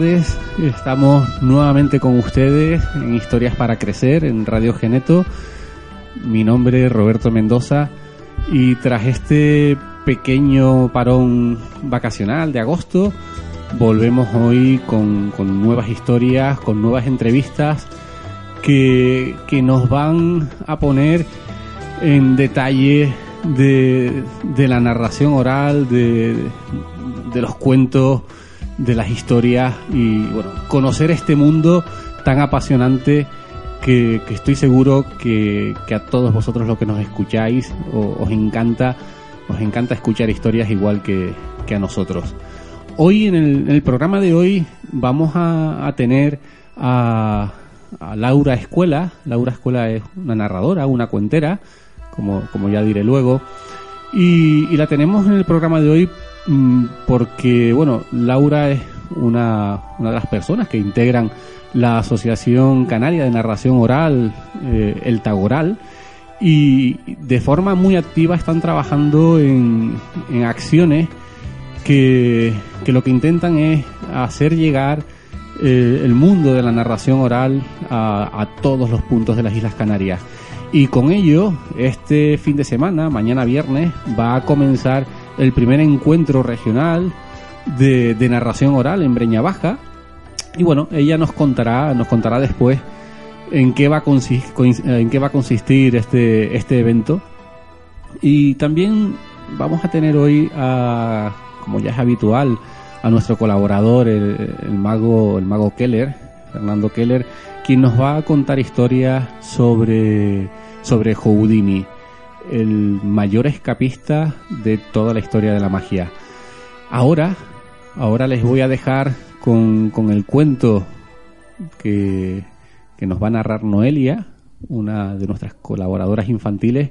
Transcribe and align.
Estamos 0.00 1.42
nuevamente 1.42 2.00
con 2.00 2.18
ustedes 2.18 2.82
en 2.94 3.14
Historias 3.14 3.54
para 3.54 3.78
Crecer 3.78 4.24
en 4.24 4.46
Radio 4.46 4.72
Geneto. 4.72 5.26
Mi 6.24 6.42
nombre 6.42 6.86
es 6.86 6.92
Roberto 6.92 7.30
Mendoza 7.30 7.90
y 8.50 8.76
tras 8.76 9.04
este 9.04 9.76
pequeño 10.06 10.90
parón 10.90 11.58
vacacional 11.82 12.50
de 12.50 12.60
agosto, 12.60 13.12
volvemos 13.78 14.26
hoy 14.34 14.80
con, 14.86 15.34
nuevas 15.62 15.90
historias, 15.90 16.58
con 16.58 16.80
nuevas 16.80 17.06
entrevistas 17.06 17.86
que, 18.62 19.36
que 19.48 19.60
nos 19.60 19.90
van 19.90 20.48
a 20.66 20.78
poner 20.78 21.26
en 22.00 22.36
detalle 22.36 23.12
de, 23.44 24.24
de 24.56 24.66
la 24.66 24.80
narración 24.80 25.34
oral, 25.34 25.90
de, 25.90 26.36
de 27.34 27.42
los 27.42 27.54
cuentos, 27.56 28.22
de 28.80 28.94
las 28.94 29.10
historias 29.10 29.74
y 29.92 30.22
bueno, 30.26 30.50
conocer 30.68 31.10
este 31.10 31.36
mundo 31.36 31.84
tan 32.24 32.40
apasionante 32.40 33.26
que, 33.82 34.20
estoy 34.30 34.54
seguro 34.54 35.04
que, 35.18 35.74
a 35.94 36.00
todos 36.00 36.32
vosotros 36.32 36.66
los 36.66 36.78
que 36.78 36.86
nos 36.86 36.98
escucháis 36.98 37.72
os 37.92 38.30
encanta, 38.30 38.96
os 39.48 39.60
encanta 39.60 39.94
escuchar 39.94 40.30
historias 40.30 40.70
igual 40.70 41.02
que, 41.02 41.34
a 41.74 41.78
nosotros. 41.78 42.34
Hoy 42.96 43.28
en 43.28 43.68
el, 43.70 43.82
programa 43.82 44.18
de 44.18 44.34
hoy 44.34 44.66
vamos 44.90 45.30
a, 45.34 45.92
tener 45.96 46.40
a, 46.76 47.52
Laura 48.16 48.54
Escuela. 48.54 49.12
Laura 49.24 49.52
Escuela 49.52 49.88
es 49.88 50.02
una 50.16 50.34
narradora, 50.34 50.88
una 50.88 51.06
cuentera, 51.06 51.60
como, 52.10 52.42
como 52.50 52.68
ya 52.70 52.82
diré 52.82 53.04
luego. 53.04 53.40
Y, 54.12 54.76
la 54.76 54.88
tenemos 54.88 55.26
en 55.26 55.34
el 55.34 55.44
programa 55.44 55.80
de 55.80 55.90
hoy 55.90 56.10
porque, 57.06 57.72
bueno, 57.72 58.02
Laura 58.12 58.70
es 58.70 58.80
una, 59.16 59.80
de 59.98 60.10
las 60.10 60.26
personas 60.26 60.68
que 60.68 60.78
integran 60.78 61.30
la 61.74 61.98
Asociación 61.98 62.86
Canaria 62.86 63.24
de 63.24 63.30
Narración 63.30 63.76
Oral, 63.78 64.32
eh, 64.64 65.00
el 65.04 65.20
Tagoral, 65.20 65.78
y 66.40 66.98
de 67.06 67.40
forma 67.40 67.74
muy 67.74 67.96
activa 67.96 68.34
están 68.34 68.60
trabajando 68.60 69.38
en, 69.38 69.94
en 70.30 70.44
acciones 70.44 71.08
que, 71.84 72.52
lo 72.86 73.02
que 73.02 73.10
intentan 73.10 73.58
es 73.58 73.84
hacer 74.14 74.56
llegar 74.56 75.02
eh, 75.62 76.00
el 76.04 76.14
mundo 76.14 76.54
de 76.54 76.62
la 76.62 76.72
narración 76.72 77.20
oral 77.20 77.62
a 77.90 78.48
todos 78.62 78.88
los 78.88 79.02
puntos 79.02 79.36
de 79.36 79.42
las 79.42 79.52
Islas 79.54 79.74
Canarias. 79.74 80.20
Y 80.72 80.86
con 80.86 81.10
ello, 81.10 81.52
este 81.76 82.38
fin 82.38 82.54
de 82.56 82.64
semana, 82.64 83.10
mañana 83.10 83.44
viernes, 83.44 83.92
va 84.18 84.36
a 84.36 84.42
comenzar 84.42 85.04
el 85.38 85.52
primer 85.52 85.80
encuentro 85.80 86.42
regional 86.42 87.12
de, 87.78 88.28
narración 88.28 88.74
oral 88.74 89.02
en 89.02 89.14
Breña 89.14 89.40
Baja. 89.40 89.78
Y 90.56 90.62
bueno, 90.62 90.88
ella 90.90 91.16
nos 91.18 91.32
contará, 91.32 91.94
nos 91.94 92.08
contará 92.08 92.40
después 92.40 92.78
en 93.52 93.72
qué 93.72 93.88
va 93.88 93.98
a 93.98 94.00
consistir, 94.02 94.82
en 94.84 95.10
qué 95.10 95.18
va 95.18 95.28
a 95.28 95.32
consistir 95.32 95.96
este, 95.96 96.56
este 96.56 96.78
evento. 96.78 97.20
Y 98.20 98.54
también 98.54 99.16
vamos 99.56 99.84
a 99.84 99.90
tener 99.90 100.16
hoy 100.16 100.50
a, 100.56 101.32
como 101.64 101.80
ya 101.80 101.90
es 101.90 101.98
habitual, 101.98 102.58
a 103.02 103.10
nuestro 103.10 103.36
colaborador, 103.36 104.08
el, 104.08 104.54
mago, 104.72 105.38
el 105.38 105.46
mago 105.46 105.74
Keller, 105.74 106.14
Fernando 106.52 106.92
Keller, 106.92 107.24
quien 107.64 107.80
nos 107.80 107.98
va 107.98 108.16
a 108.16 108.22
contar 108.22 108.58
historias 108.58 109.28
sobre, 109.40 110.48
sobre 110.82 111.14
Houdini 111.14 111.86
el 112.50 113.00
mayor 113.02 113.46
escapista 113.46 114.34
de 114.62 114.78
toda 114.78 115.14
la 115.14 115.20
historia 115.20 115.52
de 115.52 115.60
la 115.60 115.68
magia. 115.68 116.10
Ahora, 116.90 117.36
ahora 117.96 118.26
les 118.26 118.42
voy 118.42 118.60
a 118.60 118.68
dejar 118.68 119.14
con, 119.40 119.90
con 119.90 120.10
el 120.10 120.24
cuento 120.24 120.84
que, 121.78 122.44
que 122.96 123.06
nos 123.06 123.22
va 123.22 123.28
a 123.28 123.30
narrar 123.30 123.64
Noelia, 123.64 124.26
una 124.68 125.14
de 125.14 125.26
nuestras 125.26 125.54
colaboradoras 125.54 126.28
infantiles, 126.28 126.90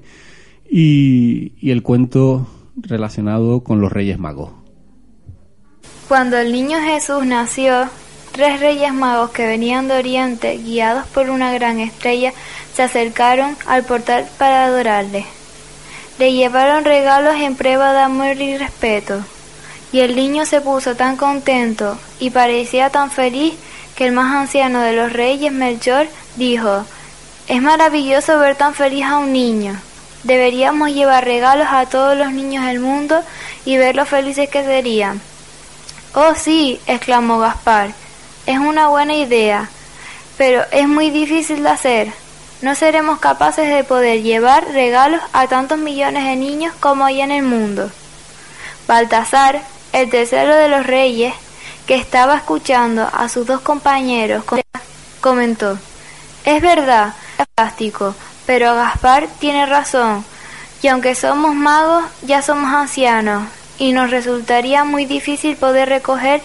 y, 0.70 1.54
y 1.60 1.72
el 1.72 1.84
cuento 1.84 2.48
relacionado 2.76 3.64
con 3.64 3.82
los 3.82 3.92
Reyes 3.92 4.20
Magos. 4.20 4.52
Cuando 6.08 6.38
el 6.38 6.52
niño 6.52 6.80
Jesús 6.80 7.26
nació, 7.26 7.88
tres 8.32 8.60
reyes 8.60 8.94
magos 8.94 9.32
que 9.32 9.46
venían 9.46 9.88
de 9.88 9.98
Oriente, 9.98 10.58
guiados 10.58 11.06
por 11.08 11.30
una 11.30 11.54
gran 11.54 11.80
estrella, 11.80 12.34
se 12.74 12.84
acercaron 12.84 13.56
al 13.68 13.84
portal 13.84 14.26
para 14.38 14.66
adorarle. 14.66 15.26
Le 16.20 16.34
llevaron 16.34 16.84
regalos 16.84 17.36
en 17.36 17.56
prueba 17.56 17.94
de 17.94 18.00
amor 18.00 18.36
y 18.42 18.58
respeto. 18.58 19.24
Y 19.94 20.02
el 20.02 20.18
niño 20.18 20.46
se 20.46 20.60
puso 20.60 20.94
tan 20.94 21.16
contento 21.16 21.98
y 22.20 22.30
parecía 22.30 22.90
tan 22.90 23.10
feliz 23.10 23.54
que 23.96 24.06
el 24.06 24.12
más 24.12 24.36
anciano 24.36 24.82
de 24.82 24.92
los 24.92 25.14
reyes, 25.14 25.54
Melchor, 25.54 26.08
dijo, 26.36 26.84
Es 27.48 27.62
maravilloso 27.62 28.38
ver 28.38 28.58
tan 28.58 28.74
feliz 28.74 29.06
a 29.06 29.18
un 29.18 29.32
niño. 29.32 29.80
Deberíamos 30.24 30.90
llevar 30.90 31.24
regalos 31.24 31.68
a 31.72 31.86
todos 31.86 32.18
los 32.18 32.34
niños 32.34 32.66
del 32.66 32.82
mundo 32.82 33.24
y 33.64 33.78
ver 33.78 33.96
lo 33.96 34.06
felices 34.06 34.50
que 34.50 34.66
serían. 34.66 35.22
Oh 36.14 36.36
sí, 36.36 36.82
exclamó 36.86 37.40
Gaspar, 37.40 37.94
es 38.46 38.60
una 38.60 38.90
buena 38.90 39.16
idea, 39.16 39.70
pero 40.38 40.64
es 40.72 40.86
muy 40.86 41.12
difícil 41.12 41.64
de 41.64 41.70
hacer 41.70 42.14
no 42.62 42.76
seremos 42.76 43.20
capaces 43.20 43.70
de 43.70 43.84
poder 43.84 44.22
llevar 44.22 44.66
regalos 44.72 45.22
a 45.32 45.48
tantos 45.48 45.78
millones 45.78 46.26
de 46.26 46.36
niños 46.36 46.74
como 46.80 47.06
hay 47.06 47.22
en 47.22 47.32
el 47.32 47.44
mundo. 47.44 47.90
Baltasar, 48.88 49.62
el 49.94 50.10
tercero 50.10 50.56
de 50.56 50.68
los 50.68 50.86
reyes, 50.86 51.34
que 51.88 51.96
estaba 51.96 52.36
escuchando 52.36 53.10
a 53.12 53.30
sus 53.30 53.48
dos 53.48 53.62
compañeros, 53.62 54.44
comentó, 55.22 55.80
es 56.44 56.62
verdad, 56.62 57.14
es 57.38 57.46
fantástico, 57.56 58.14
pero 58.46 58.76
Gaspar 58.76 59.28
tiene 59.40 59.66
razón, 59.66 60.26
y 60.82 60.88
aunque 60.88 61.16
somos 61.16 61.56
magos, 61.56 62.04
ya 62.22 62.42
somos 62.42 62.74
ancianos, 62.74 63.48
y 63.78 63.94
nos 63.94 64.12
resultaría 64.12 64.84
muy 64.84 65.06
difícil 65.06 65.56
poder 65.56 65.90
recoger, 65.90 66.42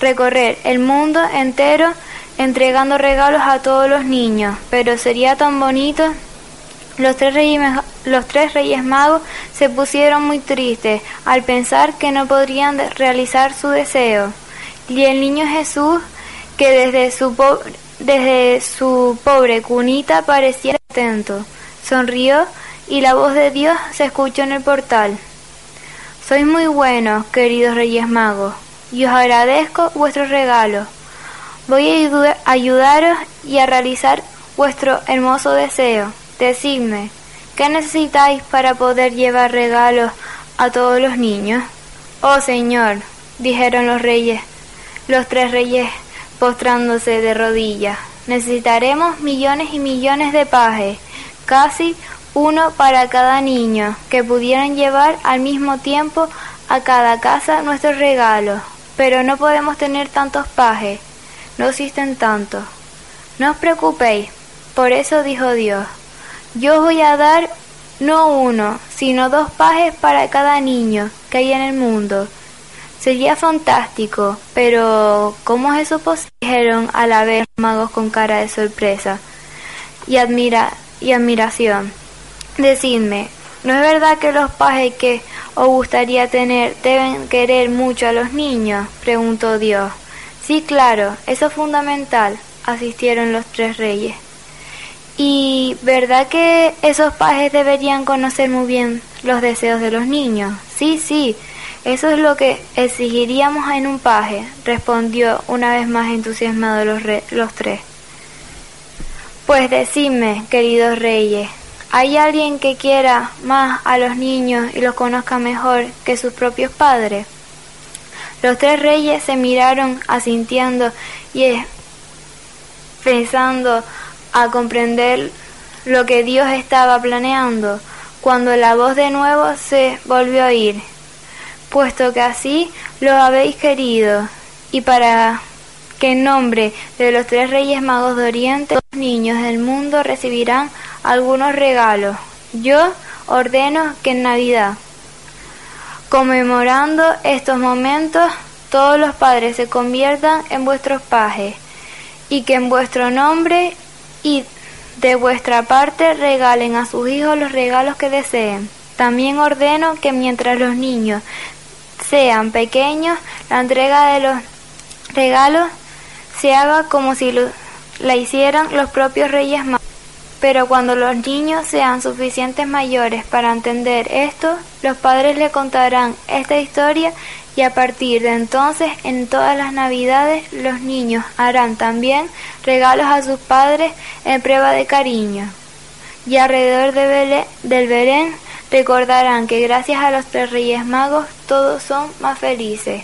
recorrer 0.00 0.58
el 0.64 0.78
mundo 0.78 1.20
entero 1.32 1.92
entregando 2.38 2.96
regalos 2.98 3.42
a 3.44 3.60
todos 3.60 3.90
los 3.90 4.04
niños, 4.04 4.56
pero 4.70 4.96
sería 4.96 5.36
tan 5.36 5.60
bonito. 5.60 6.04
Los 6.96 7.16
tres, 7.16 7.34
reyes, 7.34 7.60
los 8.06 8.26
tres 8.26 8.54
reyes 8.54 8.82
magos 8.82 9.22
se 9.52 9.68
pusieron 9.68 10.24
muy 10.24 10.38
tristes 10.38 11.02
al 11.24 11.42
pensar 11.44 11.98
que 11.98 12.10
no 12.10 12.26
podrían 12.26 12.78
realizar 12.96 13.52
su 13.54 13.68
deseo. 13.68 14.32
Y 14.88 15.04
el 15.04 15.20
niño 15.20 15.46
Jesús, 15.46 16.00
que 16.56 16.70
desde 16.70 17.10
su, 17.10 17.36
desde 17.98 18.60
su 18.60 19.18
pobre 19.22 19.62
cunita 19.62 20.22
parecía 20.22 20.76
atento, 20.90 21.44
sonrió 21.84 22.46
y 22.88 23.00
la 23.00 23.14
voz 23.14 23.34
de 23.34 23.50
Dios 23.50 23.76
se 23.92 24.06
escuchó 24.06 24.42
en 24.42 24.52
el 24.52 24.62
portal. 24.62 25.16
Sois 26.26 26.46
muy 26.46 26.66
buenos, 26.66 27.26
queridos 27.26 27.74
reyes 27.74 28.08
magos, 28.08 28.54
y 28.92 29.04
os 29.04 29.12
agradezco 29.12 29.90
vuestros 29.94 30.30
regalos 30.30 30.88
Voy 31.68 31.86
a 31.86 32.36
ayudaros 32.46 33.18
y 33.44 33.58
a 33.58 33.66
realizar 33.66 34.22
vuestro 34.56 35.00
hermoso 35.06 35.50
deseo. 35.50 36.10
Decidme, 36.38 37.10
¿qué 37.56 37.68
necesitáis 37.68 38.42
para 38.44 38.74
poder 38.74 39.12
llevar 39.12 39.52
regalos 39.52 40.10
a 40.56 40.70
todos 40.70 40.98
los 40.98 41.18
niños? 41.18 41.62
Oh 42.22 42.40
Señor, 42.40 42.96
dijeron 43.38 43.86
los 43.86 44.00
reyes, 44.00 44.40
los 45.08 45.28
tres 45.28 45.50
reyes 45.50 45.90
postrándose 46.38 47.20
de 47.20 47.34
rodillas. 47.34 47.98
Necesitaremos 48.28 49.20
millones 49.20 49.68
y 49.74 49.78
millones 49.78 50.32
de 50.32 50.46
pajes, 50.46 50.96
casi 51.44 51.94
uno 52.32 52.70
para 52.78 53.10
cada 53.10 53.42
niño, 53.42 53.94
que 54.08 54.24
pudieran 54.24 54.74
llevar 54.74 55.18
al 55.22 55.40
mismo 55.40 55.76
tiempo 55.76 56.30
a 56.70 56.80
cada 56.80 57.20
casa 57.20 57.60
nuestros 57.60 57.98
regalos. 57.98 58.62
Pero 58.96 59.22
no 59.22 59.36
podemos 59.36 59.76
tener 59.76 60.08
tantos 60.08 60.46
pajes 60.48 60.98
no 61.58 61.68
existen 61.68 62.16
tantos. 62.16 62.64
No 63.38 63.50
os 63.50 63.56
preocupéis, 63.58 64.30
por 64.74 64.92
eso 64.92 65.22
dijo 65.22 65.52
Dios, 65.52 65.86
yo 66.54 66.78
os 66.78 66.84
voy 66.84 67.00
a 67.02 67.16
dar 67.16 67.50
no 68.00 68.28
uno, 68.28 68.78
sino 68.94 69.28
dos 69.28 69.50
pajes 69.50 69.94
para 69.94 70.30
cada 70.30 70.60
niño 70.60 71.10
que 71.30 71.38
hay 71.38 71.52
en 71.52 71.62
el 71.62 71.74
mundo. 71.74 72.28
Sería 73.00 73.36
fantástico, 73.36 74.36
pero 74.54 75.36
¿cómo 75.44 75.72
es 75.74 75.82
eso 75.82 75.98
posible? 75.98 76.30
Dijeron 76.40 76.88
a 76.92 77.06
la 77.06 77.24
vez 77.24 77.46
magos 77.56 77.90
con 77.90 78.10
cara 78.10 78.38
de 78.38 78.48
sorpresa 78.48 79.18
y, 80.06 80.16
admira 80.16 80.72
y 81.00 81.12
admiración. 81.12 81.92
Decidme, 82.56 83.28
¿no 83.64 83.74
es 83.74 83.80
verdad 83.80 84.18
que 84.18 84.32
los 84.32 84.50
pajes 84.52 84.94
que 84.94 85.22
os 85.54 85.66
gustaría 85.68 86.28
tener 86.28 86.76
deben 86.82 87.28
querer 87.28 87.70
mucho 87.70 88.08
a 88.08 88.12
los 88.12 88.32
niños? 88.32 88.88
preguntó 89.00 89.58
Dios. 89.58 89.92
Sí, 90.48 90.64
claro, 90.66 91.14
eso 91.26 91.48
es 91.48 91.52
fundamental, 91.52 92.38
asistieron 92.64 93.34
los 93.34 93.44
tres 93.44 93.76
reyes. 93.76 94.14
¿Y 95.18 95.76
verdad 95.82 96.26
que 96.28 96.72
esos 96.80 97.12
pajes 97.12 97.52
deberían 97.52 98.06
conocer 98.06 98.48
muy 98.48 98.66
bien 98.66 99.02
los 99.24 99.42
deseos 99.42 99.78
de 99.82 99.90
los 99.90 100.06
niños? 100.06 100.54
Sí, 100.74 100.98
sí, 100.98 101.36
Eso 101.84 102.08
es 102.08 102.18
lo 102.18 102.34
que 102.34 102.62
exigiríamos 102.76 103.70
en 103.72 103.86
un 103.86 103.98
paje, 103.98 104.48
respondió 104.64 105.44
una 105.48 105.74
vez 105.74 105.86
más 105.86 106.10
entusiasmado 106.14 106.86
los, 106.86 107.02
los 107.30 107.52
tres. 107.52 107.80
Pues 109.46 109.68
decidme, 109.68 110.44
queridos 110.48 110.98
reyes, 110.98 111.50
¿hay 111.90 112.16
alguien 112.16 112.58
que 112.58 112.76
quiera 112.76 113.32
más 113.44 113.82
a 113.84 113.98
los 113.98 114.16
niños 114.16 114.74
y 114.74 114.80
los 114.80 114.94
conozca 114.94 115.38
mejor 115.38 115.84
que 116.04 116.16
sus 116.16 116.32
propios 116.32 116.72
padres? 116.72 117.26
Los 118.42 118.58
tres 118.58 118.80
reyes 118.80 119.22
se 119.22 119.36
miraron 119.36 120.00
asintiendo 120.06 120.92
y 121.34 121.62
pensando 123.02 123.82
a 124.32 124.48
comprender 124.48 125.30
lo 125.84 126.06
que 126.06 126.22
Dios 126.22 126.48
estaba 126.50 127.00
planeando, 127.00 127.80
cuando 128.20 128.54
la 128.56 128.74
voz 128.74 128.94
de 128.94 129.10
nuevo 129.10 129.56
se 129.56 129.98
volvió 130.04 130.44
a 130.44 130.48
oír, 130.48 130.80
puesto 131.70 132.12
que 132.12 132.20
así 132.20 132.70
lo 133.00 133.12
habéis 133.12 133.56
querido, 133.56 134.28
y 134.70 134.82
para 134.82 135.40
que 135.98 136.12
en 136.12 136.24
nombre 136.24 136.72
de 136.98 137.10
los 137.10 137.26
tres 137.26 137.50
reyes 137.50 137.82
magos 137.82 138.16
de 138.16 138.28
Oriente, 138.28 138.74
los 138.74 139.00
niños 139.00 139.42
del 139.42 139.58
mundo 139.58 140.02
recibirán 140.02 140.70
algunos 141.02 141.54
regalos. 141.54 142.16
Yo 142.52 142.92
ordeno 143.26 143.94
que 144.02 144.12
en 144.12 144.22
Navidad, 144.22 144.74
conmemorando 146.08 147.04
estos 147.24 147.58
momentos, 147.58 148.32
todos 148.70 148.98
los 148.98 149.14
padres 149.14 149.56
se 149.56 149.68
conviertan 149.68 150.42
en 150.50 150.64
vuestros 150.64 151.02
pajes, 151.02 151.54
y 152.28 152.42
que 152.42 152.54
en 152.54 152.68
vuestro 152.68 153.10
nombre 153.10 153.74
y 154.22 154.44
de 155.00 155.14
vuestra 155.14 155.62
parte 155.62 156.14
regalen 156.14 156.76
a 156.76 156.86
sus 156.86 157.08
hijos 157.08 157.38
los 157.38 157.52
regalos 157.52 157.96
que 157.96 158.10
deseen. 158.10 158.68
También 158.96 159.38
ordeno 159.38 159.94
que 160.00 160.12
mientras 160.12 160.58
los 160.58 160.74
niños 160.74 161.22
sean 162.08 162.50
pequeños, 162.50 163.18
la 163.48 163.60
entrega 163.60 164.14
de 164.14 164.20
los 164.20 164.42
regalos 165.14 165.68
se 166.40 166.54
haga 166.54 166.84
como 166.84 167.14
si 167.14 167.32
la 168.00 168.16
hicieran 168.16 168.74
los 168.74 168.90
propios 168.90 169.30
reyes 169.30 169.64
magos. 169.64 169.87
Pero 170.40 170.68
cuando 170.68 170.94
los 170.94 171.16
niños 171.26 171.66
sean 171.66 172.00
suficientes 172.00 172.66
mayores 172.66 173.24
para 173.24 173.52
entender 173.52 174.06
esto, 174.10 174.56
los 174.82 174.96
padres 174.96 175.36
le 175.36 175.50
contarán 175.50 176.14
esta 176.28 176.58
historia 176.58 177.12
y 177.56 177.62
a 177.62 177.74
partir 177.74 178.22
de 178.22 178.34
entonces 178.34 178.92
en 179.02 179.26
todas 179.26 179.56
las 179.56 179.72
navidades 179.72 180.52
los 180.52 180.80
niños 180.80 181.24
harán 181.36 181.74
también 181.74 182.28
regalos 182.62 183.06
a 183.06 183.22
sus 183.22 183.40
padres 183.40 183.92
en 184.24 184.40
prueba 184.40 184.70
de 184.70 184.86
cariño. 184.86 185.50
Y 186.24 186.36
alrededor 186.36 186.94
de 186.94 187.44
del 187.64 187.88
Belén 187.88 188.32
recordarán 188.70 189.48
que 189.48 189.60
gracias 189.60 190.00
a 190.00 190.12
los 190.12 190.26
tres 190.26 190.50
reyes 190.50 190.86
magos 190.86 191.26
todos 191.48 191.82
son 191.82 192.12
más 192.20 192.38
felices. 192.38 193.02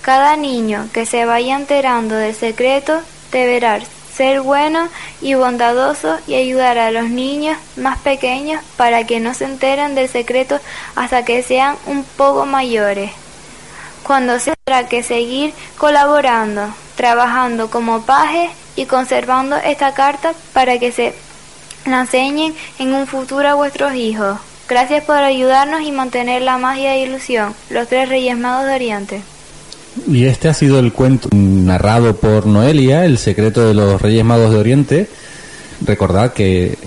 Cada 0.00 0.36
niño 0.36 0.88
que 0.94 1.04
se 1.04 1.26
vaya 1.26 1.56
enterando 1.56 2.14
del 2.14 2.34
secreto 2.34 3.02
deberá 3.30 3.80
ser 4.16 4.40
bueno 4.40 4.88
y 5.20 5.34
bondadoso 5.34 6.16
y 6.26 6.34
ayudar 6.34 6.78
a 6.78 6.90
los 6.90 7.10
niños 7.10 7.58
más 7.76 7.98
pequeños 7.98 8.62
para 8.76 9.04
que 9.04 9.20
no 9.20 9.34
se 9.34 9.44
enteren 9.44 9.94
del 9.94 10.08
secreto 10.08 10.58
hasta 10.94 11.24
que 11.24 11.42
sean 11.42 11.76
un 11.86 12.02
poco 12.04 12.46
mayores. 12.46 13.10
Cuando 14.02 14.38
se 14.38 14.54
tendrá 14.64 14.88
que 14.88 15.02
seguir 15.02 15.52
colaborando, 15.76 16.74
trabajando 16.96 17.70
como 17.70 18.02
paje 18.02 18.50
y 18.74 18.86
conservando 18.86 19.56
esta 19.56 19.92
carta 19.92 20.32
para 20.54 20.78
que 20.78 20.92
se 20.92 21.14
la 21.84 22.00
enseñen 22.00 22.54
en 22.78 22.94
un 22.94 23.06
futuro 23.06 23.48
a 23.48 23.54
vuestros 23.54 23.94
hijos. 23.94 24.38
Gracias 24.68 25.04
por 25.04 25.16
ayudarnos 25.16 25.82
y 25.82 25.92
mantener 25.92 26.42
la 26.42 26.58
magia 26.58 26.94
e 26.94 27.02
ilusión. 27.02 27.54
Los 27.70 27.86
tres 27.88 28.08
Reyes 28.08 28.36
Magos 28.36 28.66
de 28.66 28.74
Oriente. 28.74 29.22
Y 30.06 30.26
este 30.26 30.48
ha 30.48 30.54
sido 30.54 30.78
el 30.78 30.92
cuento 30.92 31.28
narrado 31.32 32.16
por 32.16 32.46
Noelia, 32.46 33.04
El 33.04 33.18
secreto 33.18 33.66
de 33.66 33.74
los 33.74 34.00
Reyes 34.00 34.24
Magos 34.24 34.50
de 34.50 34.58
Oriente. 34.58 35.08
Recordad 35.84 36.32
que 36.32 36.78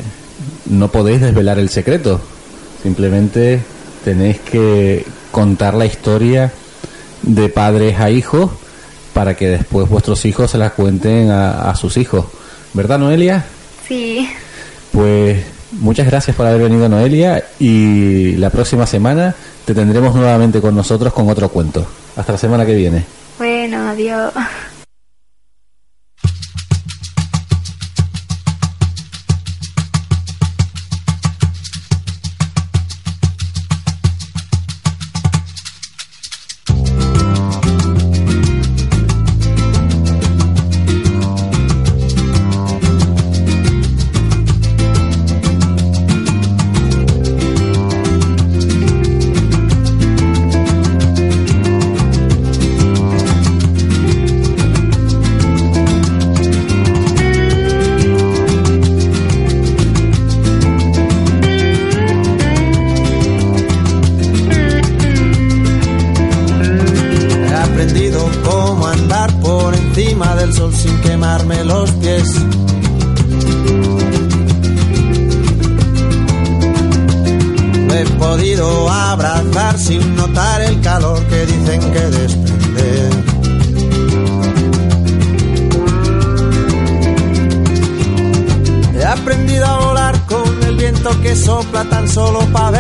no 0.70 0.92
podéis 0.92 1.22
desvelar 1.22 1.60
el 1.60 1.70
secreto, 1.70 2.22
simplemente 2.82 3.62
tenéis 4.04 4.40
que 4.40 5.06
contar 5.32 5.74
la 5.74 5.86
historia 5.86 6.52
de 7.22 7.50
padres 7.50 8.00
a 8.00 8.10
hijos 8.10 8.52
para 9.14 9.36
que 9.36 9.48
después 9.48 9.90
vuestros 9.90 10.26
hijos 10.26 10.52
se 10.52 10.58
la 10.58 10.72
cuenten 10.72 11.30
a, 11.32 11.70
a 11.70 11.76
sus 11.76 11.98
hijos. 11.98 12.26
¿Verdad, 12.74 13.00
Noelia? 13.00 13.46
Sí. 13.88 14.30
Pues 14.92 15.44
muchas 15.72 16.08
gracias 16.08 16.36
por 16.36 16.46
haber 16.46 16.62
venido, 16.64 16.90
Noelia, 16.90 17.44
y 17.60 18.36
la 18.38 18.50
próxima 18.50 18.86
semana 18.86 19.36
te 19.66 19.74
tendremos 19.74 20.16
nuevamente 20.16 20.62
con 20.62 20.76
nosotros 20.76 21.14
con 21.14 21.30
otro 21.30 21.50
cuento. 21.50 21.86
Hasta 22.16 22.34
la 22.34 22.38
semana 22.38 22.66
que 22.66 22.76
viene. 22.76 23.06
Bueno, 23.38 23.90
adiós. 23.90 24.34
sopla 91.62 91.84
tan 91.90 92.08
solo 92.08 92.40
para 92.54 92.72
ver. 92.72 92.79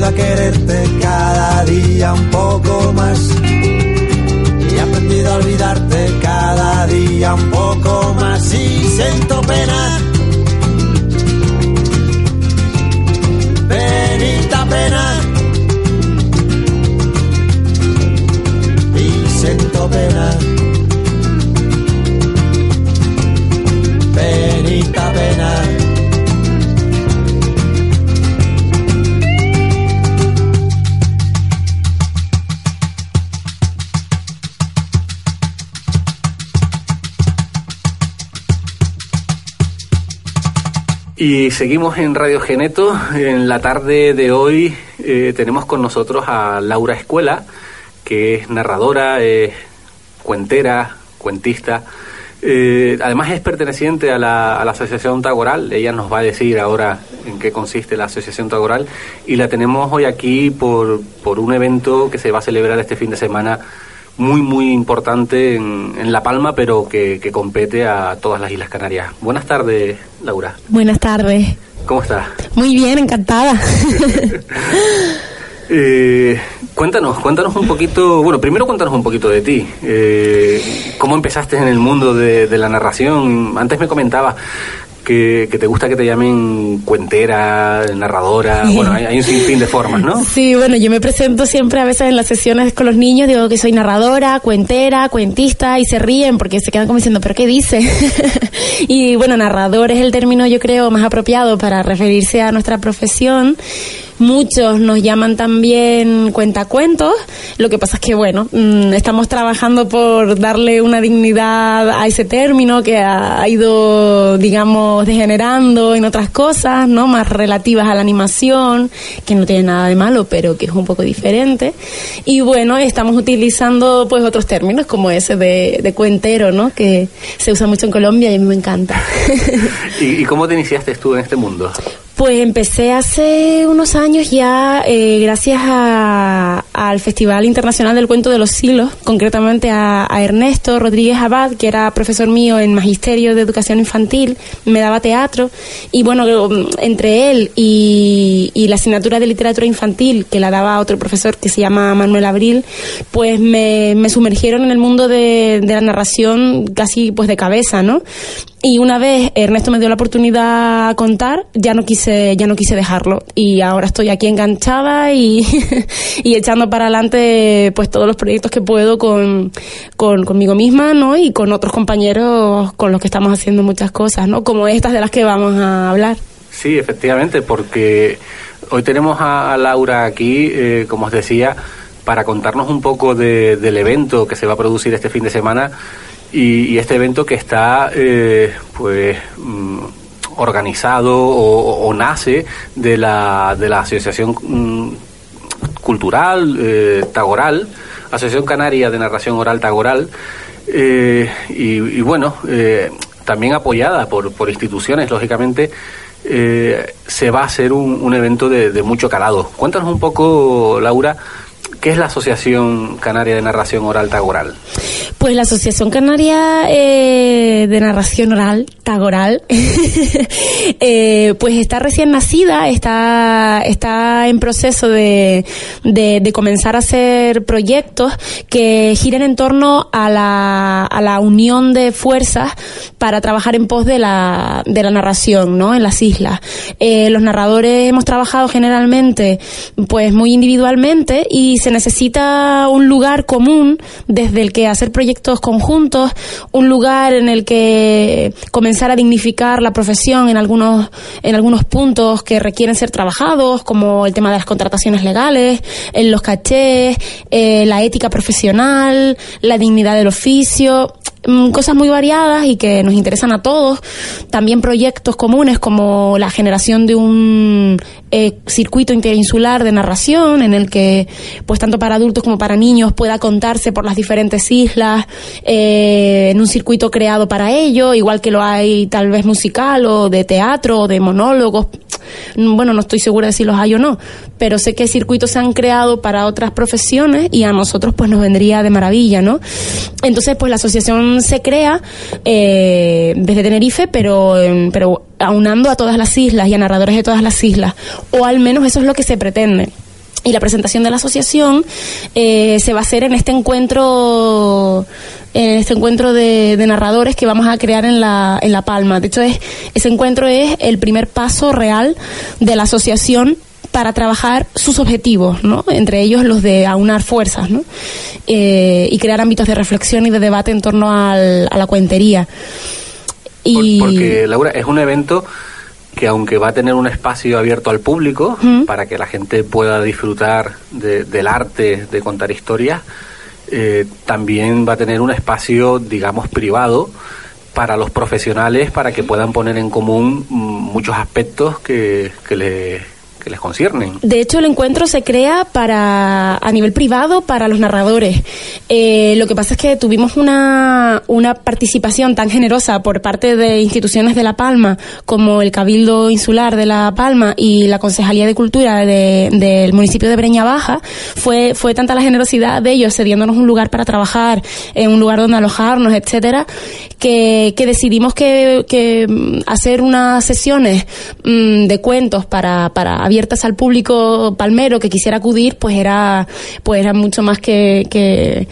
Quererte 0.00 0.84
cada 1.00 1.64
día 1.64 2.14
un 2.14 2.30
poco 2.30 2.92
más. 2.94 3.18
Y 3.42 4.74
he 4.74 4.80
aprendido 4.80 5.32
a 5.32 5.36
olvidarte 5.36 6.18
cada 6.20 6.86
día 6.88 7.34
un 7.34 7.50
poco 7.50 8.14
más. 8.14 8.52
Y 8.52 8.84
siento 8.96 9.40
pena. 9.42 9.98
Penita 13.68 14.66
pena. 14.66 15.20
Y 18.96 19.28
siento 19.38 19.88
pena. 19.88 20.53
Y 41.26 41.50
seguimos 41.52 41.96
en 41.96 42.14
Radio 42.14 42.38
Geneto. 42.38 42.94
En 43.14 43.48
la 43.48 43.58
tarde 43.58 44.12
de 44.12 44.30
hoy 44.30 44.76
eh, 45.02 45.32
tenemos 45.34 45.64
con 45.64 45.80
nosotros 45.80 46.26
a 46.28 46.60
Laura 46.60 46.92
Escuela, 46.92 47.44
que 48.04 48.34
es 48.34 48.50
narradora, 48.50 49.20
cuentera, 50.22 50.96
cuentista. 51.16 51.82
Eh, 52.42 52.98
además 53.02 53.30
es 53.30 53.40
perteneciente 53.40 54.12
a 54.12 54.18
la, 54.18 54.60
a 54.60 54.66
la 54.66 54.72
Asociación 54.72 55.22
Tagoral. 55.22 55.72
Ella 55.72 55.92
nos 55.92 56.12
va 56.12 56.18
a 56.18 56.22
decir 56.22 56.60
ahora 56.60 56.98
en 57.24 57.38
qué 57.38 57.50
consiste 57.50 57.96
la 57.96 58.04
Asociación 58.04 58.50
Tagoral. 58.50 58.86
Y 59.26 59.36
la 59.36 59.48
tenemos 59.48 59.90
hoy 59.90 60.04
aquí 60.04 60.50
por, 60.50 61.00
por 61.22 61.38
un 61.38 61.54
evento 61.54 62.10
que 62.10 62.18
se 62.18 62.32
va 62.32 62.40
a 62.40 62.42
celebrar 62.42 62.78
este 62.78 62.96
fin 62.96 63.08
de 63.08 63.16
semana 63.16 63.60
muy, 64.16 64.42
muy 64.42 64.72
importante 64.72 65.56
en, 65.56 65.94
en 65.98 66.12
La 66.12 66.22
Palma, 66.22 66.54
pero 66.54 66.88
que, 66.88 67.18
que 67.20 67.32
compete 67.32 67.86
a 67.86 68.16
todas 68.16 68.40
las 68.40 68.50
Islas 68.50 68.68
Canarias. 68.68 69.12
Buenas 69.20 69.46
tardes, 69.46 69.98
Laura. 70.22 70.56
Buenas 70.68 70.98
tardes. 71.00 71.56
¿Cómo 71.86 72.02
estás? 72.02 72.26
Muy 72.54 72.74
bien, 72.74 72.98
encantada. 72.98 73.60
Eh, 75.70 76.38
cuéntanos, 76.74 77.18
cuéntanos 77.20 77.56
un 77.56 77.66
poquito, 77.66 78.22
bueno, 78.22 78.38
primero 78.38 78.66
cuéntanos 78.66 78.92
un 78.92 79.02
poquito 79.02 79.30
de 79.30 79.40
ti. 79.40 79.66
Eh, 79.82 80.94
¿Cómo 80.98 81.14
empezaste 81.14 81.56
en 81.56 81.68
el 81.68 81.78
mundo 81.78 82.12
de, 82.12 82.46
de 82.46 82.58
la 82.58 82.68
narración? 82.68 83.54
Antes 83.56 83.78
me 83.80 83.88
comentabas 83.88 84.36
que, 85.04 85.48
que, 85.50 85.58
te 85.58 85.66
gusta 85.66 85.88
que 85.88 85.96
te 85.96 86.04
llamen 86.04 86.78
cuentera, 86.84 87.84
narradora, 87.94 88.64
bueno, 88.72 88.92
hay, 88.92 89.04
hay, 89.04 89.16
un 89.18 89.22
sinfín 89.22 89.58
de 89.58 89.66
formas, 89.66 90.02
¿no? 90.02 90.24
Sí, 90.24 90.54
bueno, 90.54 90.76
yo 90.76 90.90
me 90.90 91.00
presento 91.00 91.46
siempre 91.46 91.80
a 91.80 91.84
veces 91.84 92.08
en 92.08 92.16
las 92.16 92.26
sesiones 92.26 92.72
con 92.72 92.86
los 92.86 92.96
niños, 92.96 93.28
digo 93.28 93.48
que 93.48 93.58
soy 93.58 93.72
narradora, 93.72 94.40
cuentera, 94.40 95.08
cuentista, 95.08 95.78
y 95.78 95.84
se 95.84 95.98
ríen 95.98 96.38
porque 96.38 96.60
se 96.60 96.70
quedan 96.70 96.86
como 96.86 96.96
diciendo, 96.96 97.20
¿pero 97.20 97.34
qué 97.34 97.46
dice? 97.46 97.80
y 98.88 99.16
bueno, 99.16 99.36
narrador 99.36 99.90
es 99.90 99.98
el 100.00 100.10
término 100.10 100.46
yo 100.46 100.58
creo 100.58 100.90
más 100.90 101.04
apropiado 101.04 101.58
para 101.58 101.82
referirse 101.82 102.40
a 102.40 102.52
nuestra 102.52 102.78
profesión. 102.78 103.56
Muchos 104.18 104.78
nos 104.78 105.02
llaman 105.02 105.36
también 105.36 106.30
cuentacuentos. 106.30 107.12
Lo 107.58 107.68
que 107.68 107.78
pasa 107.78 107.96
es 107.96 108.00
que, 108.00 108.14
bueno, 108.14 108.46
mmm, 108.52 108.92
estamos 108.92 109.28
trabajando 109.28 109.88
por 109.88 110.38
darle 110.38 110.82
una 110.82 111.00
dignidad 111.00 111.90
a 111.90 112.06
ese 112.06 112.24
término 112.24 112.82
que 112.84 112.98
ha 112.98 113.46
ido, 113.48 114.38
digamos, 114.38 115.04
degenerando 115.04 115.96
en 115.96 116.04
otras 116.04 116.30
cosas, 116.30 116.88
¿no? 116.88 117.08
Más 117.08 117.28
relativas 117.28 117.88
a 117.88 117.94
la 117.94 118.00
animación, 118.00 118.88
que 119.26 119.34
no 119.34 119.46
tiene 119.46 119.64
nada 119.64 119.88
de 119.88 119.96
malo, 119.96 120.24
pero 120.24 120.56
que 120.56 120.66
es 120.66 120.72
un 120.72 120.84
poco 120.84 121.02
diferente. 121.02 121.74
Y 122.24 122.40
bueno, 122.40 122.78
estamos 122.78 123.16
utilizando, 123.16 124.06
pues, 124.08 124.22
otros 124.22 124.46
términos 124.46 124.86
como 124.86 125.10
ese 125.10 125.36
de, 125.36 125.80
de 125.82 125.92
cuentero, 125.92 126.52
¿no? 126.52 126.72
Que 126.72 127.08
se 127.38 127.50
usa 127.50 127.66
mucho 127.66 127.86
en 127.86 127.92
Colombia 127.92 128.30
y 128.30 128.36
a 128.36 128.38
mí 128.38 128.44
me 128.44 128.54
encanta. 128.54 129.02
¿Y, 130.00 130.22
¿Y 130.22 130.24
cómo 130.24 130.46
te 130.46 130.54
iniciaste 130.54 130.94
tú 130.94 131.14
en 131.14 131.20
este 131.20 131.34
mundo? 131.34 131.72
Pues 132.16 132.38
empecé 132.40 132.92
hace 132.92 133.66
unos 133.66 133.96
años 133.96 134.30
ya, 134.30 134.84
eh, 134.86 135.18
gracias 135.20 135.60
a, 135.64 136.64
al 136.72 137.00
Festival 137.00 137.44
Internacional 137.44 137.96
del 137.96 138.06
Cuento 138.06 138.30
de 138.30 138.38
los 138.38 138.50
Siglos, 138.50 138.92
concretamente 139.02 139.70
a, 139.70 140.06
a, 140.08 140.22
Ernesto 140.22 140.78
Rodríguez 140.78 141.16
Abad, 141.16 141.54
que 141.54 141.66
era 141.66 141.90
profesor 141.92 142.28
mío 142.28 142.60
en 142.60 142.72
Magisterio 142.72 143.34
de 143.34 143.40
Educación 143.40 143.80
Infantil, 143.80 144.36
me 144.64 144.78
daba 144.78 145.00
teatro, 145.00 145.50
y 145.90 146.04
bueno, 146.04 146.24
entre 146.78 147.32
él 147.32 147.50
y, 147.56 148.52
y 148.54 148.68
la 148.68 148.76
asignatura 148.76 149.18
de 149.18 149.26
literatura 149.26 149.66
infantil, 149.66 150.24
que 150.30 150.38
la 150.38 150.52
daba 150.52 150.78
otro 150.78 150.96
profesor 151.00 151.36
que 151.36 151.48
se 151.48 151.62
llama 151.62 151.96
Manuel 151.96 152.26
Abril, 152.26 152.64
pues 153.10 153.40
me, 153.40 153.94
me 153.96 154.08
sumergieron 154.08 154.62
en 154.62 154.70
el 154.70 154.78
mundo 154.78 155.08
de, 155.08 155.60
de 155.64 155.74
la 155.74 155.80
narración 155.80 156.68
casi 156.74 157.10
pues 157.10 157.26
de 157.26 157.36
cabeza, 157.36 157.82
¿no? 157.82 158.02
Y 158.66 158.78
una 158.78 158.98
vez 158.98 159.30
Ernesto 159.34 159.70
me 159.70 159.78
dio 159.78 159.90
la 159.90 159.94
oportunidad 159.94 160.88
a 160.88 160.94
contar, 160.94 161.44
ya 161.52 161.74
no 161.74 161.84
quise, 161.84 162.34
ya 162.34 162.46
no 162.46 162.56
quise 162.56 162.74
dejarlo. 162.74 163.22
Y 163.34 163.60
ahora 163.60 163.86
estoy 163.86 164.08
aquí 164.08 164.26
enganchada 164.26 165.12
y, 165.12 165.46
y 166.24 166.34
echando 166.34 166.70
para 166.70 166.86
adelante 166.86 167.72
pues 167.76 167.90
todos 167.90 168.06
los 168.06 168.16
proyectos 168.16 168.50
que 168.50 168.62
puedo 168.62 168.96
con, 168.96 169.52
con, 169.98 170.24
conmigo 170.24 170.54
misma, 170.54 170.94
¿no? 170.94 171.14
Y 171.14 171.30
con 171.34 171.52
otros 171.52 171.74
compañeros 171.74 172.72
con 172.72 172.90
los 172.90 173.02
que 173.02 173.08
estamos 173.08 173.34
haciendo 173.34 173.62
muchas 173.62 173.90
cosas, 173.90 174.28
¿no? 174.28 174.42
Como 174.44 174.66
estas 174.66 174.94
de 174.94 175.02
las 175.02 175.10
que 175.10 175.24
vamos 175.24 175.56
a 175.56 175.90
hablar. 175.90 176.16
Sí, 176.50 176.78
efectivamente, 176.78 177.42
porque 177.42 178.18
hoy 178.70 178.82
tenemos 178.82 179.20
a, 179.20 179.52
a 179.52 179.58
Laura 179.58 180.06
aquí, 180.06 180.48
eh, 180.50 180.86
como 180.88 181.04
os 181.04 181.12
decía, 181.12 181.54
para 182.06 182.24
contarnos 182.24 182.70
un 182.70 182.80
poco 182.80 183.14
de, 183.14 183.58
del 183.58 183.76
evento 183.76 184.26
que 184.26 184.36
se 184.36 184.46
va 184.46 184.54
a 184.54 184.56
producir 184.56 184.94
este 184.94 185.10
fin 185.10 185.22
de 185.22 185.28
semana 185.28 185.70
y, 186.34 186.72
y 186.72 186.78
este 186.78 186.96
evento 186.96 187.24
que 187.24 187.36
está, 187.36 187.90
eh, 187.94 188.52
pues, 188.76 189.16
mm, 189.36 189.78
organizado 190.36 191.16
o, 191.16 191.94
nace 191.94 192.44
de 192.74 192.96
la, 192.96 193.54
de 193.56 193.68
la 193.68 193.80
Asociación 193.80 194.34
mm, 194.42 194.88
Cultural 195.80 196.56
eh, 196.58 197.04
Tagoral, 197.12 197.68
Asociación 198.10 198.44
Canaria 198.44 198.90
de 198.90 198.98
Narración 198.98 199.38
Oral 199.38 199.60
Tagoral, 199.60 200.08
eh, 200.66 201.30
y, 201.50 201.76
y, 201.76 202.00
bueno, 202.00 202.34
eh, 202.48 202.90
también 203.24 203.54
apoyada 203.54 204.08
por, 204.08 204.32
por 204.32 204.50
instituciones, 204.50 205.08
lógicamente, 205.10 205.70
eh, 206.24 206.94
se 207.06 207.30
va 207.30 207.42
a 207.42 207.44
hacer 207.44 207.72
un, 207.72 208.02
un 208.02 208.12
evento 208.12 208.48
de, 208.48 208.72
de, 208.72 208.82
mucho 208.82 209.08
calado. 209.08 209.50
Cuéntanos 209.56 209.88
un 209.88 210.00
poco, 210.00 210.80
Laura, 210.80 211.16
¿qué 211.84 211.90
es 211.90 211.98
la 211.98 212.06
Asociación 212.06 212.96
Canaria 212.96 213.34
de 213.34 213.42
Narración 213.42 213.84
Oral 213.84 214.08
Tagoral? 214.08 214.54
Pues 215.18 215.36
la 215.36 215.42
Asociación 215.42 215.90
Canaria 215.90 216.62
eh, 216.70 217.66
de 217.68 217.80
Narración 217.80 218.32
Oral, 218.32 218.64
Tagoral, 218.82 219.42
eh, 220.80 221.34
pues 221.38 221.54
está 221.56 221.80
recién 221.80 222.10
nacida, 222.10 222.70
está, 222.70 223.62
está 223.66 224.28
en 224.28 224.40
proceso 224.40 224.88
de, 224.88 225.44
de, 225.82 226.32
comenzar 226.32 226.74
a 226.74 226.78
hacer 226.78 227.44
proyectos 227.44 228.14
que 228.48 228.94
giren 228.96 229.20
en 229.20 229.36
torno 229.36 229.90
a 229.92 230.08
la, 230.08 230.86
a 230.86 231.02
la 231.02 231.20
unión 231.20 231.74
de 231.74 231.92
fuerzas 231.92 232.52
para 232.96 233.20
trabajar 233.20 233.56
en 233.56 233.66
pos 233.66 233.84
de 233.84 233.98
la, 233.98 234.62
de 234.64 234.82
la 234.82 234.90
narración, 234.90 235.58
¿no? 235.58 235.74
En 235.74 235.82
las 235.82 236.00
islas. 236.00 236.40
Eh, 236.80 237.10
los 237.10 237.20
narradores 237.20 237.90
hemos 237.90 238.06
trabajado 238.06 238.48
generalmente, 238.48 239.38
pues 239.86 240.14
muy 240.14 240.32
individualmente 240.32 241.26
y 241.28 241.58
se 241.58 241.73
necesita 241.74 242.68
un 242.68 242.88
lugar 242.88 243.26
común 243.26 243.78
desde 244.08 244.40
el 244.40 244.52
que 244.52 244.66
hacer 244.66 244.90
proyectos 244.90 245.40
conjuntos, 245.40 246.12
un 246.52 246.70
lugar 246.70 247.12
en 247.12 247.28
el 247.28 247.44
que 247.44 248.32
comenzar 248.50 248.90
a 248.90 248.96
dignificar 248.96 249.60
la 249.60 249.72
profesión 249.72 250.30
en 250.30 250.38
algunos, 250.38 250.90
en 251.22 251.34
algunos 251.34 251.64
puntos 251.64 252.22
que 252.22 252.40
requieren 252.40 252.74
ser 252.74 252.90
trabajados, 252.90 253.62
como 253.62 254.06
el 254.06 254.14
tema 254.14 254.30
de 254.30 254.38
las 254.38 254.46
contrataciones 254.46 255.04
legales, 255.04 255.62
en 255.92 256.10
los 256.10 256.22
cachés, 256.22 256.96
eh, 257.30 257.66
la 257.66 257.82
ética 257.82 258.08
profesional, 258.08 259.18
la 259.42 259.58
dignidad 259.58 259.96
del 259.96 260.06
oficio 260.06 260.94
cosas 261.52 261.74
muy 261.74 261.88
variadas 261.88 262.44
y 262.46 262.56
que 262.56 262.82
nos 262.82 262.94
interesan 262.94 263.32
a 263.32 263.42
todos. 263.42 263.80
También 264.30 264.60
proyectos 264.60 265.16
comunes 265.16 265.58
como 265.58 266.18
la 266.18 266.30
generación 266.30 266.86
de 266.86 266.94
un 266.94 267.78
eh, 268.10 268.38
circuito 268.46 268.92
interinsular 268.92 269.64
de 269.64 269.72
narración 269.72 270.42
en 270.42 270.54
el 270.54 270.70
que, 270.70 271.08
pues 271.46 271.58
tanto 271.58 271.78
para 271.78 271.96
adultos 271.96 272.22
como 272.22 272.38
para 272.38 272.56
niños, 272.56 272.92
pueda 272.92 273.18
contarse 273.18 273.72
por 273.72 273.84
las 273.84 273.96
diferentes 273.96 274.50
islas 274.50 275.06
eh, 275.42 276.30
en 276.30 276.40
un 276.40 276.46
circuito 276.46 276.90
creado 276.90 277.28
para 277.28 277.52
ello, 277.52 277.94
igual 277.94 278.20
que 278.20 278.30
lo 278.30 278.42
hay 278.42 278.86
tal 278.86 279.10
vez 279.10 279.24
musical 279.24 279.86
o 279.86 280.08
de 280.08 280.24
teatro 280.24 280.80
o 280.80 280.88
de 280.88 281.00
monólogos. 281.00 281.66
Bueno, 282.36 282.72
no 282.72 282.80
estoy 282.80 282.98
segura 282.98 283.28
de 283.28 283.32
si 283.32 283.44
los 283.44 283.56
hay 283.56 283.74
o 283.74 283.78
no, 283.78 283.98
pero 284.38 284.58
sé 284.58 284.74
que 284.74 284.86
circuitos 284.86 285.30
se 285.30 285.38
han 285.38 285.52
creado 285.52 286.00
para 286.00 286.26
otras 286.26 286.50
profesiones 286.50 287.28
y 287.32 287.44
a 287.44 287.52
nosotros 287.52 287.94
pues 287.96 288.10
nos 288.10 288.20
vendría 288.20 288.62
de 288.62 288.70
maravilla, 288.70 289.22
¿no? 289.22 289.40
Entonces, 290.02 290.36
pues 290.36 290.50
la 290.50 290.56
asociación 290.56 291.13
se 291.20 291.42
crea 291.42 291.80
eh, 292.24 293.14
desde 293.16 293.42
Tenerife, 293.42 293.88
pero, 293.88 294.36
pero 294.72 295.02
aunando 295.18 295.70
a 295.70 295.76
todas 295.76 295.96
las 295.96 296.16
islas 296.16 296.48
y 296.48 296.54
a 296.54 296.58
narradores 296.58 296.96
de 296.96 297.02
todas 297.02 297.22
las 297.22 297.42
islas, 297.42 297.74
o 298.10 298.24
al 298.24 298.40
menos 298.40 298.64
eso 298.64 298.80
es 298.80 298.86
lo 298.86 298.94
que 298.94 299.02
se 299.02 299.16
pretende. 299.16 299.70
y 300.24 300.32
la 300.32 300.40
presentación 300.40 300.82
de 300.82 300.90
la 300.90 300.96
asociación 300.96 301.64
eh, 302.14 302.58
se 302.58 302.72
va 302.72 302.80
a 302.80 302.82
hacer 302.82 303.04
en 303.04 303.12
este 303.12 303.30
encuentro 303.30 304.86
en 305.34 305.58
este 305.58 305.74
encuentro 305.74 306.12
de, 306.12 306.56
narradores 306.66 307.16
que 307.16 307.26
vamos 307.26 307.46
a 307.48 307.58
crear 307.58 307.84
en 307.84 308.00
la, 308.00 308.38
en 308.40 308.52
la 308.52 308.62
Palma. 308.62 309.00
De 309.00 309.08
hecho, 309.08 309.20
es, 309.20 309.40
ese 309.74 309.88
encuentro 309.88 310.28
es 310.28 310.56
el 310.60 310.78
primer 310.78 311.08
paso 311.08 311.52
real 311.52 311.96
de 312.38 312.56
la 312.56 312.62
asociación 312.62 313.36
para 313.74 313.92
trabajar 313.92 314.46
sus 314.54 314.78
objetivos, 314.78 315.42
¿no? 315.42 315.64
entre 315.66 316.00
ellos 316.00 316.22
los 316.22 316.42
de 316.44 316.64
aunar 316.64 317.02
fuerzas 317.02 317.50
¿no? 317.50 317.64
Eh, 318.28 318.88
y 318.88 318.98
crear 319.00 319.20
ámbitos 319.20 319.48
de 319.48 319.56
reflexión 319.56 320.06
y 320.06 320.10
de 320.10 320.20
debate 320.20 320.52
en 320.52 320.60
torno 320.60 320.92
al, 320.92 321.48
a 321.50 321.58
la 321.58 321.66
cuentería. 321.66 322.28
Y... 323.42 323.80
Porque, 323.80 324.28
Laura, 324.28 324.52
es 324.52 324.64
un 324.64 324.78
evento 324.78 325.24
que 325.96 326.06
aunque 326.06 326.38
va 326.38 326.50
a 326.50 326.52
tener 326.52 326.74
un 326.74 326.86
espacio 326.86 327.36
abierto 327.36 327.68
al 327.70 327.80
público 327.80 328.38
para 328.64 328.86
que 328.86 328.96
la 328.96 329.06
gente 329.06 329.42
pueda 329.42 329.82
disfrutar 329.82 330.52
del 330.70 331.26
arte 331.26 331.88
de 331.90 332.00
contar 332.00 332.30
historias, 332.30 332.80
eh, 333.50 333.86
también 334.06 334.68
va 334.68 334.74
a 334.74 334.76
tener 334.76 335.00
un 335.00 335.10
espacio, 335.10 335.80
digamos, 335.80 336.28
privado 336.28 336.90
para 337.54 337.76
los 337.76 337.90
profesionales 337.90 338.70
para 338.70 338.92
que 338.92 339.02
puedan 339.02 339.32
poner 339.32 339.58
en 339.58 339.68
común 339.68 340.26
mm, 340.28 340.34
muchos 340.72 340.94
aspectos 340.96 341.58
que, 341.58 342.12
que 342.28 342.36
le 342.36 342.93
les 343.30 343.40
conciernen. 343.40 343.98
De 344.02 344.20
hecho, 344.20 344.38
el 344.38 344.46
encuentro 344.46 344.86
se 344.86 345.02
crea 345.02 345.46
para 345.50 346.36
a 346.36 346.52
nivel 346.52 346.72
privado 346.72 347.22
para 347.22 347.48
los 347.48 347.58
narradores. 347.58 348.22
Eh, 348.68 349.14
lo 349.16 349.26
que 349.26 349.34
pasa 349.34 349.54
es 349.54 349.60
que 349.60 349.76
tuvimos 349.76 350.16
una, 350.16 351.02
una 351.06 351.34
participación 351.34 352.14
tan 352.14 352.30
generosa 352.30 352.82
por 352.82 353.02
parte 353.02 353.36
de 353.36 353.60
instituciones 353.60 354.14
de 354.14 354.22
La 354.22 354.36
Palma 354.36 354.78
como 355.04 355.42
el 355.42 355.50
Cabildo 355.50 356.10
Insular 356.10 356.56
de 356.56 356.66
La 356.66 356.92
Palma 356.96 357.34
y 357.36 357.66
la 357.66 357.78
Concejalía 357.78 358.26
de 358.26 358.34
Cultura 358.34 358.84
del 358.84 359.72
municipio 359.72 360.08
de 360.08 360.16
Breña 360.16 360.44
Baja. 360.44 360.80
Fue, 361.16 361.54
fue 361.54 361.74
tanta 361.74 361.94
la 361.94 362.02
generosidad 362.02 362.62
de 362.62 362.72
ellos 362.72 362.94
cediéndonos 362.94 363.36
un 363.36 363.46
lugar 363.46 363.70
para 363.70 363.84
trabajar, 363.84 364.42
un 364.74 365.00
lugar 365.00 365.18
donde 365.18 365.36
alojarnos, 365.36 365.92
etcétera, 365.92 366.46
que, 366.98 367.54
que 367.56 367.66
decidimos 367.66 368.14
que, 368.14 368.64
que 368.68 369.06
mm, 369.08 369.40
hacer 369.46 369.82
unas 369.82 370.24
sesiones 370.24 370.86
mm, 371.24 371.66
de 371.66 371.80
cuentos 371.80 372.26
para, 372.26 372.70
para 372.70 373.04
abiertas 373.14 373.44
al 373.44 373.54
público 373.54 374.34
palmero 374.36 374.80
que 374.80 374.90
quisiera 374.90 375.18
acudir, 375.18 375.54
pues 375.56 375.76
era, 375.76 376.26
pues 376.64 376.80
era 376.80 376.92
mucho 376.92 377.22
más 377.22 377.38
que, 377.38 377.86
que 377.88 378.48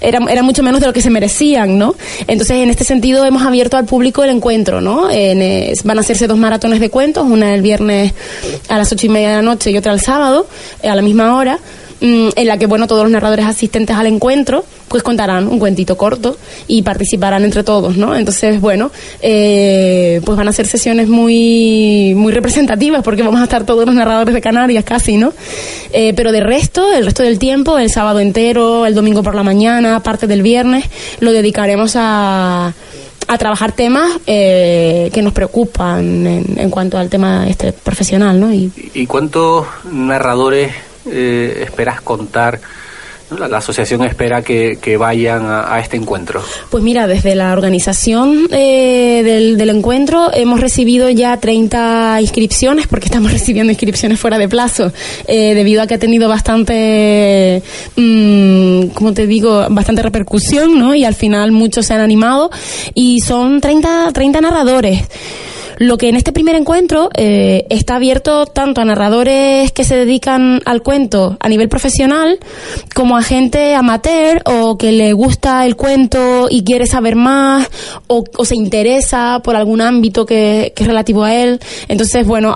era, 0.00 0.20
era, 0.30 0.44
mucho 0.44 0.62
menos 0.62 0.80
de 0.80 0.86
lo 0.86 0.92
que 0.92 1.02
se 1.02 1.10
merecían, 1.10 1.78
¿no? 1.78 1.96
Entonces, 2.28 2.58
en 2.58 2.70
este 2.70 2.84
sentido, 2.84 3.24
hemos 3.24 3.42
abierto 3.42 3.76
al 3.76 3.86
público 3.86 4.22
el 4.22 4.30
encuentro, 4.30 4.80
¿no? 4.80 5.10
En, 5.10 5.72
van 5.82 5.98
a 5.98 6.00
hacerse 6.02 6.28
dos 6.28 6.38
maratones 6.38 6.78
de 6.78 6.90
cuentos, 6.90 7.26
una 7.28 7.52
el 7.52 7.62
viernes 7.62 8.14
a 8.68 8.78
las 8.78 8.92
ocho 8.92 9.06
y 9.06 9.08
media 9.08 9.30
de 9.30 9.36
la 9.36 9.42
noche 9.42 9.72
y 9.72 9.76
otra 9.76 9.92
el 9.92 10.00
sábado, 10.00 10.46
a 10.84 10.94
la 10.94 11.02
misma 11.02 11.34
hora. 11.34 11.58
Mm, 12.00 12.28
en 12.36 12.46
la 12.46 12.58
que 12.58 12.66
bueno 12.66 12.86
todos 12.86 13.02
los 13.02 13.10
narradores 13.10 13.44
asistentes 13.44 13.96
al 13.96 14.06
encuentro 14.06 14.64
pues 14.86 15.02
contarán 15.02 15.48
un 15.48 15.58
cuentito 15.58 15.96
corto 15.96 16.36
y 16.66 16.82
participarán 16.82 17.44
entre 17.44 17.62
todos, 17.62 17.96
¿no? 17.96 18.16
Entonces, 18.16 18.60
bueno, 18.60 18.90
eh, 19.20 20.20
pues 20.24 20.38
van 20.38 20.48
a 20.48 20.52
ser 20.52 20.66
sesiones 20.66 21.08
muy, 21.08 22.14
muy 22.16 22.32
representativas 22.32 23.02
porque 23.02 23.22
vamos 23.22 23.40
a 23.40 23.44
estar 23.44 23.66
todos 23.66 23.84
los 23.84 23.94
narradores 23.94 24.32
de 24.32 24.40
Canarias 24.40 24.84
casi, 24.84 25.18
¿no? 25.18 25.32
Eh, 25.92 26.14
pero 26.14 26.32
de 26.32 26.40
resto, 26.40 26.90
el 26.94 27.04
resto 27.04 27.22
del 27.22 27.38
tiempo, 27.38 27.78
el 27.78 27.90
sábado 27.90 28.20
entero, 28.20 28.86
el 28.86 28.94
domingo 28.94 29.22
por 29.22 29.34
la 29.34 29.42
mañana, 29.42 30.02
parte 30.02 30.26
del 30.26 30.42
viernes, 30.42 30.84
lo 31.20 31.32
dedicaremos 31.32 31.94
a 31.96 32.72
a 33.30 33.36
trabajar 33.36 33.72
temas 33.72 34.10
eh, 34.26 35.10
que 35.12 35.20
nos 35.20 35.34
preocupan 35.34 36.26
en, 36.26 36.58
en, 36.58 36.70
cuanto 36.70 36.96
al 36.96 37.10
tema 37.10 37.46
este 37.46 37.74
profesional, 37.74 38.40
¿no? 38.40 38.54
¿Y, 38.54 38.72
¿Y 38.94 39.04
cuántos 39.04 39.66
narradores 39.84 40.72
eh, 41.10 41.62
esperas 41.64 42.00
contar? 42.00 42.60
La, 43.36 43.58
asociación 43.58 44.02
espera 44.04 44.40
que, 44.40 44.96
vayan 44.98 45.44
a, 45.46 45.78
este 45.80 45.98
encuentro. 45.98 46.42
Pues 46.70 46.82
mira, 46.82 47.06
desde 47.06 47.34
la 47.34 47.52
organización 47.52 48.48
eh, 48.50 49.22
del, 49.22 49.68
encuentro 49.68 50.30
hemos 50.32 50.60
recibido 50.60 51.10
ya 51.10 51.36
30 51.36 52.22
inscripciones, 52.22 52.86
porque 52.86 53.04
estamos 53.06 53.30
recibiendo 53.38 53.70
inscripciones 53.70 54.18
fuera 54.18 54.38
de 54.38 54.48
plazo, 54.48 54.92
eh, 55.26 55.54
debido 55.54 55.82
a 55.82 55.86
que 55.86 55.94
ha 55.94 55.98
tenido 55.98 56.26
bastante, 56.26 57.62
mm, 57.96 58.88
como 58.94 59.12
te 59.12 59.26
digo, 59.26 59.66
bastante 59.68 60.00
repercusión, 60.00 60.78
¿no? 60.78 60.94
Y 60.94 61.04
al 61.04 61.14
final 61.14 61.52
muchos 61.52 61.84
se 61.84 61.92
han 61.92 62.00
animado 62.00 62.50
y 62.94 63.20
son 63.20 63.60
30, 63.60 64.10
30 64.14 64.40
narradores. 64.40 65.02
Lo 65.78 65.96
que 65.96 66.08
en 66.08 66.16
este 66.16 66.32
primer 66.32 66.56
encuentro 66.56 67.08
eh, 67.14 67.64
está 67.70 67.96
abierto 67.96 68.46
tanto 68.46 68.80
a 68.80 68.84
narradores 68.84 69.70
que 69.70 69.84
se 69.84 69.96
dedican 69.96 70.60
al 70.64 70.82
cuento 70.82 71.36
a 71.38 71.48
nivel 71.48 71.68
profesional 71.68 72.38
como 72.94 73.16
a 73.16 73.22
gente 73.22 73.76
amateur 73.76 74.42
o 74.44 74.76
que 74.76 74.90
le 74.90 75.12
gusta 75.12 75.64
el 75.66 75.76
cuento 75.76 76.48
y 76.50 76.64
quiere 76.64 76.86
saber 76.86 77.14
más 77.14 77.70
o, 78.08 78.24
se 78.44 78.56
interesa 78.56 79.40
por 79.44 79.54
algún 79.54 79.80
ámbito 79.80 80.26
que, 80.26 80.72
es 80.76 80.86
relativo 80.86 81.22
a 81.22 81.34
él. 81.34 81.60
Entonces, 81.86 82.26
bueno, 82.26 82.54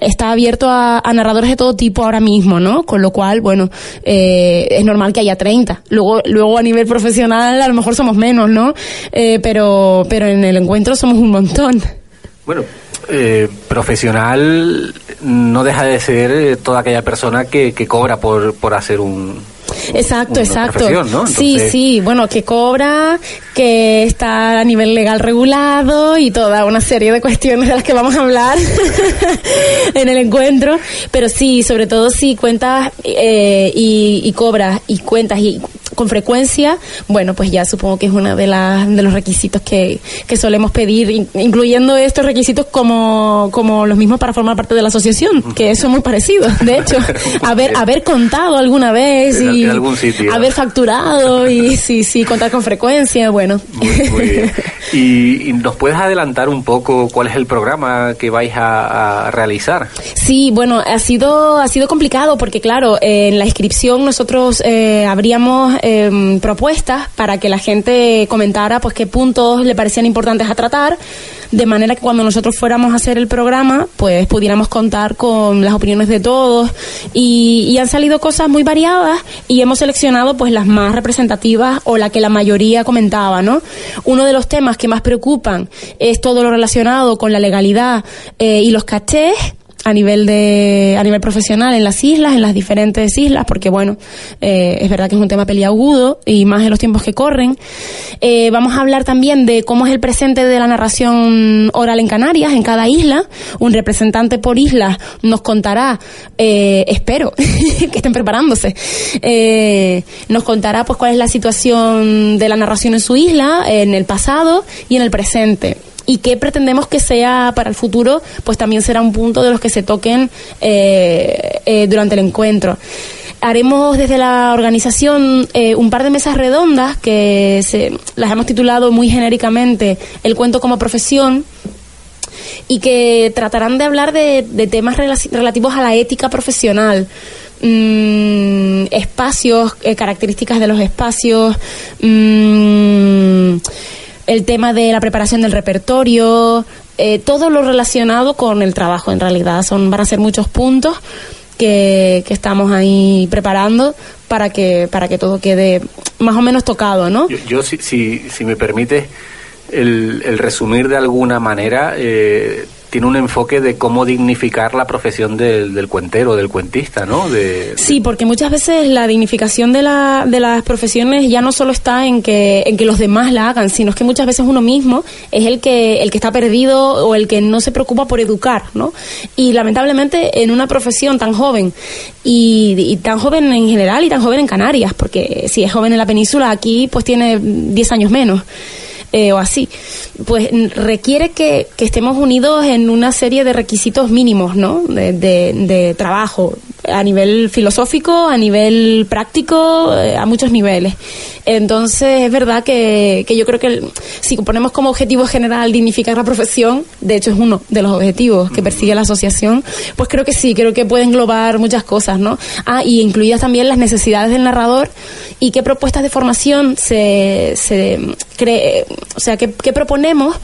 está 0.00 0.32
abierto 0.32 0.66
a, 0.68 1.02
narradores 1.14 1.50
de 1.50 1.56
todo 1.56 1.76
tipo 1.76 2.04
ahora 2.04 2.20
mismo, 2.20 2.60
¿no? 2.60 2.84
Con 2.84 3.02
lo 3.02 3.12
cual, 3.12 3.40
bueno, 3.40 3.68
eh, 4.02 4.66
es 4.70 4.84
normal 4.84 5.12
que 5.12 5.20
haya 5.20 5.36
30. 5.36 5.82
Luego, 5.90 6.22
luego 6.24 6.58
a 6.58 6.62
nivel 6.62 6.86
profesional 6.86 7.60
a 7.60 7.68
lo 7.68 7.74
mejor 7.74 7.94
somos 7.94 8.16
menos, 8.16 8.48
¿no? 8.48 8.74
Eh, 9.12 9.38
pero, 9.42 10.06
pero 10.08 10.26
en 10.26 10.44
el 10.44 10.56
encuentro 10.56 10.96
somos 10.96 11.18
un 11.18 11.30
montón. 11.30 11.99
Bueno, 12.46 12.64
eh, 13.08 13.48
profesional 13.68 14.94
no 15.22 15.64
deja 15.64 15.84
de 15.84 16.00
ser 16.00 16.30
eh, 16.30 16.56
toda 16.56 16.80
aquella 16.80 17.02
persona 17.02 17.44
que, 17.44 17.72
que 17.72 17.86
cobra 17.86 18.18
por, 18.18 18.54
por 18.54 18.74
hacer 18.74 19.00
un, 19.00 19.42
Exacto, 19.94 20.40
exacto. 20.40 21.26
Sí, 21.26 21.58
sí, 21.70 22.00
bueno, 22.00 22.28
que 22.28 22.42
cobra, 22.42 23.18
que 23.54 24.04
está 24.04 24.60
a 24.60 24.64
nivel 24.64 24.94
legal 24.94 25.20
regulado 25.20 26.18
y 26.18 26.30
toda 26.30 26.64
una 26.64 26.80
serie 26.80 27.12
de 27.12 27.20
cuestiones 27.20 27.68
de 27.68 27.74
las 27.74 27.84
que 27.84 27.92
vamos 27.92 28.16
a 28.16 28.22
hablar 28.22 28.58
en 29.94 30.08
el 30.08 30.18
encuentro. 30.18 30.78
Pero 31.10 31.28
sí, 31.28 31.62
sobre 31.62 31.86
todo 31.86 32.10
si 32.10 32.36
cuentas 32.36 32.92
eh, 33.04 33.72
y, 33.74 34.22
y 34.24 34.32
cobras 34.32 34.80
y 34.86 34.98
cuentas 34.98 35.38
y 35.38 35.60
con 36.00 36.08
frecuencia, 36.08 36.78
bueno, 37.08 37.34
pues 37.34 37.50
ya 37.50 37.66
supongo 37.66 37.98
que 37.98 38.06
es 38.06 38.12
uno 38.12 38.34
de, 38.34 38.46
las 38.46 38.88
de 38.88 39.02
los 39.02 39.12
requisitos 39.12 39.60
que, 39.60 40.00
que 40.26 40.34
solemos 40.38 40.70
pedir, 40.70 41.28
incluyendo 41.34 41.94
estos 41.94 42.24
requisitos 42.24 42.64
como, 42.70 43.50
como 43.52 43.84
los 43.84 43.98
mismos 43.98 44.18
para 44.18 44.32
formar 44.32 44.56
parte 44.56 44.74
de 44.74 44.80
la 44.80 44.88
asociación, 44.88 45.42
que 45.54 45.76
son 45.76 45.90
muy 45.90 46.00
parecidos, 46.00 46.58
de 46.60 46.78
hecho, 46.78 46.96
haber, 47.42 47.76
haber 47.76 48.02
contado 48.02 48.56
alguna 48.56 48.92
vez 48.92 49.42
y 49.42 49.66
algún 49.66 49.94
sitio. 49.94 50.32
haber 50.32 50.52
facturado 50.52 51.50
y 51.50 51.76
sí, 51.76 52.02
sí, 52.02 52.24
contar 52.24 52.50
con 52.50 52.62
frecuencia, 52.62 53.28
bueno. 53.28 53.60
Muy, 53.74 53.90
bien. 54.26 54.52
¿Y, 54.94 55.52
nos 55.52 55.76
puedes 55.76 55.98
adelantar 55.98 56.48
un 56.48 56.64
poco 56.64 57.10
cuál 57.10 57.26
es 57.26 57.36
el 57.36 57.44
programa 57.44 58.14
que 58.18 58.30
vais 58.30 58.52
a, 58.54 59.30
realizar? 59.32 59.88
Sí, 60.14 60.50
bueno, 60.50 60.80
ha 60.80 60.98
sido, 60.98 61.58
ha 61.58 61.68
sido 61.68 61.88
complicado 61.88 62.38
porque, 62.38 62.62
claro, 62.62 62.96
en 63.02 63.38
la 63.38 63.44
inscripción 63.44 64.06
nosotros 64.06 64.62
eh, 64.64 65.04
habríamos 65.04 65.74
em, 65.96 66.40
propuestas 66.40 67.08
para 67.16 67.38
que 67.38 67.48
la 67.48 67.58
gente 67.58 68.26
comentara 68.28 68.80
pues 68.80 68.94
qué 68.94 69.06
puntos 69.06 69.64
le 69.64 69.74
parecían 69.74 70.06
importantes 70.06 70.48
a 70.50 70.54
tratar, 70.54 70.98
de 71.50 71.66
manera 71.66 71.94
que 71.94 72.00
cuando 72.00 72.22
nosotros 72.22 72.56
fuéramos 72.56 72.92
a 72.92 72.96
hacer 72.96 73.18
el 73.18 73.26
programa, 73.26 73.86
pues 73.96 74.26
pudiéramos 74.26 74.68
contar 74.68 75.16
con 75.16 75.64
las 75.64 75.74
opiniones 75.74 76.08
de 76.08 76.20
todos 76.20 76.70
y, 77.12 77.66
y 77.68 77.78
han 77.78 77.88
salido 77.88 78.20
cosas 78.20 78.48
muy 78.48 78.62
variadas 78.62 79.18
y 79.48 79.60
hemos 79.60 79.80
seleccionado 79.80 80.36
pues 80.36 80.52
las 80.52 80.66
más 80.66 80.94
representativas 80.94 81.80
o 81.84 81.96
la 81.96 82.10
que 82.10 82.20
la 82.20 82.28
mayoría 82.28 82.84
comentaba, 82.84 83.42
¿no? 83.42 83.62
Uno 84.04 84.24
de 84.24 84.32
los 84.32 84.48
temas 84.48 84.76
que 84.76 84.88
más 84.88 85.00
preocupan 85.00 85.68
es 85.98 86.20
todo 86.20 86.42
lo 86.42 86.50
relacionado 86.50 87.18
con 87.18 87.32
la 87.32 87.40
legalidad 87.40 88.04
eh, 88.38 88.62
y 88.62 88.70
los 88.70 88.84
cachés 88.84 89.34
a 89.84 89.92
nivel 89.92 90.26
de 90.26 90.96
a 90.98 91.02
nivel 91.02 91.20
profesional 91.20 91.74
en 91.74 91.84
las 91.84 92.02
islas, 92.04 92.34
en 92.34 92.42
las 92.42 92.54
diferentes 92.54 93.16
islas, 93.16 93.44
porque 93.46 93.70
bueno, 93.70 93.96
eh, 94.40 94.78
es 94.80 94.90
verdad 94.90 95.08
que 95.08 95.14
es 95.14 95.20
un 95.20 95.28
tema 95.28 95.46
peliagudo 95.46 96.20
y 96.26 96.44
más 96.44 96.62
en 96.62 96.70
los 96.70 96.78
tiempos 96.78 97.02
que 97.02 97.14
corren. 97.14 97.56
Eh, 98.20 98.50
vamos 98.50 98.74
a 98.74 98.80
hablar 98.80 99.04
también 99.04 99.46
de 99.46 99.62
cómo 99.62 99.86
es 99.86 99.92
el 99.92 100.00
presente 100.00 100.44
de 100.44 100.58
la 100.58 100.66
narración 100.66 101.70
oral 101.72 101.98
en 102.00 102.08
Canarias, 102.08 102.52
en 102.52 102.62
cada 102.62 102.88
isla. 102.88 103.24
Un 103.58 103.72
representante 103.72 104.38
por 104.38 104.58
isla 104.58 104.98
nos 105.22 105.40
contará, 105.40 105.98
eh, 106.36 106.84
espero 106.88 107.32
que 107.36 107.90
estén 107.98 108.12
preparándose, 108.12 108.74
nos 110.28 110.44
contará 110.44 110.84
pues 110.84 110.98
cuál 110.98 111.12
es 111.12 111.18
la 111.18 111.28
situación 111.28 112.38
de 112.38 112.48
la 112.48 112.56
narración 112.56 112.94
en 112.94 113.00
su 113.00 113.16
isla, 113.16 113.64
en 113.66 113.94
el 113.94 114.04
pasado 114.04 114.64
y 114.88 114.96
en 114.96 115.02
el 115.02 115.10
presente 115.10 115.76
y 116.10 116.18
qué 116.18 116.36
pretendemos 116.36 116.88
que 116.88 116.98
sea 116.98 117.52
para 117.54 117.68
el 117.68 117.76
futuro, 117.76 118.20
pues 118.42 118.58
también 118.58 118.82
será 118.82 119.00
un 119.00 119.12
punto 119.12 119.44
de 119.44 119.50
los 119.52 119.60
que 119.60 119.68
se 119.68 119.84
toquen 119.84 120.28
eh, 120.60 121.60
eh, 121.64 121.86
durante 121.88 122.16
el 122.16 122.26
encuentro. 122.26 122.76
Haremos 123.40 123.96
desde 123.96 124.18
la 124.18 124.52
organización 124.52 125.46
eh, 125.54 125.76
un 125.76 125.88
par 125.88 126.02
de 126.02 126.10
mesas 126.10 126.36
redondas 126.36 126.96
que 126.96 127.62
se, 127.64 127.92
las 128.16 128.32
hemos 128.32 128.44
titulado 128.44 128.90
muy 128.90 129.08
genéricamente 129.08 129.98
El 130.24 130.34
cuento 130.34 130.60
como 130.60 130.80
profesión 130.80 131.44
y 132.66 132.80
que 132.80 133.32
tratarán 133.32 133.78
de 133.78 133.84
hablar 133.84 134.12
de, 134.12 134.42
temas 134.68 134.96
relativos 134.96 135.74
a 135.74 135.80
la 135.80 135.94
ética 135.94 136.28
profesional. 136.28 137.06
Mm, 137.62 138.86
espacios, 138.90 139.74
características 139.74 140.58
de 140.58 140.66
los 140.66 140.80
espacios, 140.80 141.56
mm, 142.00 143.58
el 144.30 144.44
tema 144.44 144.72
de 144.72 144.92
la 144.92 145.00
preparación 145.00 145.42
del 145.42 145.50
repertorio, 145.50 146.64
eh, 146.98 147.18
todo 147.18 147.50
lo 147.50 147.62
relacionado 147.62 148.34
con 148.34 148.62
el 148.62 148.74
trabajo 148.74 149.10
en 149.10 149.18
realidad. 149.18 149.64
Son, 149.64 149.90
van 149.90 150.02
a 150.02 150.04
ser 150.04 150.20
muchos 150.20 150.46
puntos 150.46 150.96
que, 151.58 152.24
estamos 152.28 152.70
ahí 152.70 153.26
preparando 153.28 153.92
para 154.28 154.50
que, 154.50 154.86
para 154.88 155.08
que 155.08 155.18
todo 155.18 155.40
quede 155.40 155.82
más 156.20 156.36
o 156.36 156.42
menos 156.42 156.62
tocado, 156.62 157.10
¿no? 157.10 157.26
Yo, 157.28 157.64
si, 157.64 157.78
si, 157.78 158.30
si 158.30 158.44
me 158.44 158.54
permite 158.54 159.08
el, 159.72 160.22
el 160.24 160.38
resumir 160.38 160.86
de 160.86 160.96
alguna 160.96 161.40
manera, 161.40 161.94
eh, 161.96 162.68
tiene 162.90 163.06
un 163.06 163.16
enfoque 163.16 163.60
de 163.60 163.78
cómo 163.78 164.04
dignificar 164.04 164.74
la 164.74 164.86
profesión 164.86 165.36
del, 165.36 165.74
del 165.74 165.88
cuentero, 165.88 166.36
del 166.36 166.48
cuentista, 166.48 167.06
¿no? 167.06 167.28
De, 167.28 167.74
sí, 167.76 168.00
porque 168.00 168.26
muchas 168.26 168.50
veces 168.50 168.88
la 168.88 169.06
dignificación 169.06 169.72
de, 169.72 169.82
la, 169.82 170.24
de 170.26 170.40
las 170.40 170.62
profesiones 170.62 171.30
ya 171.30 171.40
no 171.40 171.52
solo 171.52 171.72
está 171.72 172.06
en 172.06 172.22
que, 172.22 172.64
en 172.66 172.76
que 172.76 172.84
los 172.84 172.98
demás 172.98 173.32
la 173.32 173.48
hagan, 173.48 173.70
sino 173.70 173.94
que 173.94 174.04
muchas 174.04 174.26
veces 174.26 174.44
uno 174.46 174.60
mismo 174.60 175.04
es 175.30 175.46
el 175.46 175.60
que, 175.60 176.02
el 176.02 176.10
que 176.10 176.18
está 176.18 176.32
perdido 176.32 177.06
o 177.06 177.14
el 177.14 177.28
que 177.28 177.40
no 177.40 177.60
se 177.60 177.72
preocupa 177.72 178.06
por 178.06 178.20
educar, 178.20 178.64
¿no? 178.74 178.92
Y 179.36 179.52
lamentablemente 179.52 180.42
en 180.42 180.50
una 180.50 180.66
profesión 180.66 181.18
tan 181.18 181.32
joven 181.32 181.72
y, 182.24 182.74
y 182.76 182.96
tan 182.96 183.18
joven 183.18 183.52
en 183.52 183.68
general 183.68 184.04
y 184.04 184.08
tan 184.08 184.22
joven 184.22 184.40
en 184.40 184.46
Canarias, 184.46 184.92
porque 184.94 185.46
si 185.48 185.62
es 185.62 185.72
joven 185.72 185.92
en 185.92 185.98
la 185.98 186.06
península, 186.06 186.50
aquí 186.50 186.88
pues 186.90 187.04
tiene 187.04 187.38
10 187.40 187.92
años 187.92 188.10
menos. 188.10 188.42
Eh, 189.12 189.32
o 189.32 189.38
así, 189.38 189.68
pues 190.24 190.50
requiere 190.76 191.30
que, 191.30 191.66
que, 191.76 191.84
estemos 191.84 192.16
unidos 192.16 192.64
en 192.64 192.88
una 192.88 193.10
serie 193.10 193.42
de 193.42 193.52
requisitos 193.52 194.08
mínimos, 194.08 194.54
¿no? 194.54 194.82
De, 194.86 195.12
de, 195.12 195.94
trabajo, 195.98 196.54
a 196.88 197.02
nivel 197.02 197.50
filosófico, 197.50 198.28
a 198.28 198.36
nivel 198.36 199.06
práctico, 199.08 199.94
eh, 199.94 200.16
a 200.16 200.26
muchos 200.26 200.50
niveles. 200.50 200.94
Entonces, 201.46 202.22
es 202.22 202.30
verdad 202.30 202.62
que, 202.62 203.24
que 203.26 203.36
yo 203.36 203.46
creo 203.46 203.58
que 203.58 203.82
si 204.20 204.36
ponemos 204.36 204.72
como 204.72 204.90
objetivo 204.90 205.26
general 205.26 205.72
dignificar 205.72 206.16
la 206.16 206.24
profesión, 206.24 206.84
de 207.00 207.16
hecho 207.16 207.30
es 207.30 207.38
uno 207.38 207.62
de 207.68 207.82
los 207.82 207.92
objetivos 207.92 208.50
que 208.50 208.62
persigue 208.62 208.94
la 208.94 209.00
asociación, 209.02 209.64
pues 209.96 210.08
creo 210.08 210.24
que 210.24 210.32
sí, 210.32 210.54
creo 210.54 210.72
que 210.74 210.84
puede 210.84 211.04
englobar 211.04 211.58
muchas 211.58 211.82
cosas, 211.82 212.18
¿no? 212.18 212.38
Ah, 212.66 212.82
y 212.84 213.00
incluidas 213.00 213.40
también 213.40 213.68
las 213.68 213.78
necesidades 213.78 214.30
del 214.30 214.44
narrador 214.44 214.90
y 215.38 215.50
qué 215.50 215.62
propuestas 215.62 216.02
de 216.02 216.10
formación 216.10 216.76
se, 216.76 217.54
se 217.56 217.98
cree, 218.36 218.86
o 219.16 219.20
sea, 219.20 219.36
qué, 219.36 219.48
proponemos 219.48 220.36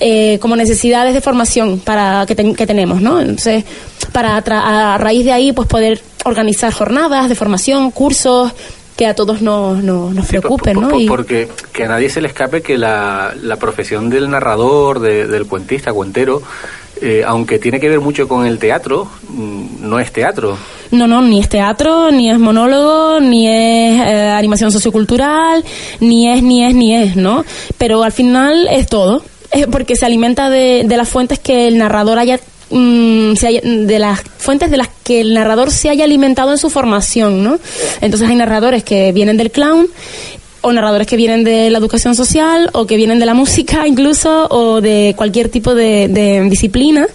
eh, 0.00 0.38
como 0.40 0.56
necesidades 0.56 1.14
de 1.14 1.20
formación 1.20 1.78
para 1.80 2.24
que, 2.26 2.34
que 2.34 2.66
tenemos, 2.66 3.00
¿no? 3.00 3.20
Entonces, 3.20 3.64
para 4.12 4.36
a 4.36 4.98
raíz 4.98 5.24
de 5.24 5.32
ahí, 5.32 5.52
pues 5.52 5.68
poder 5.68 6.00
organizar 6.24 6.72
jornadas 6.72 7.28
de 7.28 7.34
formación, 7.34 7.90
cursos, 7.90 8.52
que 8.96 9.06
a 9.06 9.14
todos 9.14 9.42
nos, 9.42 9.82
nos, 9.82 10.26
preocupen, 10.26 10.80
¿no? 10.80 10.90
Porque 11.08 11.48
que 11.72 11.84
a 11.84 11.88
nadie 11.88 12.08
se 12.08 12.20
le 12.20 12.28
escape 12.28 12.62
que 12.62 12.78
la, 12.78 13.34
la 13.42 13.56
profesión 13.56 14.08
del 14.08 14.30
narrador, 14.30 15.00
del 15.00 15.46
cuentista, 15.46 15.92
cuentero, 15.92 16.42
eh, 17.00 17.24
aunque 17.26 17.58
tiene 17.58 17.80
que 17.80 17.88
ver 17.88 18.00
mucho 18.00 18.28
con 18.28 18.46
el 18.46 18.58
teatro, 18.58 19.08
mm, 19.28 19.88
no 19.88 19.98
es 19.98 20.12
teatro. 20.12 20.56
No, 20.92 21.08
no, 21.08 21.20
ni 21.22 21.40
es 21.40 21.48
teatro, 21.48 22.10
ni 22.12 22.30
es 22.30 22.38
monólogo, 22.38 23.18
ni 23.18 23.48
es 23.48 24.00
eh, 24.00 24.30
animación 24.30 24.70
sociocultural, 24.70 25.64
ni 25.98 26.30
es, 26.30 26.42
ni 26.42 26.64
es, 26.64 26.74
ni 26.74 26.94
es, 26.94 27.16
¿no? 27.16 27.44
Pero 27.78 28.04
al 28.04 28.12
final 28.12 28.68
es 28.70 28.86
todo, 28.86 29.24
porque 29.70 29.96
se 29.96 30.06
alimenta 30.06 30.50
de, 30.50 30.84
de 30.86 30.96
las 30.96 31.08
fuentes 31.08 31.38
que 31.38 31.68
el 31.68 31.78
narrador 31.78 32.18
haya 32.18 32.38
Mm, 32.70 33.34
de 33.34 33.98
las 33.98 34.22
fuentes 34.38 34.70
de 34.70 34.78
las 34.78 34.88
que 35.04 35.20
el 35.20 35.34
narrador 35.34 35.70
se 35.70 35.90
haya 35.90 36.04
alimentado 36.04 36.50
en 36.50 36.58
su 36.58 36.70
formación, 36.70 37.44
¿no? 37.44 37.58
Entonces 38.00 38.28
hay 38.28 38.36
narradores 38.36 38.82
que 38.82 39.12
vienen 39.12 39.36
del 39.36 39.50
clown 39.50 39.86
o 40.62 40.72
narradores 40.72 41.06
que 41.06 41.16
vienen 41.16 41.44
de 41.44 41.70
la 41.70 41.78
educación 41.78 42.14
social 42.14 42.70
o 42.72 42.86
que 42.86 42.96
vienen 42.96 43.18
de 43.18 43.26
la 43.26 43.34
música 43.34 43.86
incluso 43.86 44.48
o 44.50 44.80
de 44.80 45.14
cualquier 45.16 45.50
tipo 45.50 45.74
de 45.74 46.46
disciplina 46.50 47.06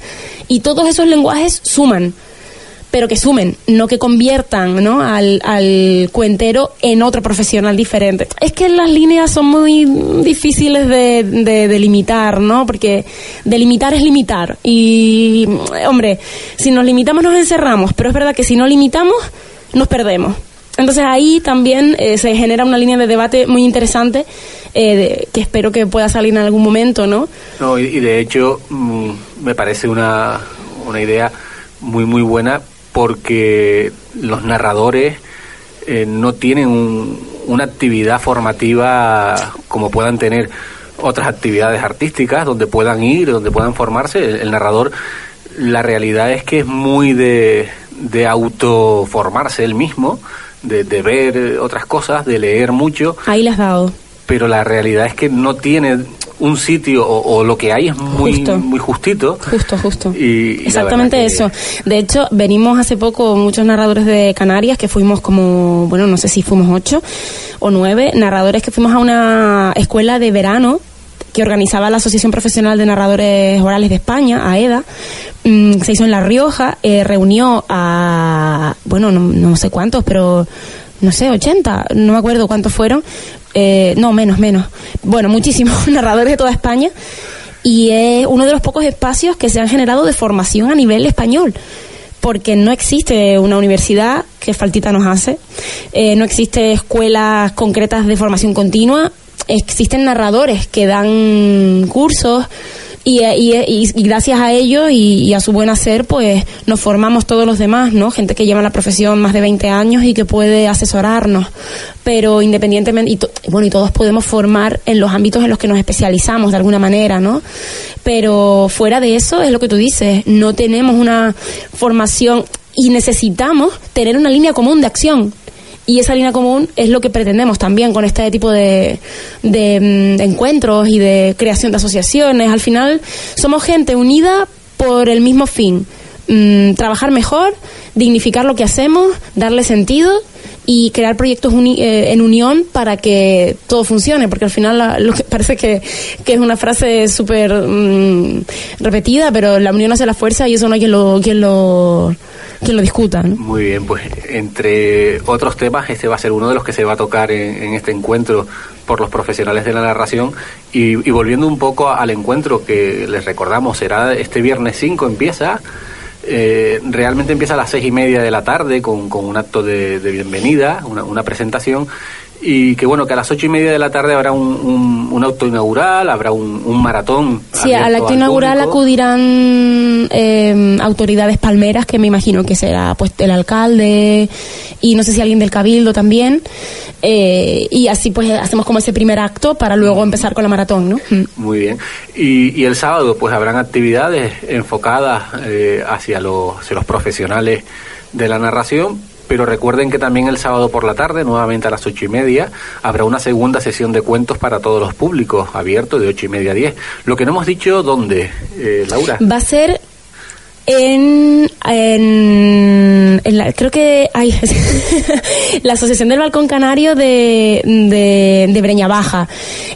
y 0.47 0.59
todos 0.59 0.87
esos 0.87 1.07
lenguajes 1.07 1.59
suman 1.63 2.13
pero 2.91 3.07
que 3.07 3.15
sumen, 3.15 3.55
no 3.67 3.87
que 3.87 3.99
conviertan 3.99 4.83
¿no? 4.83 5.01
Al, 5.01 5.41
al 5.43 6.09
cuentero 6.11 6.71
en 6.81 7.03
otro 7.03 7.21
profesional 7.21 7.77
diferente. 7.77 8.27
Es 8.39 8.51
que 8.51 8.69
las 8.69 8.89
líneas 8.89 9.31
son 9.31 9.45
muy 9.45 9.85
difíciles 10.23 10.87
de, 10.87 11.23
de 11.23 11.67
delimitar, 11.67 12.39
¿no? 12.39 12.65
Porque 12.65 13.05
delimitar 13.45 13.93
es 13.93 14.01
limitar. 14.01 14.57
Y, 14.63 15.47
hombre, 15.87 16.19
si 16.55 16.71
nos 16.71 16.85
limitamos 16.85 17.23
nos 17.23 17.35
encerramos, 17.35 17.93
pero 17.93 18.09
es 18.09 18.13
verdad 18.13 18.35
que 18.35 18.43
si 18.43 18.55
no 18.55 18.67
limitamos 18.67 19.17
nos 19.73 19.87
perdemos. 19.87 20.35
Entonces 20.77 21.03
ahí 21.05 21.41
también 21.41 21.95
eh, 21.99 22.17
se 22.17 22.35
genera 22.35 22.63
una 22.63 22.77
línea 22.77 22.97
de 22.97 23.05
debate 23.05 23.47
muy 23.47 23.65
interesante 23.65 24.25
eh, 24.73 25.27
que 25.33 25.41
espero 25.41 25.71
que 25.71 25.85
pueda 25.85 26.07
salir 26.07 26.33
en 26.33 26.39
algún 26.39 26.63
momento, 26.63 27.05
¿no? 27.05 27.27
No, 27.59 27.77
y, 27.77 27.85
y 27.85 27.99
de 27.99 28.19
hecho 28.19 28.61
mm, 28.69 29.11
me 29.43 29.55
parece 29.55 29.89
una, 29.89 30.39
una 30.85 31.01
idea 31.01 31.31
muy, 31.81 32.05
muy 32.05 32.21
buena 32.21 32.61
porque 32.91 33.91
los 34.19 34.43
narradores 34.43 35.17
eh, 35.87 36.05
no 36.07 36.33
tienen 36.33 37.17
una 37.47 37.63
actividad 37.63 38.21
formativa 38.21 39.53
como 39.67 39.89
puedan 39.89 40.17
tener 40.17 40.49
otras 41.01 41.27
actividades 41.27 41.81
artísticas 41.81 42.45
donde 42.45 42.67
puedan 42.67 43.03
ir, 43.03 43.31
donde 43.31 43.51
puedan 43.51 43.73
formarse. 43.73 44.41
El, 44.41 44.51
narrador, 44.51 44.91
la 45.57 45.81
realidad 45.81 46.31
es 46.31 46.43
que 46.43 46.59
es 46.59 46.65
muy 46.65 47.13
de, 47.13 47.69
de 47.91 48.27
autoformarse 48.27 49.63
él 49.63 49.75
mismo, 49.75 50.19
de, 50.63 50.83
de 50.83 51.01
ver 51.01 51.59
otras 51.59 51.85
cosas, 51.85 52.25
de 52.25 52.39
leer 52.39 52.71
mucho. 52.71 53.15
Ahí 53.25 53.43
le 53.43 53.51
has 53.51 53.57
dado. 53.57 53.91
Pero 54.25 54.47
la 54.47 54.63
realidad 54.63 55.05
es 55.05 55.15
que 55.15 55.29
no 55.29 55.55
tiene 55.55 56.05
un 56.39 56.57
sitio 56.57 57.07
o, 57.07 57.43
lo 57.43 57.57
que 57.57 57.71
hay 57.71 57.89
es 57.89 57.97
muy 57.97 58.41
muy 58.41 58.79
justito. 58.79 59.37
Justo, 59.49 59.77
justo. 59.77 60.13
Y, 60.15 60.65
Exactamente 60.65 61.25
eso. 61.25 61.51
De 61.85 61.97
hecho, 61.97 62.27
venimos 62.31 62.79
hace 62.79 62.97
poco 62.97 63.35
muchos 63.35 63.65
narradores 63.65 64.05
de 64.05 64.33
Canarias 64.35 64.77
que 64.77 64.87
fuimos 64.87 65.21
como, 65.21 65.87
bueno, 65.87 66.07
no 66.07 66.17
sé 66.17 66.27
si 66.27 66.41
fuimos 66.41 66.69
ocho 66.69 67.01
o 67.59 67.71
nueve 67.71 68.11
narradores 68.15 68.63
que 68.63 68.71
fuimos 68.71 68.93
a 68.93 68.99
una 68.99 69.73
escuela 69.75 70.19
de 70.19 70.31
verano 70.31 70.79
que 71.33 71.41
organizaba 71.43 71.89
la 71.89 71.97
Asociación 71.97 72.31
Profesional 72.31 72.77
de 72.77 72.85
Narradores 72.85 73.61
Orales 73.61 73.89
de 73.89 73.95
España, 73.95 74.51
AEDA, 74.51 74.83
mm, 75.43 75.81
se 75.81 75.91
hizo 75.91 76.03
en 76.03 76.11
La 76.11 76.21
Rioja, 76.21 76.77
eh, 76.81 77.03
reunió 77.03 77.65
a, 77.69 78.75
bueno, 78.85 79.11
no, 79.11 79.19
no 79.19 79.55
sé 79.55 79.69
cuántos, 79.69 80.03
pero 80.03 80.47
no 81.01 81.11
sé, 81.11 81.29
80, 81.29 81.87
no 81.95 82.13
me 82.13 82.17
acuerdo 82.17 82.47
cuántos 82.47 82.73
fueron, 82.73 83.03
eh, 83.53 83.93
no, 83.97 84.13
menos, 84.13 84.39
menos. 84.39 84.65
Bueno, 85.03 85.29
muchísimos 85.29 85.87
narradores 85.87 86.31
de 86.31 86.37
toda 86.37 86.51
España 86.51 86.89
y 87.63 87.89
es 87.91 88.25
uno 88.27 88.45
de 88.45 88.51
los 88.51 88.61
pocos 88.61 88.83
espacios 88.85 89.35
que 89.35 89.49
se 89.49 89.59
han 89.59 89.67
generado 89.67 90.05
de 90.05 90.13
formación 90.13 90.71
a 90.71 90.75
nivel 90.75 91.05
español 91.05 91.53
porque 92.19 92.55
no 92.55 92.71
existe 92.71 93.39
una 93.39 93.57
universidad 93.57 94.25
que 94.39 94.53
faltita 94.53 94.91
nos 94.91 95.07
hace, 95.07 95.37
eh, 95.93 96.15
no 96.15 96.25
existe 96.25 96.73
escuelas 96.73 97.53
concretas 97.53 98.05
de 98.05 98.17
formación 98.17 98.53
continua, 98.53 99.11
existen 99.47 100.03
narradores 100.03 100.67
que 100.67 100.85
dan 100.85 101.87
cursos 101.89 102.45
y, 103.17 103.91
y, 103.95 104.03
gracias 104.03 104.39
a 104.39 104.51
ello 104.51 104.89
y, 104.89 105.33
a 105.33 105.39
su 105.39 105.51
buen 105.51 105.69
hacer, 105.69 106.05
pues 106.05 106.43
nos 106.65 106.79
formamos 106.79 107.25
todos 107.25 107.45
los 107.45 107.57
demás, 107.57 107.93
¿no? 107.93 108.11
Gente 108.11 108.35
que 108.35 108.45
lleva 108.45 108.61
la 108.61 108.69
profesión 108.69 109.21
más 109.21 109.33
de 109.33 109.41
20 109.41 109.69
años 109.69 110.03
y 110.03 110.13
que 110.13 110.25
puede 110.25 110.67
asesorarnos. 110.67 111.47
Pero 112.03 112.41
independientemente, 112.41 113.11
y 113.11 113.19
bueno, 113.49 113.67
y 113.67 113.69
todos 113.69 113.91
podemos 113.91 114.25
formar 114.25 114.79
en 114.85 114.99
los 114.99 115.11
ámbitos 115.11 115.43
en 115.43 115.49
los 115.49 115.57
que 115.57 115.67
nos 115.67 115.77
especializamos 115.77 116.51
de 116.51 116.57
alguna 116.57 116.79
manera, 116.79 117.19
¿no? 117.19 117.41
Pero 118.03 118.67
fuera 118.69 118.99
de 118.99 119.15
eso, 119.15 119.41
es 119.41 119.51
lo 119.51 119.59
que 119.59 119.67
tú 119.67 119.75
dices, 119.75 120.25
no 120.25 120.53
tenemos 120.53 120.95
una 120.95 121.35
formación 121.73 122.45
y 122.75 122.89
necesitamos 122.89 123.73
tener 123.93 124.17
una 124.17 124.29
línea 124.29 124.53
común 124.53 124.81
de 124.81 124.87
acción 124.87 125.33
y 125.89 125.99
esa 125.99 126.13
línea 126.13 126.31
común 126.31 126.69
es 126.75 126.89
lo 126.89 127.01
que 127.01 127.09
pretendemos 127.09 127.57
también 127.57 127.93
con 127.93 128.05
este 128.05 128.29
tipo 128.29 128.51
de, 128.51 128.99
de, 129.41 129.79
mm, 130.19 130.21
encuentros 130.21 130.87
y 130.87 130.99
de 130.99 131.33
creación 131.35 131.71
de 131.71 131.77
asociaciones. 131.77 132.51
Al 132.51 132.59
final 132.59 133.01
somos 133.33 133.63
gente 133.63 133.95
unida 133.95 134.47
por 134.77 135.09
el 135.09 135.21
mismo 135.21 135.47
fin. 135.47 135.87
Mm, 136.27 136.73
trabajar 136.75 137.09
mejor, 137.09 137.55
dignificar 137.95 138.45
lo 138.45 138.53
que 138.53 138.63
hacemos, 138.63 139.07
darle 139.33 139.63
sentido 139.63 140.11
y 140.67 140.91
crear 140.91 141.17
proyectos 141.17 141.51
eh, 141.55 142.11
en 142.11 142.21
unión 142.21 142.65
para 142.71 142.97
que 142.97 143.57
todo 143.65 143.83
funcione, 143.83 144.27
porque 144.27 144.45
al 144.45 144.51
final 144.51 145.03
lo 145.03 145.13
que 145.13 145.23
parece 145.27 145.57
que, 145.57 145.81
que 146.23 146.33
es 146.33 146.39
una 146.39 146.55
frase 146.55 147.07
súper 147.07 147.51
mm, 147.51 148.43
repetida, 148.79 149.31
pero 149.31 149.57
la 149.57 149.71
unión 149.71 149.91
hace 149.91 150.05
la 150.05 150.13
fuerza 150.13 150.47
y 150.47 150.53
eso 150.53 150.67
no 150.67 150.75
hay 150.75 150.81
quien 150.81 150.91
lo, 150.91 151.19
quien 151.23 151.41
lo 151.41 152.15
quien 152.59 152.75
lo 152.75 152.81
discuta. 152.81 153.23
Muy 153.23 153.65
bien, 153.65 153.85
pues 153.85 154.03
entre 154.27 155.21
otros 155.21 155.55
temas, 155.57 155.89
este 155.89 156.07
va 156.07 156.15
a 156.15 156.19
ser 156.19 156.31
uno 156.31 156.49
de 156.49 156.55
los 156.55 156.63
que 156.63 156.73
se 156.73 156.83
va 156.83 156.93
a 156.93 156.97
tocar 156.97 157.31
en, 157.31 157.63
en 157.63 157.73
este 157.73 157.91
encuentro 157.91 158.47
por 158.85 158.99
los 158.99 159.09
profesionales 159.09 159.65
de 159.65 159.73
la 159.73 159.81
narración 159.81 160.31
y, 160.73 161.07
y, 161.07 161.11
volviendo 161.11 161.47
un 161.47 161.59
poco 161.59 161.89
al 161.89 162.09
encuentro 162.09 162.65
que 162.65 163.07
les 163.07 163.25
recordamos, 163.25 163.77
será 163.77 164.13
este 164.13 164.41
viernes 164.41 164.77
5 164.77 165.05
empieza. 165.05 165.61
Eh, 166.23 166.81
realmente 166.83 167.31
empieza 167.31 167.53
a 167.53 167.57
las 167.57 167.69
seis 167.69 167.85
y 167.85 167.91
media 167.91 168.21
de 168.21 168.29
la 168.29 168.43
tarde 168.43 168.81
con, 168.81 169.09
con 169.09 169.25
un 169.25 169.37
acto 169.37 169.63
de, 169.63 169.99
bienvenida, 169.99 170.83
una 170.85 171.23
presentación 171.23 171.87
y 172.41 172.75
que 172.75 172.85
bueno, 172.85 173.05
que 173.05 173.13
a 173.13 173.15
las 173.17 173.29
ocho 173.31 173.45
y 173.45 173.49
media 173.49 173.71
de 173.71 173.79
la 173.79 173.89
tarde 173.89 174.13
habrá 174.13 174.31
un, 174.31 174.47
un, 174.47 175.09
un 175.11 175.23
auto 175.23 175.45
inaugural, 175.45 176.09
habrá 176.09 176.31
un, 176.31 176.61
un 176.65 176.81
maratón. 176.81 177.41
Sí, 177.51 177.73
al 177.73 177.95
acto 177.95 178.13
inaugural 178.13 178.61
acudirán 178.61 180.07
eh, 180.09 180.77
autoridades 180.81 181.37
palmeras, 181.37 181.85
que 181.85 181.99
me 181.99 182.07
imagino 182.07 182.43
que 182.43 182.55
será 182.55 182.95
pues 182.95 183.11
el 183.17 183.31
alcalde 183.31 184.29
y 184.81 184.95
no 184.95 185.03
sé 185.03 185.11
si 185.11 185.21
alguien 185.21 185.39
del 185.39 185.51
cabildo 185.51 185.91
también. 185.91 186.41
Eh, 187.01 187.67
y 187.71 187.87
así 187.87 188.11
pues 188.11 188.29
hacemos 188.31 188.65
como 188.65 188.79
ese 188.79 188.91
primer 188.91 189.19
acto 189.19 189.55
para 189.55 189.77
luego 189.77 190.03
empezar 190.03 190.33
con 190.33 190.43
la 190.43 190.49
maratón, 190.49 190.89
¿no? 190.89 190.97
Mm. 191.09 191.23
Muy 191.37 191.59
bien. 191.59 191.77
Y, 192.15 192.59
y, 192.59 192.65
el 192.65 192.75
sábado 192.75 193.15
pues 193.17 193.33
habrán 193.33 193.55
actividades 193.55 194.33
enfocadas 194.47 195.23
eh, 195.45 195.83
hacia, 195.87 196.19
los, 196.19 196.57
hacia 196.59 196.75
los 196.75 196.85
profesionales 196.85 197.63
de 198.11 198.27
la 198.27 198.39
narración, 198.39 198.99
pero 199.29 199.45
recuerden 199.45 199.91
que 199.91 199.99
también 199.99 200.27
el 200.27 200.37
sábado 200.37 200.69
por 200.69 200.83
la 200.83 200.95
tarde, 200.95 201.23
nuevamente 201.23 201.67
a 201.67 201.71
las 201.71 201.85
ocho 201.85 202.03
y 202.03 202.07
media, 202.07 202.51
habrá 202.81 203.03
una 203.03 203.19
segunda 203.19 203.61
sesión 203.61 203.91
de 203.91 204.01
cuentos 204.01 204.39
para 204.39 204.59
todos 204.59 204.81
los 204.81 204.95
públicos, 204.95 205.49
abierto 205.53 205.99
de 205.99 206.07
ocho 206.07 206.25
y 206.25 206.29
media 206.29 206.51
a 206.51 206.55
diez. 206.55 206.75
Lo 207.05 207.15
que 207.15 207.25
no 207.25 207.31
hemos 207.31 207.45
dicho, 207.45 207.83
¿dónde, 207.83 208.31
eh, 208.57 208.85
Laura? 208.89 209.19
Va 209.21 209.35
a 209.35 209.41
ser 209.41 209.79
en, 210.65 211.47
en, 211.63 213.21
la, 213.37 213.53
creo 213.53 213.69
que 213.69 214.09
hay 214.15 214.33
la 215.63 215.73
Asociación 215.73 216.09
del 216.09 216.19
Balcón 216.19 216.47
Canario 216.47 216.95
de, 216.95 217.61
de, 217.63 218.49
de 218.51 218.61
Breña 218.61 218.87
Baja. 218.87 219.27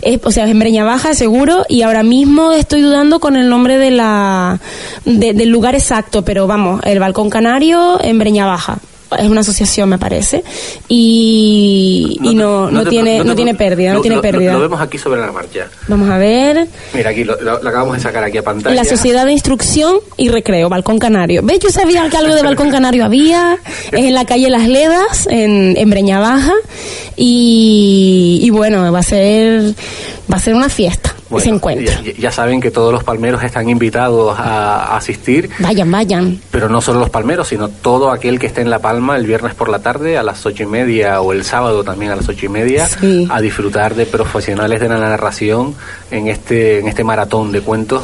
Es, 0.01 0.19
o 0.23 0.31
sea, 0.31 0.45
es 0.45 0.51
en 0.51 0.57
Breña 0.57 0.83
Baja, 0.83 1.13
seguro, 1.13 1.63
y 1.69 1.83
ahora 1.83 2.01
mismo 2.01 2.53
estoy 2.53 2.81
dudando 2.81 3.19
con 3.19 3.35
el 3.35 3.49
nombre 3.49 3.77
de 3.77 3.91
la, 3.91 4.59
de, 5.05 5.33
del 5.33 5.49
lugar 5.49 5.75
exacto, 5.75 6.23
pero 6.25 6.47
vamos, 6.47 6.81
el 6.85 6.97
Balcón 6.99 7.29
Canario 7.29 8.03
en 8.03 8.17
Breña 8.17 8.47
Baja 8.47 8.79
es 9.15 9.27
una 9.27 9.41
asociación 9.41 9.89
me 9.89 9.97
parece 9.97 10.43
y 10.87 12.17
no, 12.21 12.31
y 12.31 12.35
no, 12.35 12.71
no, 12.71 12.83
no, 12.83 12.89
tiene 12.89 13.23
no, 13.23 13.35
tiene 13.35 13.55
pérdida 13.55 13.93
no 13.93 14.01
tiene 14.01 14.19
pérdida. 14.19 14.53
lo, 14.53 14.59
vemos 14.59 14.81
aquí 14.81 14.97
sobre 14.97 15.21
la 15.21 15.31
marcha. 15.31 15.67
Vamos 15.87 16.09
a 16.09 16.17
ver. 16.17 16.67
Mira 16.93 17.09
aquí 17.09 17.23
lo, 17.23 17.39
lo, 17.41 17.53
acabamos 17.53 17.95
de 17.95 18.01
sacar 18.01 18.23
aquí 18.23 18.37
a 18.37 18.43
pantalla. 18.43 18.75
La 18.75 18.85
sociedad 18.85 19.25
de 19.25 19.31
instrucción 19.31 19.97
y 20.17 20.29
recreo 20.29 20.69
balcón 20.69 20.99
canario. 20.99 21.41
Ves 21.43 21.59
yo 21.59 21.69
sabía 21.69 22.09
que 22.09 22.17
algo 22.17 22.35
de 22.35 22.43
balcón 22.43 22.71
canario 22.71 23.05
había. 23.05 23.57
Es 23.91 24.05
en 24.05 24.13
la 24.13 24.25
calle 24.25 24.49
Las 24.49 24.67
Ledas 24.67 25.27
en, 25.29 25.75
en 25.77 25.89
Breña 25.89 26.19
Baja. 26.19 26.53
Y, 27.15 28.39
y 28.41 28.49
bueno 28.49 28.91
va 28.91 28.99
a 28.99 29.03
ser 29.03 29.73
va 30.31 30.37
a 30.37 30.39
ser 30.39 30.55
una 30.55 30.69
fiesta 30.69 31.15
bueno, 31.33 31.55
encuentro. 31.55 32.01
Ya, 32.03 32.13
ya, 32.13 32.31
saben 32.31 32.61
que 32.61 32.71
todos 32.71 32.91
los 32.91 33.03
palmeros 33.03 33.43
están 33.43 33.69
invitados 33.69 34.37
a, 34.39 34.93
a, 34.93 34.97
asistir. 34.97 35.49
Vayan, 35.59 35.91
vayan. 35.91 36.39
Pero 36.51 36.69
no 36.69 36.81
solo 36.81 36.99
los 36.99 37.09
palmeros, 37.09 37.47
sino 37.47 37.69
todo 37.69 38.11
aquel 38.11 38.39
que 38.39 38.47
esté 38.47 38.61
en 38.61 38.69
La 38.69 38.79
Palma 38.79 39.17
el 39.17 39.25
viernes 39.25 39.53
por 39.55 39.69
la 39.69 39.79
tarde 39.79 40.17
a 40.17 40.23
las 40.23 40.45
ocho 40.45 40.63
y 40.63 40.67
media 40.67 41.21
o 41.21 41.33
el 41.33 41.43
sábado 41.43 41.83
también 41.83 42.11
a 42.11 42.15
las 42.15 42.29
ocho 42.29 42.45
y 42.45 42.49
media 42.49 42.87
sí. 42.87 43.27
a 43.29 43.41
disfrutar 43.41 43.95
de 43.95 44.05
profesionales 44.05 44.79
de 44.79 44.89
la 44.89 44.97
narración 44.97 45.75
en 46.11 46.27
este, 46.27 46.79
en 46.79 46.87
este 46.87 47.03
maratón 47.03 47.51
de 47.51 47.61
cuentos 47.61 48.03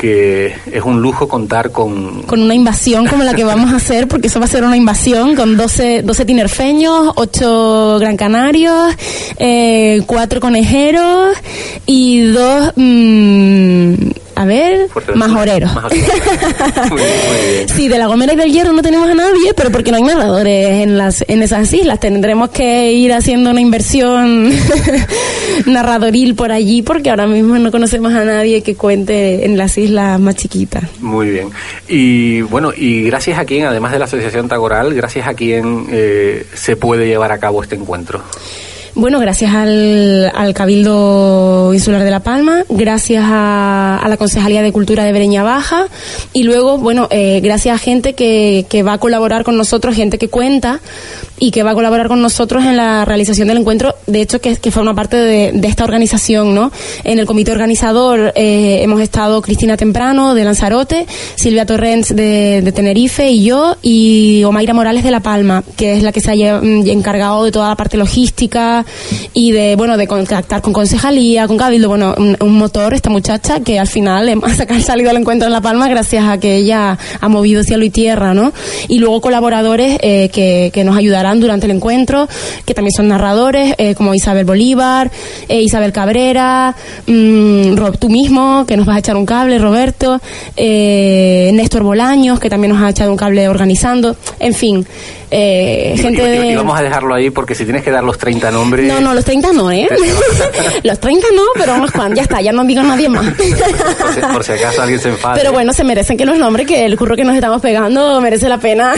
que 0.00 0.54
es 0.72 0.82
un 0.82 1.02
lujo 1.02 1.28
contar 1.28 1.72
con... 1.72 2.22
Con 2.22 2.40
una 2.40 2.54
invasión 2.54 3.06
como 3.06 3.22
la 3.22 3.34
que 3.34 3.44
vamos 3.44 3.70
a 3.70 3.76
hacer, 3.76 4.08
porque 4.08 4.28
eso 4.28 4.40
va 4.40 4.46
a 4.46 4.48
ser 4.48 4.64
una 4.64 4.78
invasión 4.78 5.36
con 5.36 5.58
12, 5.58 6.02
12 6.02 6.24
tinerfeños, 6.24 7.12
8 7.16 7.98
gran 8.00 8.16
canarios, 8.16 8.94
eh, 9.36 10.02
4 10.06 10.40
conejeros 10.40 11.36
y 11.84 12.22
dos... 12.22 12.72
Mmm, 12.76 13.94
a 14.40 14.46
ver, 14.46 14.88
majoreros. 15.16 15.70
sí, 17.74 17.88
de 17.88 17.98
la 17.98 18.06
Gomera 18.06 18.32
y 18.32 18.36
del 18.36 18.50
Hierro 18.50 18.72
no 18.72 18.80
tenemos 18.80 19.06
a 19.10 19.14
nadie, 19.14 19.52
pero 19.54 19.70
porque 19.70 19.90
no 19.90 19.98
hay 19.98 20.02
narradores 20.02 20.82
en 20.82 20.96
las 20.96 21.22
en 21.28 21.42
esas 21.42 21.70
islas. 21.74 22.00
Tendremos 22.00 22.48
que 22.48 22.90
ir 22.90 23.12
haciendo 23.12 23.50
una 23.50 23.60
inversión 23.60 24.50
narradoril 25.66 26.36
por 26.36 26.52
allí, 26.52 26.80
porque 26.80 27.10
ahora 27.10 27.26
mismo 27.26 27.58
no 27.58 27.70
conocemos 27.70 28.14
a 28.14 28.24
nadie 28.24 28.62
que 28.62 28.76
cuente 28.76 29.44
en 29.44 29.58
las 29.58 29.76
islas 29.76 30.18
más 30.18 30.36
chiquitas. 30.36 30.84
Muy 31.00 31.28
bien. 31.28 31.50
Y 31.86 32.40
bueno, 32.40 32.72
y 32.74 33.02
gracias 33.02 33.38
a 33.38 33.44
quien, 33.44 33.66
además 33.66 33.92
de 33.92 33.98
la 33.98 34.06
Asociación 34.06 34.48
Tagoral, 34.48 34.94
gracias 34.94 35.28
a 35.28 35.34
quien 35.34 35.86
eh, 35.90 36.46
se 36.54 36.76
puede 36.76 37.06
llevar 37.06 37.30
a 37.30 37.36
cabo 37.36 37.62
este 37.62 37.74
encuentro. 37.74 38.22
Bueno, 38.94 39.20
gracias 39.20 39.54
al, 39.54 40.32
al, 40.34 40.52
Cabildo 40.52 41.72
Insular 41.72 42.02
de 42.02 42.10
La 42.10 42.20
Palma, 42.20 42.64
gracias 42.68 43.24
a, 43.24 43.98
a, 43.98 44.08
la 44.08 44.16
Concejalía 44.16 44.62
de 44.62 44.72
Cultura 44.72 45.04
de 45.04 45.12
Breña 45.12 45.42
Baja 45.44 45.86
y 46.32 46.42
luego, 46.42 46.76
bueno, 46.78 47.06
eh, 47.10 47.40
gracias 47.42 47.76
a 47.76 47.78
gente 47.78 48.14
que, 48.14 48.66
que 48.68 48.82
va 48.82 48.94
a 48.94 48.98
colaborar 48.98 49.44
con 49.44 49.56
nosotros, 49.56 49.94
gente 49.94 50.18
que 50.18 50.28
cuenta 50.28 50.80
y 51.40 51.50
que 51.50 51.62
va 51.62 51.70
a 51.70 51.74
colaborar 51.74 52.06
con 52.06 52.20
nosotros 52.20 52.64
en 52.64 52.76
la 52.76 53.04
realización 53.06 53.48
del 53.48 53.56
encuentro, 53.56 53.94
de 54.06 54.20
hecho 54.20 54.40
que, 54.40 54.56
que 54.56 54.70
forma 54.70 54.94
parte 54.94 55.16
de, 55.16 55.68
esta 55.70 55.84
organización, 55.84 56.54
¿no? 56.54 56.70
En 57.02 57.18
el 57.18 57.26
comité 57.26 57.50
organizador 57.50 58.32
eh, 58.34 58.80
hemos 58.82 59.00
estado 59.00 59.40
Cristina 59.40 59.76
Temprano 59.76 60.34
de 60.34 60.44
Lanzarote, 60.44 61.06
Silvia 61.36 61.64
Torrens 61.64 62.14
de, 62.14 62.70
Tenerife 62.74 63.30
y 63.30 63.44
yo, 63.44 63.76
y 63.80 64.44
Omaira 64.44 64.74
Morales 64.74 65.02
de 65.02 65.10
La 65.10 65.20
Palma, 65.20 65.64
que 65.76 65.96
es 65.96 66.02
la 66.02 66.12
que 66.12 66.20
se 66.20 66.30
ha 66.30 66.34
encargado 66.34 67.44
de 67.44 67.52
toda 67.52 67.68
la 67.68 67.76
parte 67.76 67.96
logística 67.96 68.84
y 69.32 69.52
de, 69.52 69.76
bueno, 69.76 69.96
de 69.96 70.06
contactar 70.06 70.60
con 70.60 70.72
concejalía, 70.72 71.46
con 71.46 71.56
cabildo, 71.56 71.88
bueno, 71.88 72.14
un, 72.18 72.58
motor, 72.58 72.92
esta 72.92 73.08
muchacha 73.08 73.60
que 73.60 73.78
al 73.78 73.86
final 73.86 74.28
ha 74.42 74.80
salido 74.80 75.08
al 75.08 75.16
encuentro 75.16 75.46
en 75.46 75.52
La 75.52 75.62
Palma 75.62 75.88
gracias 75.88 76.24
a 76.28 76.38
que 76.38 76.56
ella 76.56 76.98
ha 77.20 77.28
movido 77.28 77.64
cielo 77.64 77.84
y 77.84 77.90
tierra, 77.90 78.34
¿no? 78.34 78.52
Y 78.88 78.98
luego 78.98 79.22
colaboradores 79.22 79.98
eh, 80.02 80.28
que, 80.30 80.70
que 80.74 80.84
nos 80.84 80.96
ayudarán 80.96 81.29
durante 81.38 81.66
el 81.66 81.72
encuentro, 81.72 82.26
que 82.64 82.74
también 82.74 82.92
son 82.96 83.08
narradores, 83.08 83.74
eh, 83.78 83.94
como 83.94 84.14
Isabel 84.14 84.44
Bolívar, 84.44 85.10
eh, 85.48 85.60
Isabel 85.60 85.92
Cabrera, 85.92 86.74
mmm, 87.06 87.76
Rob, 87.76 87.98
tú 87.98 88.08
mismo, 88.08 88.64
que 88.66 88.76
nos 88.76 88.86
vas 88.86 88.96
a 88.96 88.98
echar 89.00 89.16
un 89.16 89.26
cable, 89.26 89.58
Roberto, 89.58 90.20
eh, 90.56 91.50
Néstor 91.52 91.82
Bolaños, 91.82 92.40
que 92.40 92.48
también 92.48 92.72
nos 92.72 92.82
ha 92.82 92.90
echado 92.90 93.10
un 93.10 93.16
cable 93.16 93.48
organizando, 93.48 94.16
en 94.38 94.54
fin. 94.54 94.86
Eh, 95.30 95.94
gente 95.96 96.22
y, 96.22 96.26
y, 96.26 96.38
de... 96.38 96.46
y 96.48 96.56
vamos 96.56 96.78
a 96.78 96.82
dejarlo 96.82 97.14
ahí 97.14 97.30
porque 97.30 97.54
si 97.54 97.64
tienes 97.64 97.82
que 97.84 97.90
dar 97.90 98.02
los 98.02 98.18
30 98.18 98.50
nombres... 98.50 98.86
No, 98.86 99.00
no, 99.00 99.14
los 99.14 99.24
30 99.24 99.52
no, 99.52 99.70
¿eh? 99.70 99.88
los 100.82 100.98
30 100.98 101.26
no, 101.34 101.42
pero 101.54 101.72
vamos 101.72 101.90
Juan, 101.92 102.14
ya 102.14 102.22
está, 102.22 102.40
ya 102.40 102.52
no 102.52 102.64
digo 102.64 102.82
nadie 102.82 103.08
más. 103.08 103.26
por, 103.26 104.14
si, 104.14 104.20
por, 104.20 104.44
si, 104.44 104.52
acaso 104.52 104.82
alguien 104.82 105.00
se 105.00 105.10
enfada. 105.10 105.34
Pero 105.34 105.52
bueno, 105.52 105.72
se 105.72 105.84
merecen 105.84 106.16
que 106.16 106.24
los 106.24 106.38
nombres, 106.38 106.66
que 106.66 106.84
el 106.84 106.96
curro 106.96 107.16
que 107.16 107.24
nos 107.24 107.34
estamos 107.34 107.60
pegando 107.60 108.20
merece 108.20 108.48
la 108.48 108.58
pena. 108.58 108.94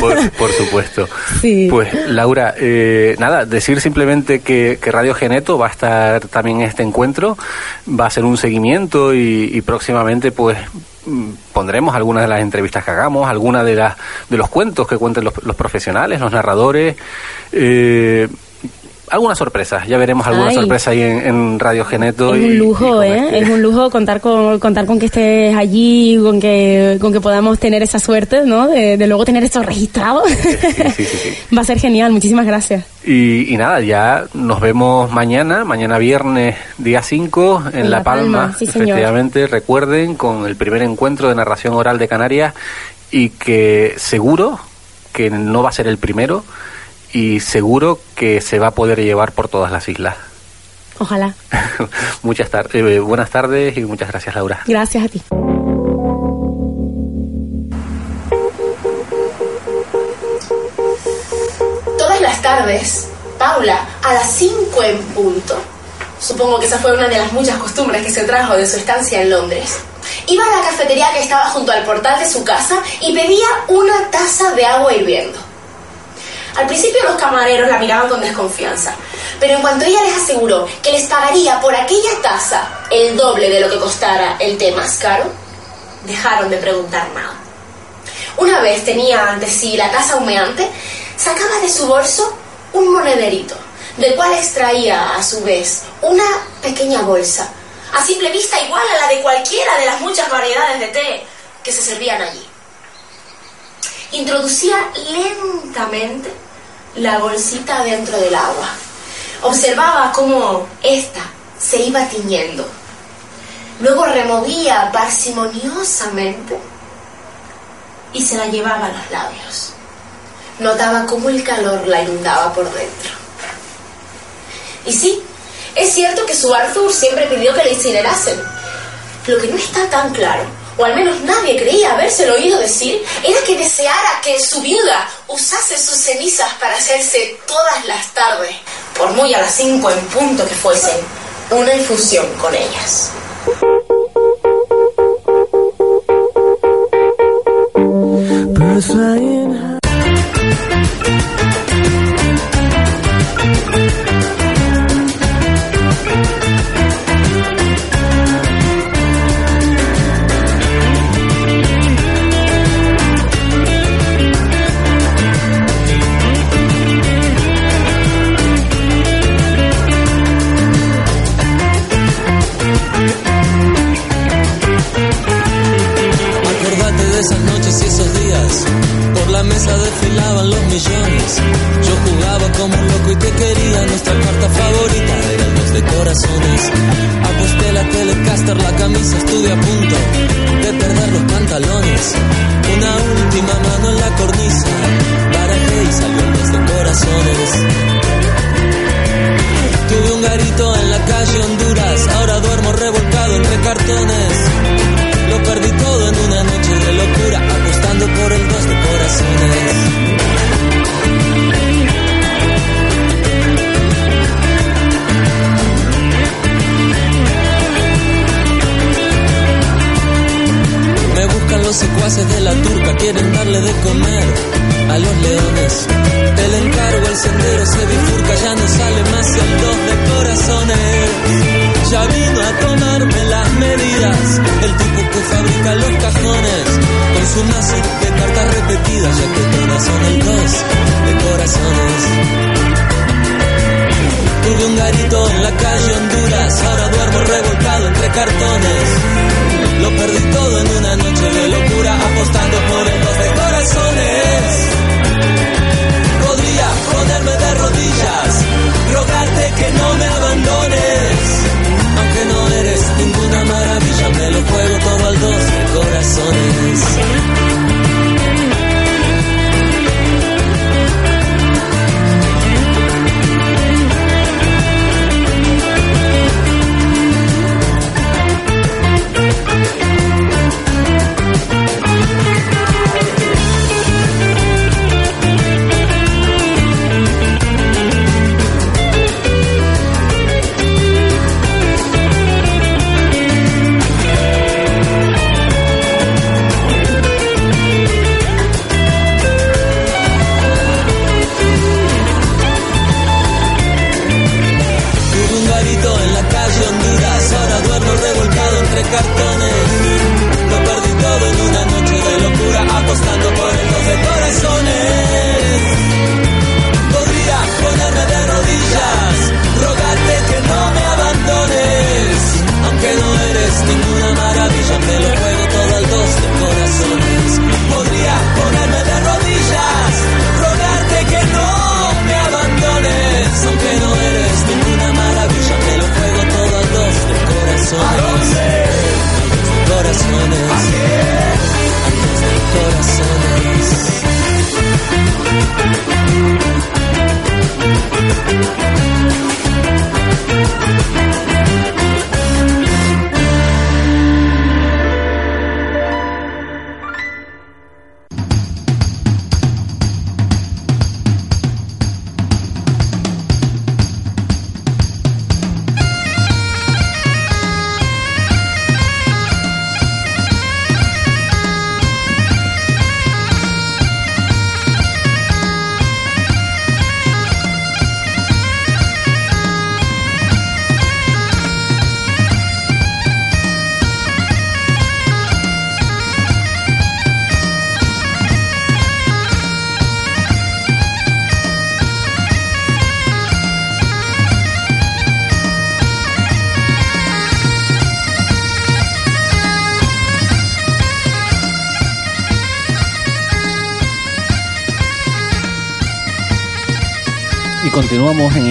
por, 0.00 0.30
por 0.38 0.50
supuesto. 0.52 1.08
Sí. 1.40 1.68
Pues 1.70 1.88
Laura, 2.08 2.54
eh, 2.58 3.14
nada, 3.18 3.44
decir 3.44 3.80
simplemente 3.80 4.40
que, 4.40 4.78
que, 4.80 4.90
Radio 4.90 5.14
Geneto 5.14 5.58
va 5.58 5.66
a 5.66 5.70
estar 5.70 6.26
también 6.28 6.60
en 6.60 6.68
este 6.68 6.82
encuentro, 6.82 7.38
va 7.88 8.06
a 8.06 8.10
ser 8.10 8.24
un 8.24 8.36
seguimiento 8.36 9.14
y, 9.14 9.50
y 9.52 9.60
próximamente 9.60 10.32
pues 10.32 10.58
pondremos 11.52 11.94
algunas 11.94 12.22
de 12.22 12.28
las 12.28 12.40
entrevistas 12.40 12.84
que 12.84 12.90
hagamos, 12.90 13.28
algunas 13.28 13.64
de 13.64 13.74
las 13.74 13.96
de 14.28 14.36
los 14.36 14.48
cuentos 14.48 14.86
que 14.86 14.96
cuenten 14.96 15.24
los, 15.24 15.42
los 15.44 15.56
profesionales, 15.56 16.20
los 16.20 16.32
narradores. 16.32 16.96
Eh, 17.52 18.28
algunas 19.10 19.38
sorpresas, 19.38 19.86
ya 19.86 19.98
veremos 19.98 20.26
alguna 20.26 20.52
sorpresa 20.52 20.90
ahí 20.90 21.02
en, 21.02 21.26
en, 21.26 21.58
Radio 21.58 21.84
Geneto. 21.84 22.34
Es 22.34 22.42
y, 22.42 22.44
un 22.46 22.58
lujo, 22.58 23.02
¿eh? 23.02 23.24
Este. 23.26 23.38
Es 23.38 23.48
un 23.48 23.62
lujo 23.62 23.90
contar 23.90 24.20
con, 24.20 24.58
contar 24.58 24.86
con 24.86 24.98
que 24.98 25.06
estés 25.06 25.56
allí, 25.56 26.18
con 26.22 26.40
que, 26.40 26.98
con 27.00 27.12
que 27.12 27.20
podamos 27.20 27.58
tener 27.58 27.82
esa 27.82 27.98
suerte, 27.98 28.42
¿no? 28.44 28.68
De, 28.68 28.96
de 28.96 29.06
luego 29.06 29.24
tener 29.24 29.42
esto 29.44 29.62
registrado. 29.62 30.22
Sí, 30.26 30.34
sí, 30.96 31.04
sí, 31.04 31.38
Va 31.56 31.62
a 31.62 31.64
ser 31.64 31.78
genial, 31.78 32.12
muchísimas 32.12 32.46
gracias. 32.46 32.84
Y, 33.04 33.52
y, 33.52 33.56
nada, 33.56 33.80
ya 33.80 34.24
nos 34.34 34.60
vemos 34.60 35.10
mañana, 35.10 35.64
mañana 35.64 35.98
viernes, 35.98 36.56
día 36.76 37.02
5, 37.02 37.64
en, 37.72 37.78
en, 37.80 37.90
La, 37.90 38.02
Palma. 38.02 38.38
Palma 38.38 38.58
sí, 38.58 38.64
efectivamente, 38.64 39.46
recuerden, 39.46 40.14
con 40.14 40.46
el 40.46 40.56
primer 40.56 40.82
encuentro 40.82 41.28
de 41.28 41.34
narración 41.34 41.74
oral 41.74 41.98
de 41.98 42.08
Canarias 42.08 42.54
y 43.10 43.30
que 43.30 43.94
seguro 43.96 44.58
que 45.12 45.30
no 45.30 45.62
va 45.62 45.70
a 45.70 45.72
ser 45.72 45.86
el 45.86 45.98
primero 45.98 46.44
y 47.12 47.40
seguro 47.40 47.98
que 48.14 48.40
se 48.40 48.58
va 48.58 48.68
a 48.68 48.70
poder 48.72 49.00
llevar 49.00 49.32
por 49.32 49.48
todas 49.48 49.72
las 49.72 49.88
islas. 49.88 50.16
Ojalá. 50.98 51.34
muchas 52.22 52.50
tar 52.50 52.68
eh, 52.74 52.98
buenas 52.98 53.30
tardes 53.30 53.76
y 53.76 53.84
muchas 53.84 54.08
gracias, 54.10 54.34
Laura. 54.34 54.60
Gracias 54.66 55.04
a 55.04 55.08
ti. 55.08 55.22
Todas 61.98 62.20
las 62.20 62.42
tardes, 62.42 63.08
Paula, 63.38 63.88
a 64.02 64.14
las 64.14 64.30
5 64.32 64.82
en 64.82 64.98
punto. 65.14 65.56
Supongo 66.20 66.58
que 66.58 66.66
esa 66.66 66.78
fue 66.78 66.92
una 66.92 67.06
de 67.06 67.18
las 67.18 67.32
muchas 67.32 67.56
costumbres 67.58 68.04
que 68.04 68.10
se 68.10 68.24
trajo 68.24 68.56
de 68.56 68.66
su 68.66 68.76
estancia 68.76 69.22
en 69.22 69.30
Londres. 69.30 69.78
Iba 70.26 70.44
a 70.44 70.56
la 70.56 70.62
cafetería 70.62 71.12
que 71.12 71.20
estaba 71.20 71.46
junto 71.50 71.70
al 71.70 71.84
portal 71.84 72.18
de 72.18 72.28
su 72.28 72.42
casa 72.44 72.82
y 73.00 73.14
pedía 73.14 73.46
una 73.68 74.10
taza 74.10 74.52
de 74.54 74.64
agua 74.64 74.92
hirviendo. 74.94 75.47
Al 76.58 76.66
principio 76.66 77.04
los 77.04 77.14
camareros 77.14 77.68
la 77.68 77.78
miraban 77.78 78.08
con 78.08 78.20
desconfianza, 78.20 78.92
pero 79.38 79.54
en 79.54 79.60
cuanto 79.60 79.84
ella 79.84 80.02
les 80.02 80.16
aseguró 80.16 80.66
que 80.82 80.90
les 80.90 81.06
pagaría 81.06 81.60
por 81.60 81.72
aquella 81.72 82.20
taza 82.20 82.68
el 82.90 83.16
doble 83.16 83.48
de 83.48 83.60
lo 83.60 83.70
que 83.70 83.78
costara 83.78 84.36
el 84.40 84.58
té 84.58 84.72
más 84.72 84.98
caro, 84.98 85.30
dejaron 86.02 86.50
de 86.50 86.56
preguntar 86.56 87.08
nada. 87.10 87.36
Una 88.38 88.60
vez 88.60 88.84
tenía 88.84 89.30
ante 89.30 89.48
sí 89.48 89.76
la 89.76 89.88
taza 89.92 90.16
humeante, 90.16 90.68
sacaba 91.16 91.60
de 91.60 91.68
su 91.68 91.86
bolso 91.86 92.36
un 92.72 92.92
monederito, 92.92 93.54
del 93.96 94.16
cual 94.16 94.32
extraía 94.32 95.14
a 95.14 95.22
su 95.22 95.44
vez 95.44 95.82
una 96.02 96.26
pequeña 96.60 97.02
bolsa, 97.02 97.48
a 97.92 98.04
simple 98.04 98.32
vista 98.32 98.60
igual 98.60 98.82
a 98.96 99.06
la 99.06 99.14
de 99.14 99.22
cualquiera 99.22 99.78
de 99.78 99.86
las 99.86 100.00
muchas 100.00 100.28
variedades 100.28 100.80
de 100.80 100.88
té 100.88 101.24
que 101.62 101.70
se 101.70 101.82
servían 101.82 102.20
allí. 102.20 102.44
Introducía 104.10 104.90
lentamente 105.12 106.47
la 106.96 107.18
bolsita 107.18 107.84
dentro 107.84 108.18
del 108.18 108.34
agua. 108.34 108.68
Observaba 109.42 110.12
cómo 110.12 110.66
ésta 110.82 111.20
se 111.58 111.82
iba 111.82 112.08
tiñendo. 112.08 112.66
Luego 113.80 114.06
removía 114.06 114.90
parsimoniosamente 114.92 116.58
y 118.12 118.24
se 118.24 118.36
la 118.36 118.46
llevaba 118.46 118.86
a 118.86 118.88
los 118.88 119.10
labios. 119.10 119.72
Notaba 120.58 121.06
cómo 121.06 121.28
el 121.28 121.44
calor 121.44 121.86
la 121.86 122.02
inundaba 122.02 122.52
por 122.52 122.64
dentro. 122.64 123.10
Y 124.86 124.92
sí, 124.92 125.22
es 125.74 125.92
cierto 125.92 126.26
que 126.26 126.34
su 126.34 126.52
Arthur 126.52 126.92
siempre 126.92 127.26
pidió 127.26 127.54
que 127.54 127.64
la 127.64 127.70
incinerasen. 127.70 128.40
Lo 129.26 129.38
que 129.38 129.48
no 129.48 129.56
está 129.56 129.88
tan 129.90 130.12
claro, 130.12 130.44
o 130.78 130.84
al 130.84 130.94
menos 130.94 131.20
nadie 131.22 131.56
creía 131.56 131.92
habérselo 131.92 132.34
oído 132.34 132.58
decir, 132.58 133.04
era 133.24 133.40
que 133.44 133.58
deseara 133.58 134.20
que 134.22 134.40
su 134.40 134.62
viuda 134.62 135.08
usase 135.26 135.76
sus 135.76 135.96
cenizas 135.96 136.54
para 136.54 136.76
hacerse 136.76 137.38
todas 137.46 137.84
las 137.86 138.14
tardes, 138.14 138.54
por 138.96 139.10
muy 139.12 139.34
a 139.34 139.42
las 139.42 139.54
cinco 139.54 139.90
en 139.90 140.00
punto 140.06 140.46
que 140.46 140.54
fuesen, 140.54 140.96
una 141.50 141.74
infusión 141.74 142.26
con 142.34 142.54
ellas. 142.54 143.10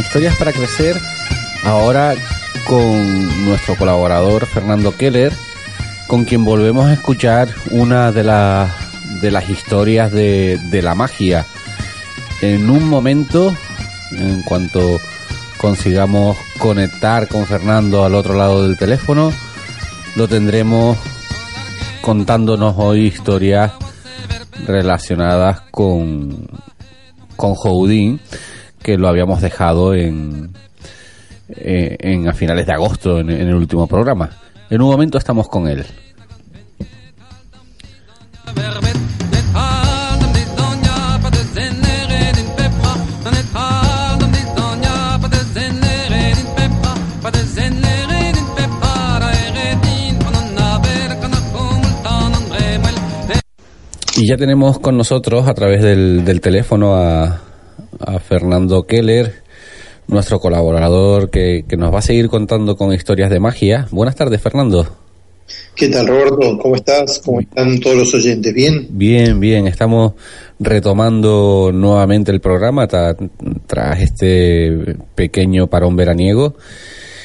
Historias 0.08 0.38
para 0.38 0.54
Crecer, 0.54 0.98
ahora 1.66 2.16
con 2.66 3.46
nuestro 3.46 3.76
colaborador 3.76 4.46
Fernando 4.46 4.96
Keller, 4.96 5.34
con 6.08 6.24
quien 6.24 6.46
volvemos 6.46 6.86
a 6.86 6.94
escuchar 6.94 7.50
una 7.72 8.14
de, 8.14 8.24
las 8.24 8.72
de 9.22 9.32
las 9.32 9.50
historias 9.50 10.10
de, 10.14 10.60
de 10.72 10.82
la 10.82 10.96
magia. 10.96 11.46
En 12.42 12.70
un 12.70 12.88
momento, 12.88 13.54
en 14.12 14.44
cuanto 14.44 14.98
consigamos 15.58 16.38
conectar 16.58 17.28
con 17.28 17.46
Fernando 17.46 18.06
al 18.06 18.16
otro 18.16 18.34
lado 18.34 18.64
del 18.64 18.78
teléfono, 18.78 19.34
lo 20.16 20.30
tendremos 20.30 20.98
contándonos 22.02 22.76
hoy 22.78 23.08
historias 23.08 23.74
relacionadas 24.66 25.62
con, 25.70 26.48
con 27.36 27.56
Houdin, 27.56 28.22
que 28.88 28.98
lo 28.98 29.10
habíamos 29.10 29.42
dejado 29.42 29.94
en, 29.94 30.54
eh, 31.50 31.98
en 32.00 32.30
a 32.30 32.34
finales 32.34 32.66
de 32.66 32.72
agosto 32.72 33.20
en, 33.20 33.30
en 33.30 33.50
el 33.50 33.56
último 33.56 33.86
programa. 33.86 34.30
En 34.70 34.82
un 34.82 34.90
momento 34.90 35.18
estamos 35.18 35.50
con 35.50 35.68
él. 35.68 35.86
Y 54.16 54.28
ya 54.30 54.38
tenemos 54.38 54.80
con 54.80 54.98
nosotros 54.98 55.46
a 55.48 55.54
través 55.54 55.84
del 55.84 56.42
teléfono 56.42 56.96
a, 56.96 57.47
a, 58.00 58.20
Fernando 58.20 58.86
Keller, 58.86 59.44
nuestro 60.08 60.40
colaborador 60.40 61.30
que, 61.30 61.66
que, 61.68 61.78
nos 61.78 61.94
va 61.94 62.00
a 62.00 62.02
seguir 62.02 62.30
contando 62.30 62.76
con 62.76 62.94
historias 62.94 63.30
de 63.30 63.40
magia. 63.40 63.88
Buenas 63.92 64.16
tardes, 64.16 64.42
Fernando. 64.42 64.88
¿Qué 65.76 65.88
tal, 65.90 66.08
Roberto? 66.08 66.58
¿Cómo 66.58 66.76
estás? 66.76 67.20
¿Cómo 67.24 67.40
están 67.40 67.80
todos 67.80 67.96
los 67.96 68.14
oyentes? 68.14 68.54
¿Bien? 68.54 68.88
Bien, 68.90 69.40
bien. 69.40 69.68
Estamos 69.68 70.14
retomando 70.60 71.72
nuevamente 71.74 72.32
el 72.32 72.42
programa 72.42 72.88
tra 72.88 73.16
tras 73.68 74.02
este 74.02 74.96
pequeño 75.16 75.68
parón 75.68 75.96
veraniego. 75.96 76.56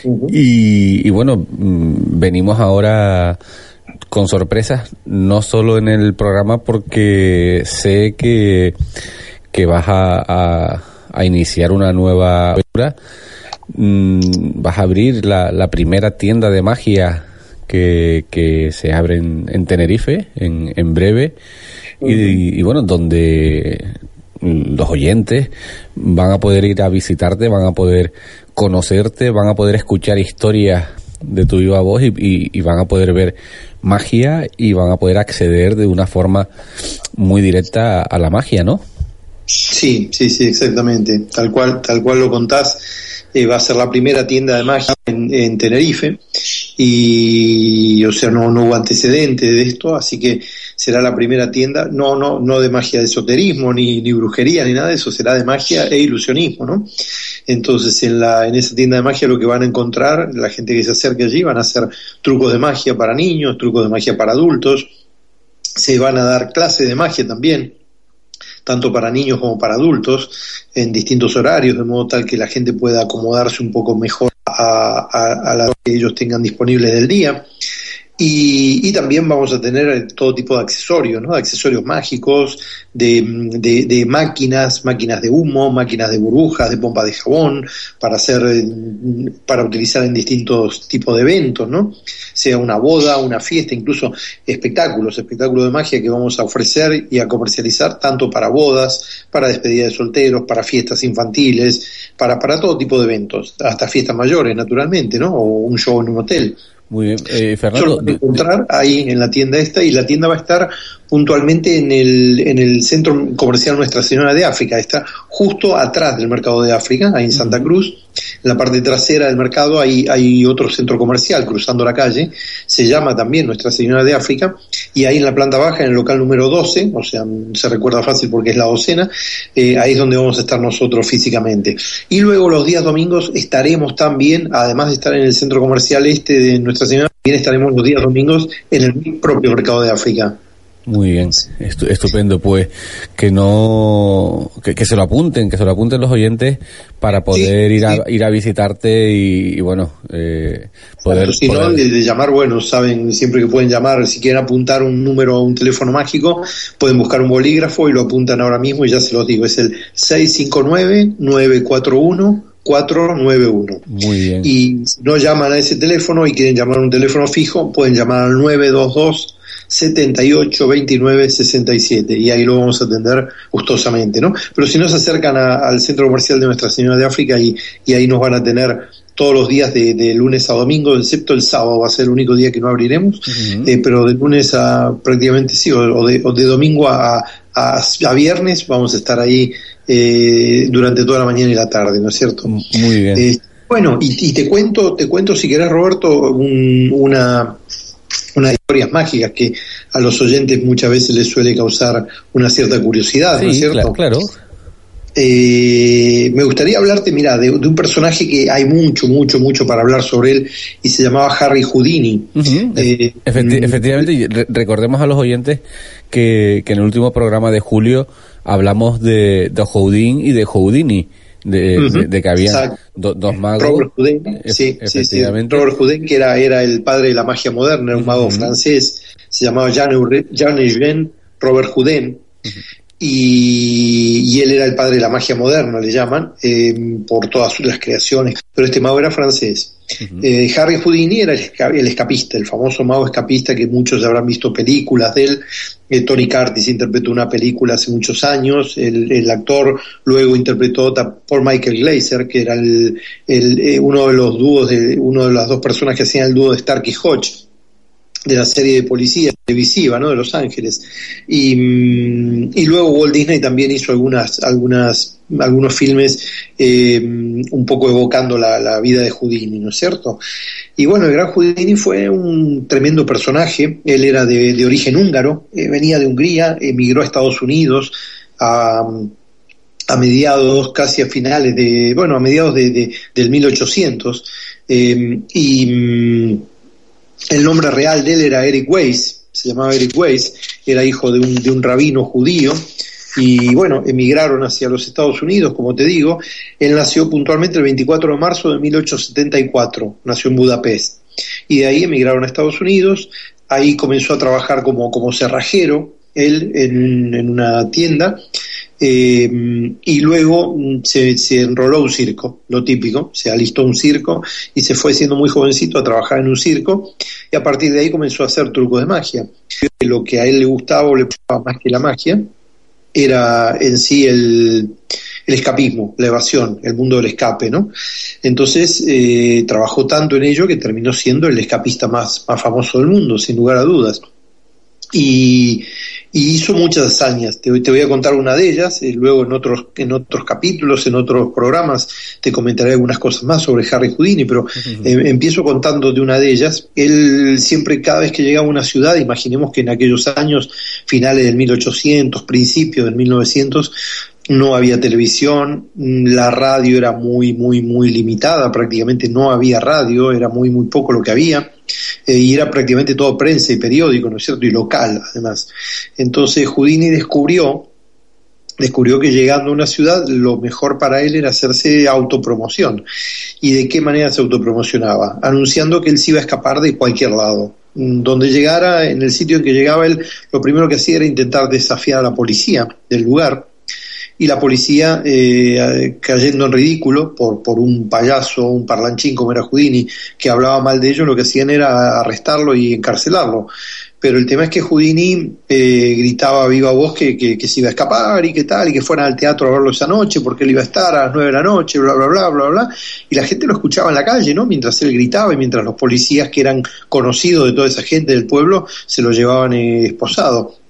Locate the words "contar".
337.89-338.15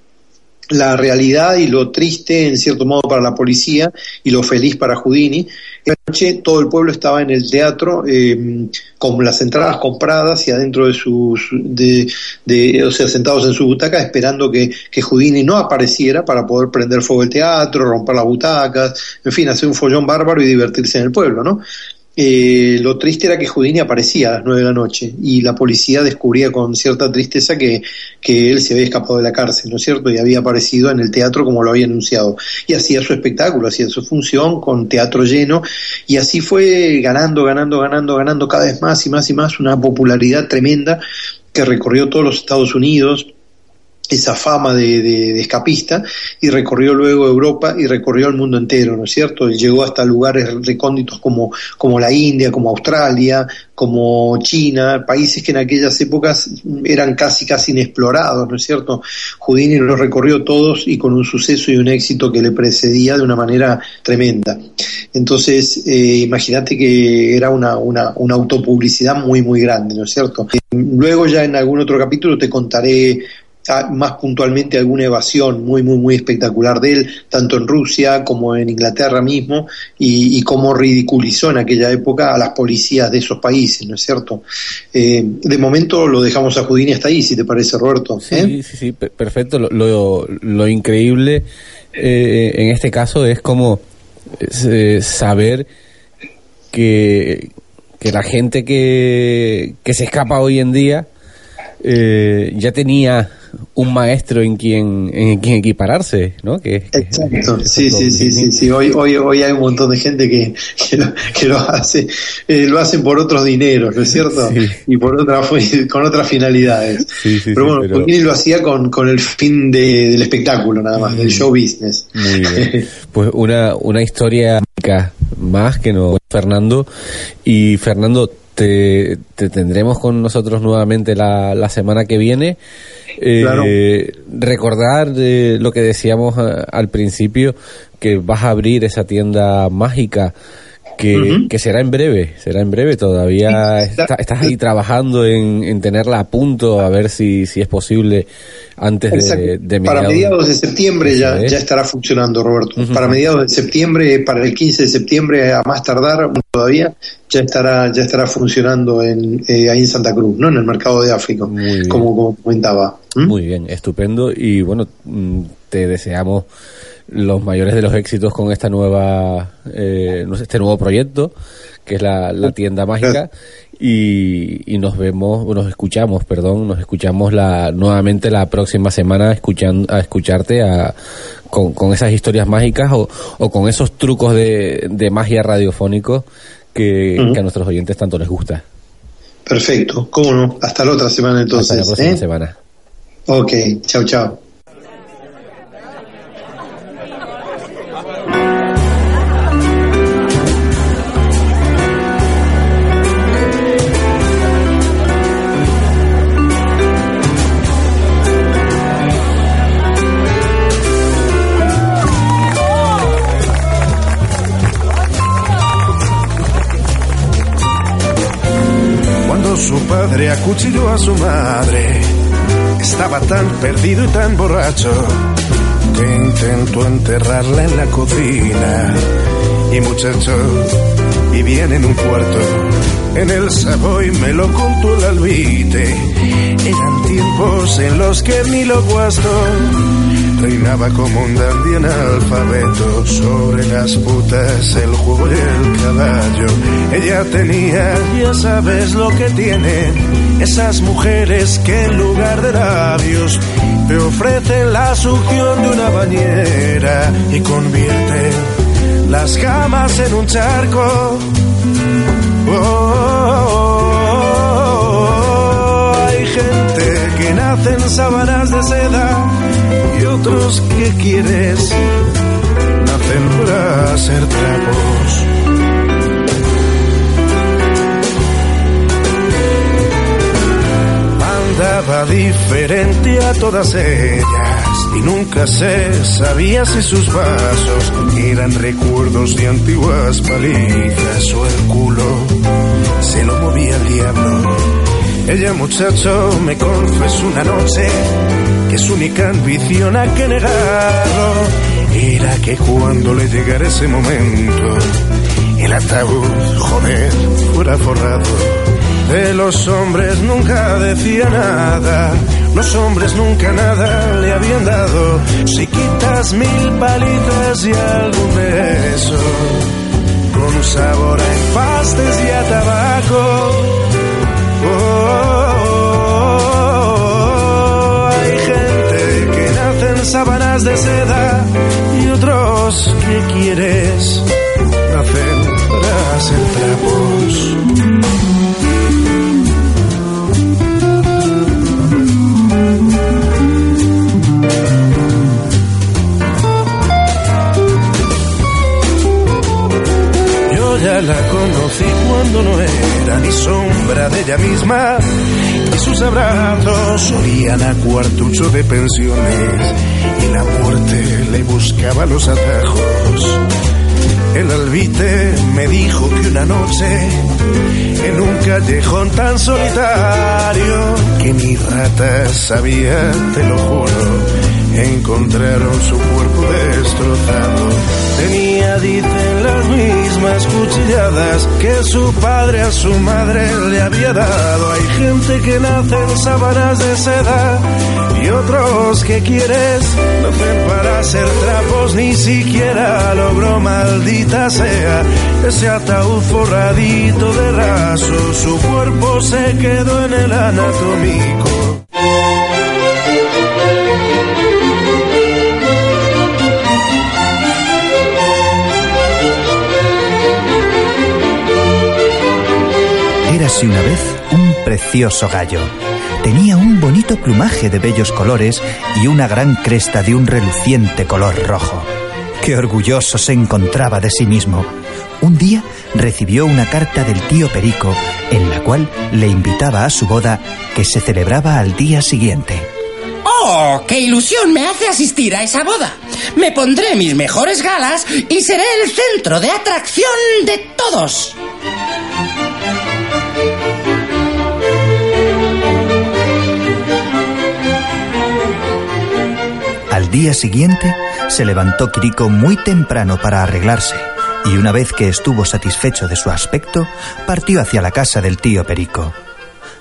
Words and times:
la 0.70 0.96
realidad 0.96 1.56
y 1.56 1.66
lo 1.66 1.90
triste 1.90 2.46
en 2.46 2.56
cierto 2.56 2.84
modo 2.84 3.02
para 3.02 3.20
la 3.20 3.34
policía 3.34 3.92
y 4.22 4.30
lo 4.30 4.42
feliz 4.42 4.76
para 4.76 4.96
Houdini. 4.96 5.46
Esa 5.84 5.96
noche 6.06 6.40
todo 6.42 6.60
el 6.60 6.68
pueblo 6.68 6.92
estaba 6.92 7.22
en 7.22 7.30
el 7.30 7.50
teatro 7.50 8.04
eh, 8.06 8.68
con 8.98 9.22
las 9.24 9.40
entradas 9.42 9.78
compradas 9.78 10.46
y 10.46 10.52
adentro 10.52 10.86
de 10.86 10.94
sus, 10.94 11.48
de, 11.52 12.10
de, 12.44 12.84
o 12.84 12.90
sea, 12.90 13.08
sentados 13.08 13.46
en 13.46 13.52
su 13.52 13.66
butaca 13.66 14.00
esperando 14.00 14.50
que, 14.50 14.70
que 14.90 15.02
Houdini 15.02 15.42
no 15.42 15.56
apareciera 15.56 16.24
para 16.24 16.46
poder 16.46 16.70
prender 16.70 17.02
fuego 17.02 17.24
el 17.24 17.30
teatro, 17.30 17.84
romper 17.84 18.14
las 18.14 18.24
butacas, 18.24 19.18
en 19.24 19.32
fin, 19.32 19.48
hacer 19.48 19.68
un 19.68 19.74
follón 19.74 20.06
bárbaro 20.06 20.40
y 20.40 20.46
divertirse 20.46 20.98
en 20.98 21.04
el 21.04 21.12
pueblo, 21.12 21.42
¿no? 21.42 21.60
Eh, 22.14 22.78
lo 22.82 22.98
triste 22.98 23.26
era 23.26 23.38
que 23.38 23.46
Houdini 23.46 23.78
aparecía 23.78 24.28
a 24.28 24.32
las 24.32 24.44
nueve 24.44 24.60
de 24.60 24.66
la 24.66 24.72
noche 24.74 25.14
y 25.22 25.40
la 25.40 25.54
policía 25.54 26.02
descubría 26.02 26.52
con 26.52 26.76
cierta 26.76 27.10
tristeza 27.10 27.56
que, 27.56 27.82
que, 28.20 28.50
él 28.50 28.60
se 28.60 28.74
había 28.74 28.84
escapado 28.84 29.16
de 29.16 29.22
la 29.22 29.32
cárcel, 29.32 29.70
¿no 29.70 29.76
es 29.76 29.82
cierto? 29.82 30.10
Y 30.10 30.18
había 30.18 30.40
aparecido 30.40 30.90
en 30.90 31.00
el 31.00 31.10
teatro 31.10 31.42
como 31.42 31.62
lo 31.62 31.70
había 31.70 31.86
anunciado. 31.86 32.36
Y 32.66 32.74
hacía 32.74 33.02
su 33.02 33.14
espectáculo, 33.14 33.68
hacía 33.68 33.88
su 33.88 34.02
función 34.02 34.60
con 34.60 34.90
teatro 34.90 35.24
lleno 35.24 35.62
y 36.06 36.18
así 36.18 36.42
fue 36.42 37.00
ganando, 37.00 37.44
ganando, 37.44 37.80
ganando, 37.80 38.16
ganando 38.16 38.46
cada 38.46 38.66
vez 38.66 38.82
más 38.82 39.06
y 39.06 39.10
más 39.10 39.30
y 39.30 39.34
más 39.34 39.58
una 39.58 39.80
popularidad 39.80 40.48
tremenda 40.48 41.00
que 41.52 41.64
recorrió 41.64 42.08
todos 42.10 42.24
los 42.24 42.36
Estados 42.36 42.74
Unidos, 42.74 43.26
esa 44.14 44.34
fama 44.34 44.74
de, 44.74 45.40
escapista 45.40 46.02
y 46.40 46.50
recorrió 46.50 46.94
luego 46.94 47.26
Europa 47.26 47.74
y 47.78 47.86
recorrió 47.86 48.28
el 48.28 48.36
mundo 48.36 48.58
entero, 48.58 48.96
¿no 48.96 49.04
es 49.04 49.12
cierto? 49.12 49.48
Llegó 49.48 49.84
hasta 49.84 50.04
lugares 50.04 50.48
recónditos 50.62 51.18
como, 51.18 51.52
como 51.78 51.98
la 51.98 52.12
India, 52.12 52.50
como 52.50 52.70
Australia, 52.70 53.46
como 53.74 54.38
China, 54.40 55.04
países 55.06 55.42
que 55.42 55.50
en 55.50 55.56
aquellas 55.56 56.00
épocas 56.00 56.50
eran 56.84 57.14
casi 57.14 57.46
casi 57.46 57.72
inexplorados, 57.72 58.48
¿no 58.48 58.56
es 58.56 58.62
cierto? 58.62 59.02
Houdini 59.40 59.78
los 59.78 59.98
recorrió 59.98 60.44
todos 60.44 60.86
y 60.86 60.98
con 60.98 61.12
un 61.14 61.24
suceso 61.24 61.72
y 61.72 61.76
un 61.76 61.88
éxito 61.88 62.30
que 62.30 62.42
le 62.42 62.52
precedía 62.52 63.16
de 63.16 63.22
una 63.22 63.36
manera 63.36 63.80
tremenda. 64.02 64.58
Entonces, 65.12 65.82
eh, 65.86 66.18
imagínate 66.18 66.76
que 66.76 67.36
era 67.36 67.50
una, 67.50 67.76
una, 67.76 68.12
una 68.16 68.34
autopublicidad 68.34 69.16
muy, 69.16 69.42
muy 69.42 69.60
grande, 69.60 69.94
¿no 69.94 70.04
es 70.04 70.10
cierto? 70.12 70.46
Luego 70.70 71.26
ya 71.26 71.44
en 71.44 71.56
algún 71.56 71.80
otro 71.80 71.98
capítulo 71.98 72.38
te 72.38 72.48
contaré 72.48 73.18
más 73.92 74.12
puntualmente 74.12 74.78
alguna 74.78 75.04
evasión 75.04 75.64
muy, 75.64 75.82
muy, 75.82 75.96
muy 75.96 76.16
espectacular 76.16 76.80
de 76.80 76.92
él, 76.92 77.10
tanto 77.28 77.56
en 77.56 77.66
Rusia 77.66 78.24
como 78.24 78.56
en 78.56 78.68
Inglaterra 78.68 79.22
mismo, 79.22 79.68
y, 79.98 80.38
y 80.38 80.42
cómo 80.42 80.74
ridiculizó 80.74 81.50
en 81.50 81.58
aquella 81.58 81.90
época 81.90 82.34
a 82.34 82.38
las 82.38 82.50
policías 82.50 83.10
de 83.10 83.18
esos 83.18 83.38
países, 83.38 83.86
¿no 83.86 83.94
es 83.94 84.02
cierto? 84.02 84.42
Eh, 84.92 85.22
de 85.24 85.58
momento 85.58 86.06
lo 86.08 86.20
dejamos 86.20 86.56
a 86.58 86.64
Houdini 86.64 86.92
hasta 86.92 87.08
ahí, 87.08 87.22
si 87.22 87.36
te 87.36 87.44
parece, 87.44 87.78
Roberto. 87.78 88.18
Sí, 88.20 88.34
¿eh? 88.34 88.62
sí, 88.62 88.76
sí, 88.76 88.92
perfecto. 88.92 89.58
Lo, 89.58 90.26
lo, 90.26 90.68
increíble 90.68 91.44
eh, 91.92 92.52
en 92.54 92.70
este 92.70 92.90
caso 92.90 93.26
es 93.26 93.40
como 93.40 93.80
saber 95.00 95.66
que, 96.70 97.50
que 97.98 98.12
la 98.12 98.22
gente 98.22 98.64
que, 98.64 99.74
que 99.84 99.94
se 99.94 100.04
escapa 100.04 100.40
hoy 100.40 100.58
en 100.58 100.72
día 100.72 101.06
ya 101.84 102.72
tenía 102.72 103.30
un 103.74 103.92
maestro 103.92 104.42
en 104.42 104.56
quien, 104.56 105.10
en 105.12 105.38
quien 105.40 105.56
equipararse, 105.56 106.34
¿no? 106.42 106.60
Que, 106.60 106.80
que- 106.90 106.98
Exacto, 106.98 107.58
que 107.58 107.64
sí, 107.66 107.90
sí, 107.90 108.10
sí, 108.10 108.50
sí. 108.52 108.70
Hoy, 108.70 108.90
hoy, 108.94 109.16
hoy 109.16 109.42
hay 109.42 109.52
un 109.52 109.60
montón 109.60 109.90
de 109.90 109.96
gente 109.98 110.28
que, 110.28 110.54
que, 110.90 110.96
lo, 110.96 111.06
que 111.38 111.46
lo 111.46 111.58
hace, 111.58 112.06
eh, 112.48 112.66
lo 112.68 112.78
hacen 112.78 113.02
por 113.02 113.18
otros 113.18 113.44
dineros, 113.44 113.94
¿no 113.96 114.02
es 114.02 114.10
cierto? 114.10 114.48
Sí. 114.50 114.66
Y 114.86 114.96
por 114.96 115.20
otra, 115.20 115.40
con 115.90 116.04
otras 116.04 116.28
finalidades. 116.28 117.06
Sí, 117.22 117.40
pero 117.44 117.66
bueno, 117.66 117.80
pero- 117.82 117.98
Puccini 118.00 118.18
lo 118.22 118.32
hacía 118.32 118.62
con, 118.62 118.90
con 118.90 119.08
el 119.08 119.20
fin 119.20 119.70
de- 119.70 120.10
del 120.10 120.22
espectáculo 120.22 120.82
nada 120.82 120.98
más, 120.98 121.16
del 121.16 121.30
show 121.30 121.50
business. 121.50 122.06
Muy 122.14 122.40
bien. 122.40 122.88
Pues 123.12 123.28
una, 123.34 123.74
una 123.76 124.02
historia 124.02 124.60
más 125.38 125.78
que 125.78 125.92
no 125.92 126.16
Fernando. 126.30 126.86
Y 127.44 127.76
Fernando, 127.76 128.30
te, 128.54 129.18
te 129.34 129.48
tendremos 129.48 129.98
con 129.98 130.22
nosotros 130.22 130.62
nuevamente 130.62 131.14
la, 131.14 131.54
la 131.54 131.68
semana 131.68 132.04
que 132.04 132.18
viene. 132.18 132.56
Eh, 133.20 133.42
Claro. 133.42 133.64
Recordar 134.38 135.12
eh, 135.16 135.58
lo 135.60 135.72
que 135.72 135.80
decíamos 135.80 136.36
eh, 136.38 136.64
al 136.70 136.88
principio, 136.88 137.54
que 137.98 138.18
vas 138.18 138.42
a 138.44 138.50
abrir 138.50 138.84
esa 138.84 139.04
tienda 139.04 139.68
mágica. 139.68 140.34
Que, 140.96 141.58
será 141.58 141.80
en 141.80 141.90
breve, 141.90 142.34
será 142.38 142.60
en 142.60 142.70
breve. 142.70 142.96
Todavía 142.96 143.50
Sí, 143.84 143.90
está- 143.90 144.04
está- 144.04 144.14
estás 144.16 144.42
ahí 144.42 144.56
trabajando 144.56 145.24
en, 145.26 145.64
en 145.64 145.80
tenerla 145.80 146.20
a 146.20 146.24
punto, 146.28 146.80
a 146.80 146.88
ver 146.88 147.08
si, 147.08 147.46
si 147.46 147.60
es 147.60 147.66
posible 147.68 148.26
antes 148.76 149.10
de, 149.60 149.80
para 149.80 150.02
mediados 150.02 150.48
de 150.48 150.54
septiembre 150.54 151.16
ya, 151.16 151.44
ya 151.46 151.58
estará 151.58 151.84
funcionando, 151.84 152.42
Roberto. 152.42 152.80
Para 152.92 153.08
mediados 153.08 153.42
de 153.42 153.48
septiembre, 153.48 154.20
para 154.20 154.44
el 154.44 154.54
15 154.54 154.82
de 154.84 154.88
septiembre, 154.88 155.52
a 155.52 155.62
más 155.64 155.82
tardar 155.82 156.30
todavía, 156.50 156.92
ya 157.28 157.40
estará 157.40 157.90
ya 157.92 158.02
estará 158.02 158.26
funcionando 158.26 159.02
en, 159.02 159.42
eh, 159.48 159.70
ahí 159.70 159.80
en 159.80 159.86
Santa 159.86 160.14
Cruz, 160.14 160.36
¿no? 160.38 160.48
En 160.48 160.56
el 160.56 160.64
mercado 160.64 161.02
de 161.02 161.12
África, 161.12 161.46
como 161.88 162.36
comentaba. 162.42 162.98
¿Mm? 163.14 163.26
Muy 163.26 163.46
bien, 163.46 163.66
estupendo. 163.68 164.32
Y 164.34 164.62
bueno, 164.62 164.86
mm, 165.04 165.42
te 165.68 165.86
deseamos 165.86 166.44
los 167.08 167.42
mayores 167.42 167.74
de 167.74 167.82
los 167.82 167.94
éxitos 167.94 168.32
con 168.32 168.52
esta 168.52 168.68
nueva, 168.68 169.50
eh, 169.72 170.26
este 170.40 170.58
nuevo 170.58 170.78
proyecto, 170.78 171.32
que 171.84 171.96
es 171.96 172.02
la, 172.02 172.32
la 172.32 172.52
tienda 172.52 172.86
mágica. 172.86 173.30
Y, 173.84 174.72
y 174.72 174.78
nos 174.78 174.96
vemos, 174.96 175.44
nos 175.44 175.66
escuchamos, 175.66 176.24
perdón, 176.24 176.68
nos 176.68 176.78
escuchamos 176.78 177.32
la, 177.32 177.72
nuevamente 177.72 178.30
la 178.30 178.46
próxima 178.46 178.92
semana 178.92 179.32
escuchando, 179.32 179.92
a 179.92 179.98
escucharte 179.98 180.62
a, 180.62 180.94
con, 181.50 181.72
con 181.72 181.92
esas 181.92 182.12
historias 182.12 182.46
mágicas 182.46 182.92
o, 182.92 183.08
o 183.38 183.50
con 183.50 183.68
esos 183.68 183.98
trucos 183.98 184.36
de, 184.36 184.86
de 184.88 185.10
magia 185.10 185.42
radiofónicos 185.42 186.22
que, 186.72 187.18
a 187.18 187.42
nuestros 187.42 187.66
oyentes 187.66 187.96
tanto 187.96 188.18
les 188.18 188.28
gusta. 188.28 188.62
Perfecto, 189.44 190.08
cómo 190.10 190.32
no. 190.32 190.58
Hasta 190.62 190.84
la 190.84 190.92
otra 190.92 191.10
semana 191.10 191.42
entonces. 191.42 191.70
Hasta 191.72 191.82
la 191.82 191.86
próxima 191.86 192.10
¿eh? 192.10 192.16
semana. 192.16 192.56
Ok, 193.26 193.52
chao, 193.82 194.04
chao. 194.04 194.41
Padre 220.12 220.30
acuchilló 220.30 220.90
a 220.90 220.98
su 220.98 221.14
madre, 221.16 222.02
estaba 222.78 223.18
tan 223.20 223.48
perdido 223.62 224.04
y 224.04 224.08
tan 224.08 224.36
borracho 224.36 224.92
que 225.96 226.16
intentó 226.26 226.86
enterrarla 226.86 227.64
en 227.64 227.76
la 227.78 227.86
cocina. 227.86 228.94
Y 229.72 229.80
muchacho, 229.80 230.36
vivía 231.32 231.64
en 231.64 231.86
un 231.86 231.94
cuarto, 231.94 232.40
en 233.14 233.30
el 233.30 233.50
Savoy 233.50 234.10
me 234.10 234.34
lo 234.34 234.52
contó 234.52 234.98
el 234.98 235.04
albite. 235.04 235.96
Eran 236.66 237.02
tiempos 237.08 237.78
en 237.78 237.98
los 237.98 238.22
que 238.22 238.44
Milo 238.50 238.82
Guasto 238.82 239.46
reinaba 240.42 240.88
como 240.90 241.20
un 241.22 241.34
dandy 241.36 241.76
analfabeto 241.76 243.06
sobre 243.06 243.64
las 243.68 243.94
putas, 243.96 244.74
el 244.74 244.90
juego 244.90 245.28
y 245.28 245.34
el 245.34 245.82
caballo. 245.82 246.46
Ella 246.92 247.24
tenía, 247.30 247.94
ya 248.20 248.34
sabes 248.34 248.92
lo 248.94 249.08
que 249.10 249.30
tiene, 249.30 249.92
esas 250.40 250.80
mujeres 250.80 251.60
que 251.64 251.84
en 251.84 251.96
lugar 251.96 252.42
de 252.42 252.52
labios 252.52 253.38
te 253.86 253.96
ofrecen 253.96 254.72
la 254.72 254.94
succión 254.96 255.62
de 255.62 255.68
una 255.70 255.90
bañera 255.90 257.12
y 257.30 257.40
convierten 257.40 259.10
las 259.10 259.38
camas 259.38 259.96
en 260.00 260.14
un 260.14 260.26
charco. 260.26 261.18
Oh, 262.48 262.52
oh, 262.52 263.46
oh, 264.02 264.28
oh. 264.98 266.06
Hay 266.08 266.26
gente 266.26 266.84
que 267.18 267.34
nace 267.34 267.74
en 267.74 267.90
sábanas 267.90 268.50
de 268.50 268.62
seda 268.64 269.41
otros 270.12 270.60
que 270.76 270.90
quieres 271.02 271.72
nacen 272.86 273.28
para 273.38 273.96
ser 273.96 274.26
trapos. 274.26 275.26
Andaba 281.38 282.04
diferente 282.06 283.24
a 283.24 283.32
todas 283.34 283.74
ellas 283.74 284.24
y 284.96 285.00
nunca 285.00 285.46
se 285.46 286.04
sabía 286.04 286.64
si 286.66 286.82
sus 286.82 287.12
vasos 287.12 287.92
eran 288.16 288.52
recuerdos 288.52 289.36
de 289.36 289.48
antiguas 289.48 290.20
palizas 290.20 291.32
o 291.34 291.46
el 291.46 291.54
culo 291.68 292.26
se 293.00 293.24
lo 293.24 293.38
movía 293.38 293.76
el 293.76 293.88
diablo. 293.88 294.56
Ella 295.28 295.52
muchacho 295.54 296.38
me 296.44 296.58
confesó 296.58 297.26
una 297.28 297.44
noche 297.44 297.88
que 298.72 298.78
su 298.78 298.94
única 298.94 299.28
ambición 299.28 299.94
a 299.98 300.14
que 300.14 300.28
negarlo 300.28 301.34
era 301.92 302.34
que 302.36 302.56
cuando 302.56 303.12
le 303.12 303.28
llegara 303.28 303.68
ese 303.68 303.86
momento 303.86 304.78
el 305.58 305.72
ataúd, 305.74 306.58
joder, 306.58 307.12
fuera 307.52 307.76
forrado. 307.76 308.30
De 309.10 309.34
los 309.34 309.68
hombres 309.68 310.18
nunca 310.20 310.78
decía 310.78 311.28
nada, 311.28 312.14
los 312.54 312.74
hombres 312.74 313.14
nunca 313.14 313.52
nada 313.52 314.16
le 314.22 314.32
habían 314.32 314.64
dado. 314.64 315.20
Si 315.44 315.66
quitas 315.66 316.32
mil 316.32 316.72
palitas 316.80 317.66
y 317.66 317.72
algún 317.72 318.34
beso, 318.36 319.18
con 320.32 320.64
sabor 320.64 321.20
a 321.20 321.34
empastes 321.34 322.24
y 322.24 322.30
a 322.30 322.42
tabaco. 322.48 323.50
Oh, 324.64 325.28
oh, 325.28 325.31
sábanas 330.04 330.64
de 330.64 330.76
seda 330.76 331.44
y 332.02 332.08
otros 332.08 332.94
que 333.06 333.34
quieres 333.34 334.22
nacen 334.94 335.38
para 335.68 336.20
ser 336.20 336.42
trapos. 336.54 337.32
Yo 350.56 350.78
ya 350.78 351.00
la 351.00 351.28
conocí 351.28 351.84
cuando 352.08 352.42
no 352.42 352.60
era 352.60 353.20
ni 353.20 353.32
sombra 353.32 354.08
de 354.08 354.20
ella 354.20 354.38
misma 354.38 354.98
sus 355.82 356.00
abrazos 356.00 357.12
olían 357.12 357.60
a 357.60 357.74
cuartucho 357.74 358.48
de 358.50 358.62
pensiones 358.62 359.74
y 360.22 360.32
la 360.32 360.44
muerte 360.44 361.26
le 361.32 361.42
buscaba 361.42 362.06
los 362.06 362.28
atajos. 362.28 363.38
El 364.34 364.50
albite 364.50 365.34
me 365.54 365.66
dijo 365.66 366.08
que 366.08 366.28
una 366.28 366.46
noche 366.46 367.08
en 368.04 368.20
un 368.20 368.36
callejón 368.38 369.10
tan 369.10 369.38
solitario 369.38 370.94
que 371.20 371.32
ni 371.32 371.56
ratas 371.56 372.32
sabía, 372.32 373.12
te 373.34 373.44
lo 373.44 373.58
juro, 373.58 374.31
encontraron 374.74 375.80
su 375.82 375.98
cuerpo 375.98 376.42
destrozado. 376.52 377.68
Tenía, 378.18 378.78
dicen, 378.78 379.42
las 379.42 379.68
mismas 379.68 380.46
cuchilladas 380.46 381.48
que 381.60 381.82
su 381.84 382.12
padre 382.14 382.62
a 382.62 382.70
su 382.70 382.92
madre 383.00 383.48
le 383.70 383.80
había 383.82 384.12
dado. 384.12 384.72
Hay 384.72 384.82
gente 384.98 385.40
que 385.40 385.60
nace 385.60 385.96
en 385.96 386.18
sábanas 386.18 386.78
de 386.78 386.96
seda 386.96 387.60
y 388.22 388.28
otros 388.28 389.04
que 389.04 389.20
quieres 389.22 389.96
nacen 390.22 390.68
para 390.68 391.02
ser 391.02 391.28
trapos, 391.28 391.94
ni 391.94 392.14
siquiera 392.14 393.14
logró, 393.14 393.60
maldita 393.60 394.48
sea, 394.50 395.02
ese 395.46 395.68
ataúd 395.68 396.22
forradito 396.22 397.32
de 397.32 397.52
raso. 397.52 398.34
Su 398.34 398.56
cuerpo 398.58 399.20
se 399.20 399.56
quedó 399.58 400.04
en 400.04 400.12
el 400.12 400.32
anatómico. 400.32 401.61
Érase 413.52 413.66
una 413.66 413.82
vez 413.82 414.00
un 414.30 414.54
precioso 414.64 415.28
gallo. 415.28 415.60
Tenía 416.22 416.56
un 416.56 416.80
bonito 416.80 417.16
plumaje 417.16 417.68
de 417.68 417.78
bellos 417.78 418.10
colores 418.10 418.62
y 419.02 419.08
una 419.08 419.28
gran 419.28 419.56
cresta 419.56 420.02
de 420.02 420.14
un 420.14 420.26
reluciente 420.26 421.06
color 421.06 421.34
rojo. 421.46 421.82
Qué 422.42 422.56
orgulloso 422.56 423.18
se 423.18 423.34
encontraba 423.34 424.00
de 424.00 424.10
sí 424.10 424.24
mismo. 424.24 424.64
Un 425.20 425.36
día 425.36 425.62
recibió 425.94 426.46
una 426.46 426.64
carta 426.70 427.04
del 427.04 427.20
tío 427.28 427.52
Perico 427.52 427.94
en 428.30 428.48
la 428.48 428.62
cual 428.62 428.88
le 429.12 429.26
invitaba 429.26 429.84
a 429.84 429.90
su 429.90 430.06
boda 430.06 430.40
que 430.74 430.86
se 430.86 431.00
celebraba 431.00 431.58
al 431.58 431.76
día 431.76 432.00
siguiente. 432.00 432.54
¡Oh, 433.24 433.84
qué 433.86 434.00
ilusión 434.00 434.50
me 434.54 434.66
hace 434.66 434.88
asistir 434.88 435.36
a 435.36 435.42
esa 435.42 435.62
boda! 435.62 435.94
Me 436.36 436.52
pondré 436.52 436.94
mis 436.96 437.14
mejores 437.14 437.60
galas 437.60 438.06
y 438.30 438.40
seré 438.40 438.64
el 438.82 438.90
centro 438.90 439.40
de 439.40 439.50
atracción 439.50 440.06
de 440.46 440.58
todos. 440.74 441.36
Día 450.12 450.34
siguiente 450.34 450.94
se 451.28 451.46
levantó 451.46 451.90
Quirico 451.90 452.28
muy 452.28 452.56
temprano 452.56 453.18
para 453.20 453.42
arreglarse 453.42 453.96
y 454.44 454.50
una 454.58 454.70
vez 454.70 454.92
que 454.92 455.08
estuvo 455.08 455.46
satisfecho 455.46 456.06
de 456.06 456.16
su 456.16 456.30
aspecto, 456.30 456.86
partió 457.26 457.62
hacia 457.62 457.80
la 457.80 457.92
casa 457.92 458.20
del 458.20 458.36
tío 458.36 458.64
Perico. 458.64 459.14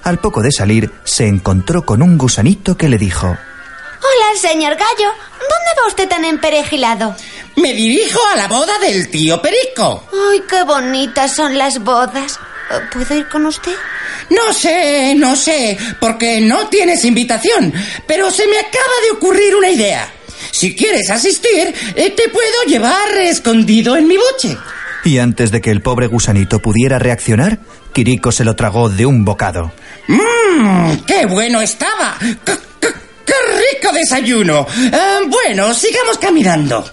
Al 0.04 0.20
poco 0.20 0.42
de 0.42 0.54
salir, 0.54 0.90
se 1.04 1.28
encontró 1.28 1.86
con 1.86 2.02
un 2.02 2.18
gusanito 2.18 2.78
que 2.78 2.88
le 2.88 2.98
dijo 2.98 3.28
Hola, 3.28 4.40
señor 4.40 4.72
Gallo. 4.72 5.12
¿Dónde 5.40 5.82
va 5.82 5.88
usted 5.88 6.08
tan 6.08 6.24
emperejilado? 6.24 7.14
Me 7.58 7.74
dirijo 7.74 8.20
a 8.34 8.38
la 8.38 8.48
boda 8.48 8.80
del 8.80 9.12
tío 9.12 9.42
Perico. 9.42 10.08
Ay, 10.32 10.44
qué 10.50 10.64
bonitas 10.64 11.36
son 11.36 11.58
las 11.58 11.84
bodas. 11.84 12.40
¿Puedo 12.94 13.16
ir 13.16 13.28
con 13.28 13.46
usted? 13.46 13.76
No 14.30 14.54
sé, 14.54 15.14
no 15.16 15.36
sé, 15.36 15.78
porque 16.00 16.40
no 16.40 16.70
tienes 16.70 17.04
invitación, 17.04 17.74
pero 18.08 18.32
se 18.32 18.48
me 18.48 18.58
acaba 18.58 18.94
de 19.04 19.12
ocurrir 19.12 19.56
una 19.56 19.70
idea. 19.70 20.10
Si 20.50 20.76
quieres 20.76 21.10
asistir, 21.12 21.74
eh, 21.96 22.10
te 22.12 22.30
puedo 22.30 22.64
llevar 22.68 23.16
escondido 23.20 23.96
en 23.96 24.08
mi 24.08 24.18
boche. 24.18 24.58
Y 25.04 25.18
antes 25.20 25.52
de 25.52 25.62
que 25.62 25.72
el 25.72 25.82
pobre 25.82 26.08
gusanito 26.08 26.60
pudiera 26.60 27.00
reaccionar, 27.00 27.60
Quirico 27.94 28.32
se 28.32 28.44
lo 28.46 28.56
tragó 28.56 28.90
de 28.90 29.06
un 29.06 29.26
bocado. 29.26 29.72
¡Mmm! 30.08 30.98
¡Qué 31.08 31.26
bueno 31.26 31.62
estaba! 31.62 32.18
¡Qué, 32.20 32.54
qué- 32.80 32.94
qué 33.26 33.34
rico 33.74 33.94
desayuno! 33.94 34.66
Ah, 34.94 35.20
bueno, 35.28 35.74
sigamos 35.74 36.18
caminando. 36.20 36.86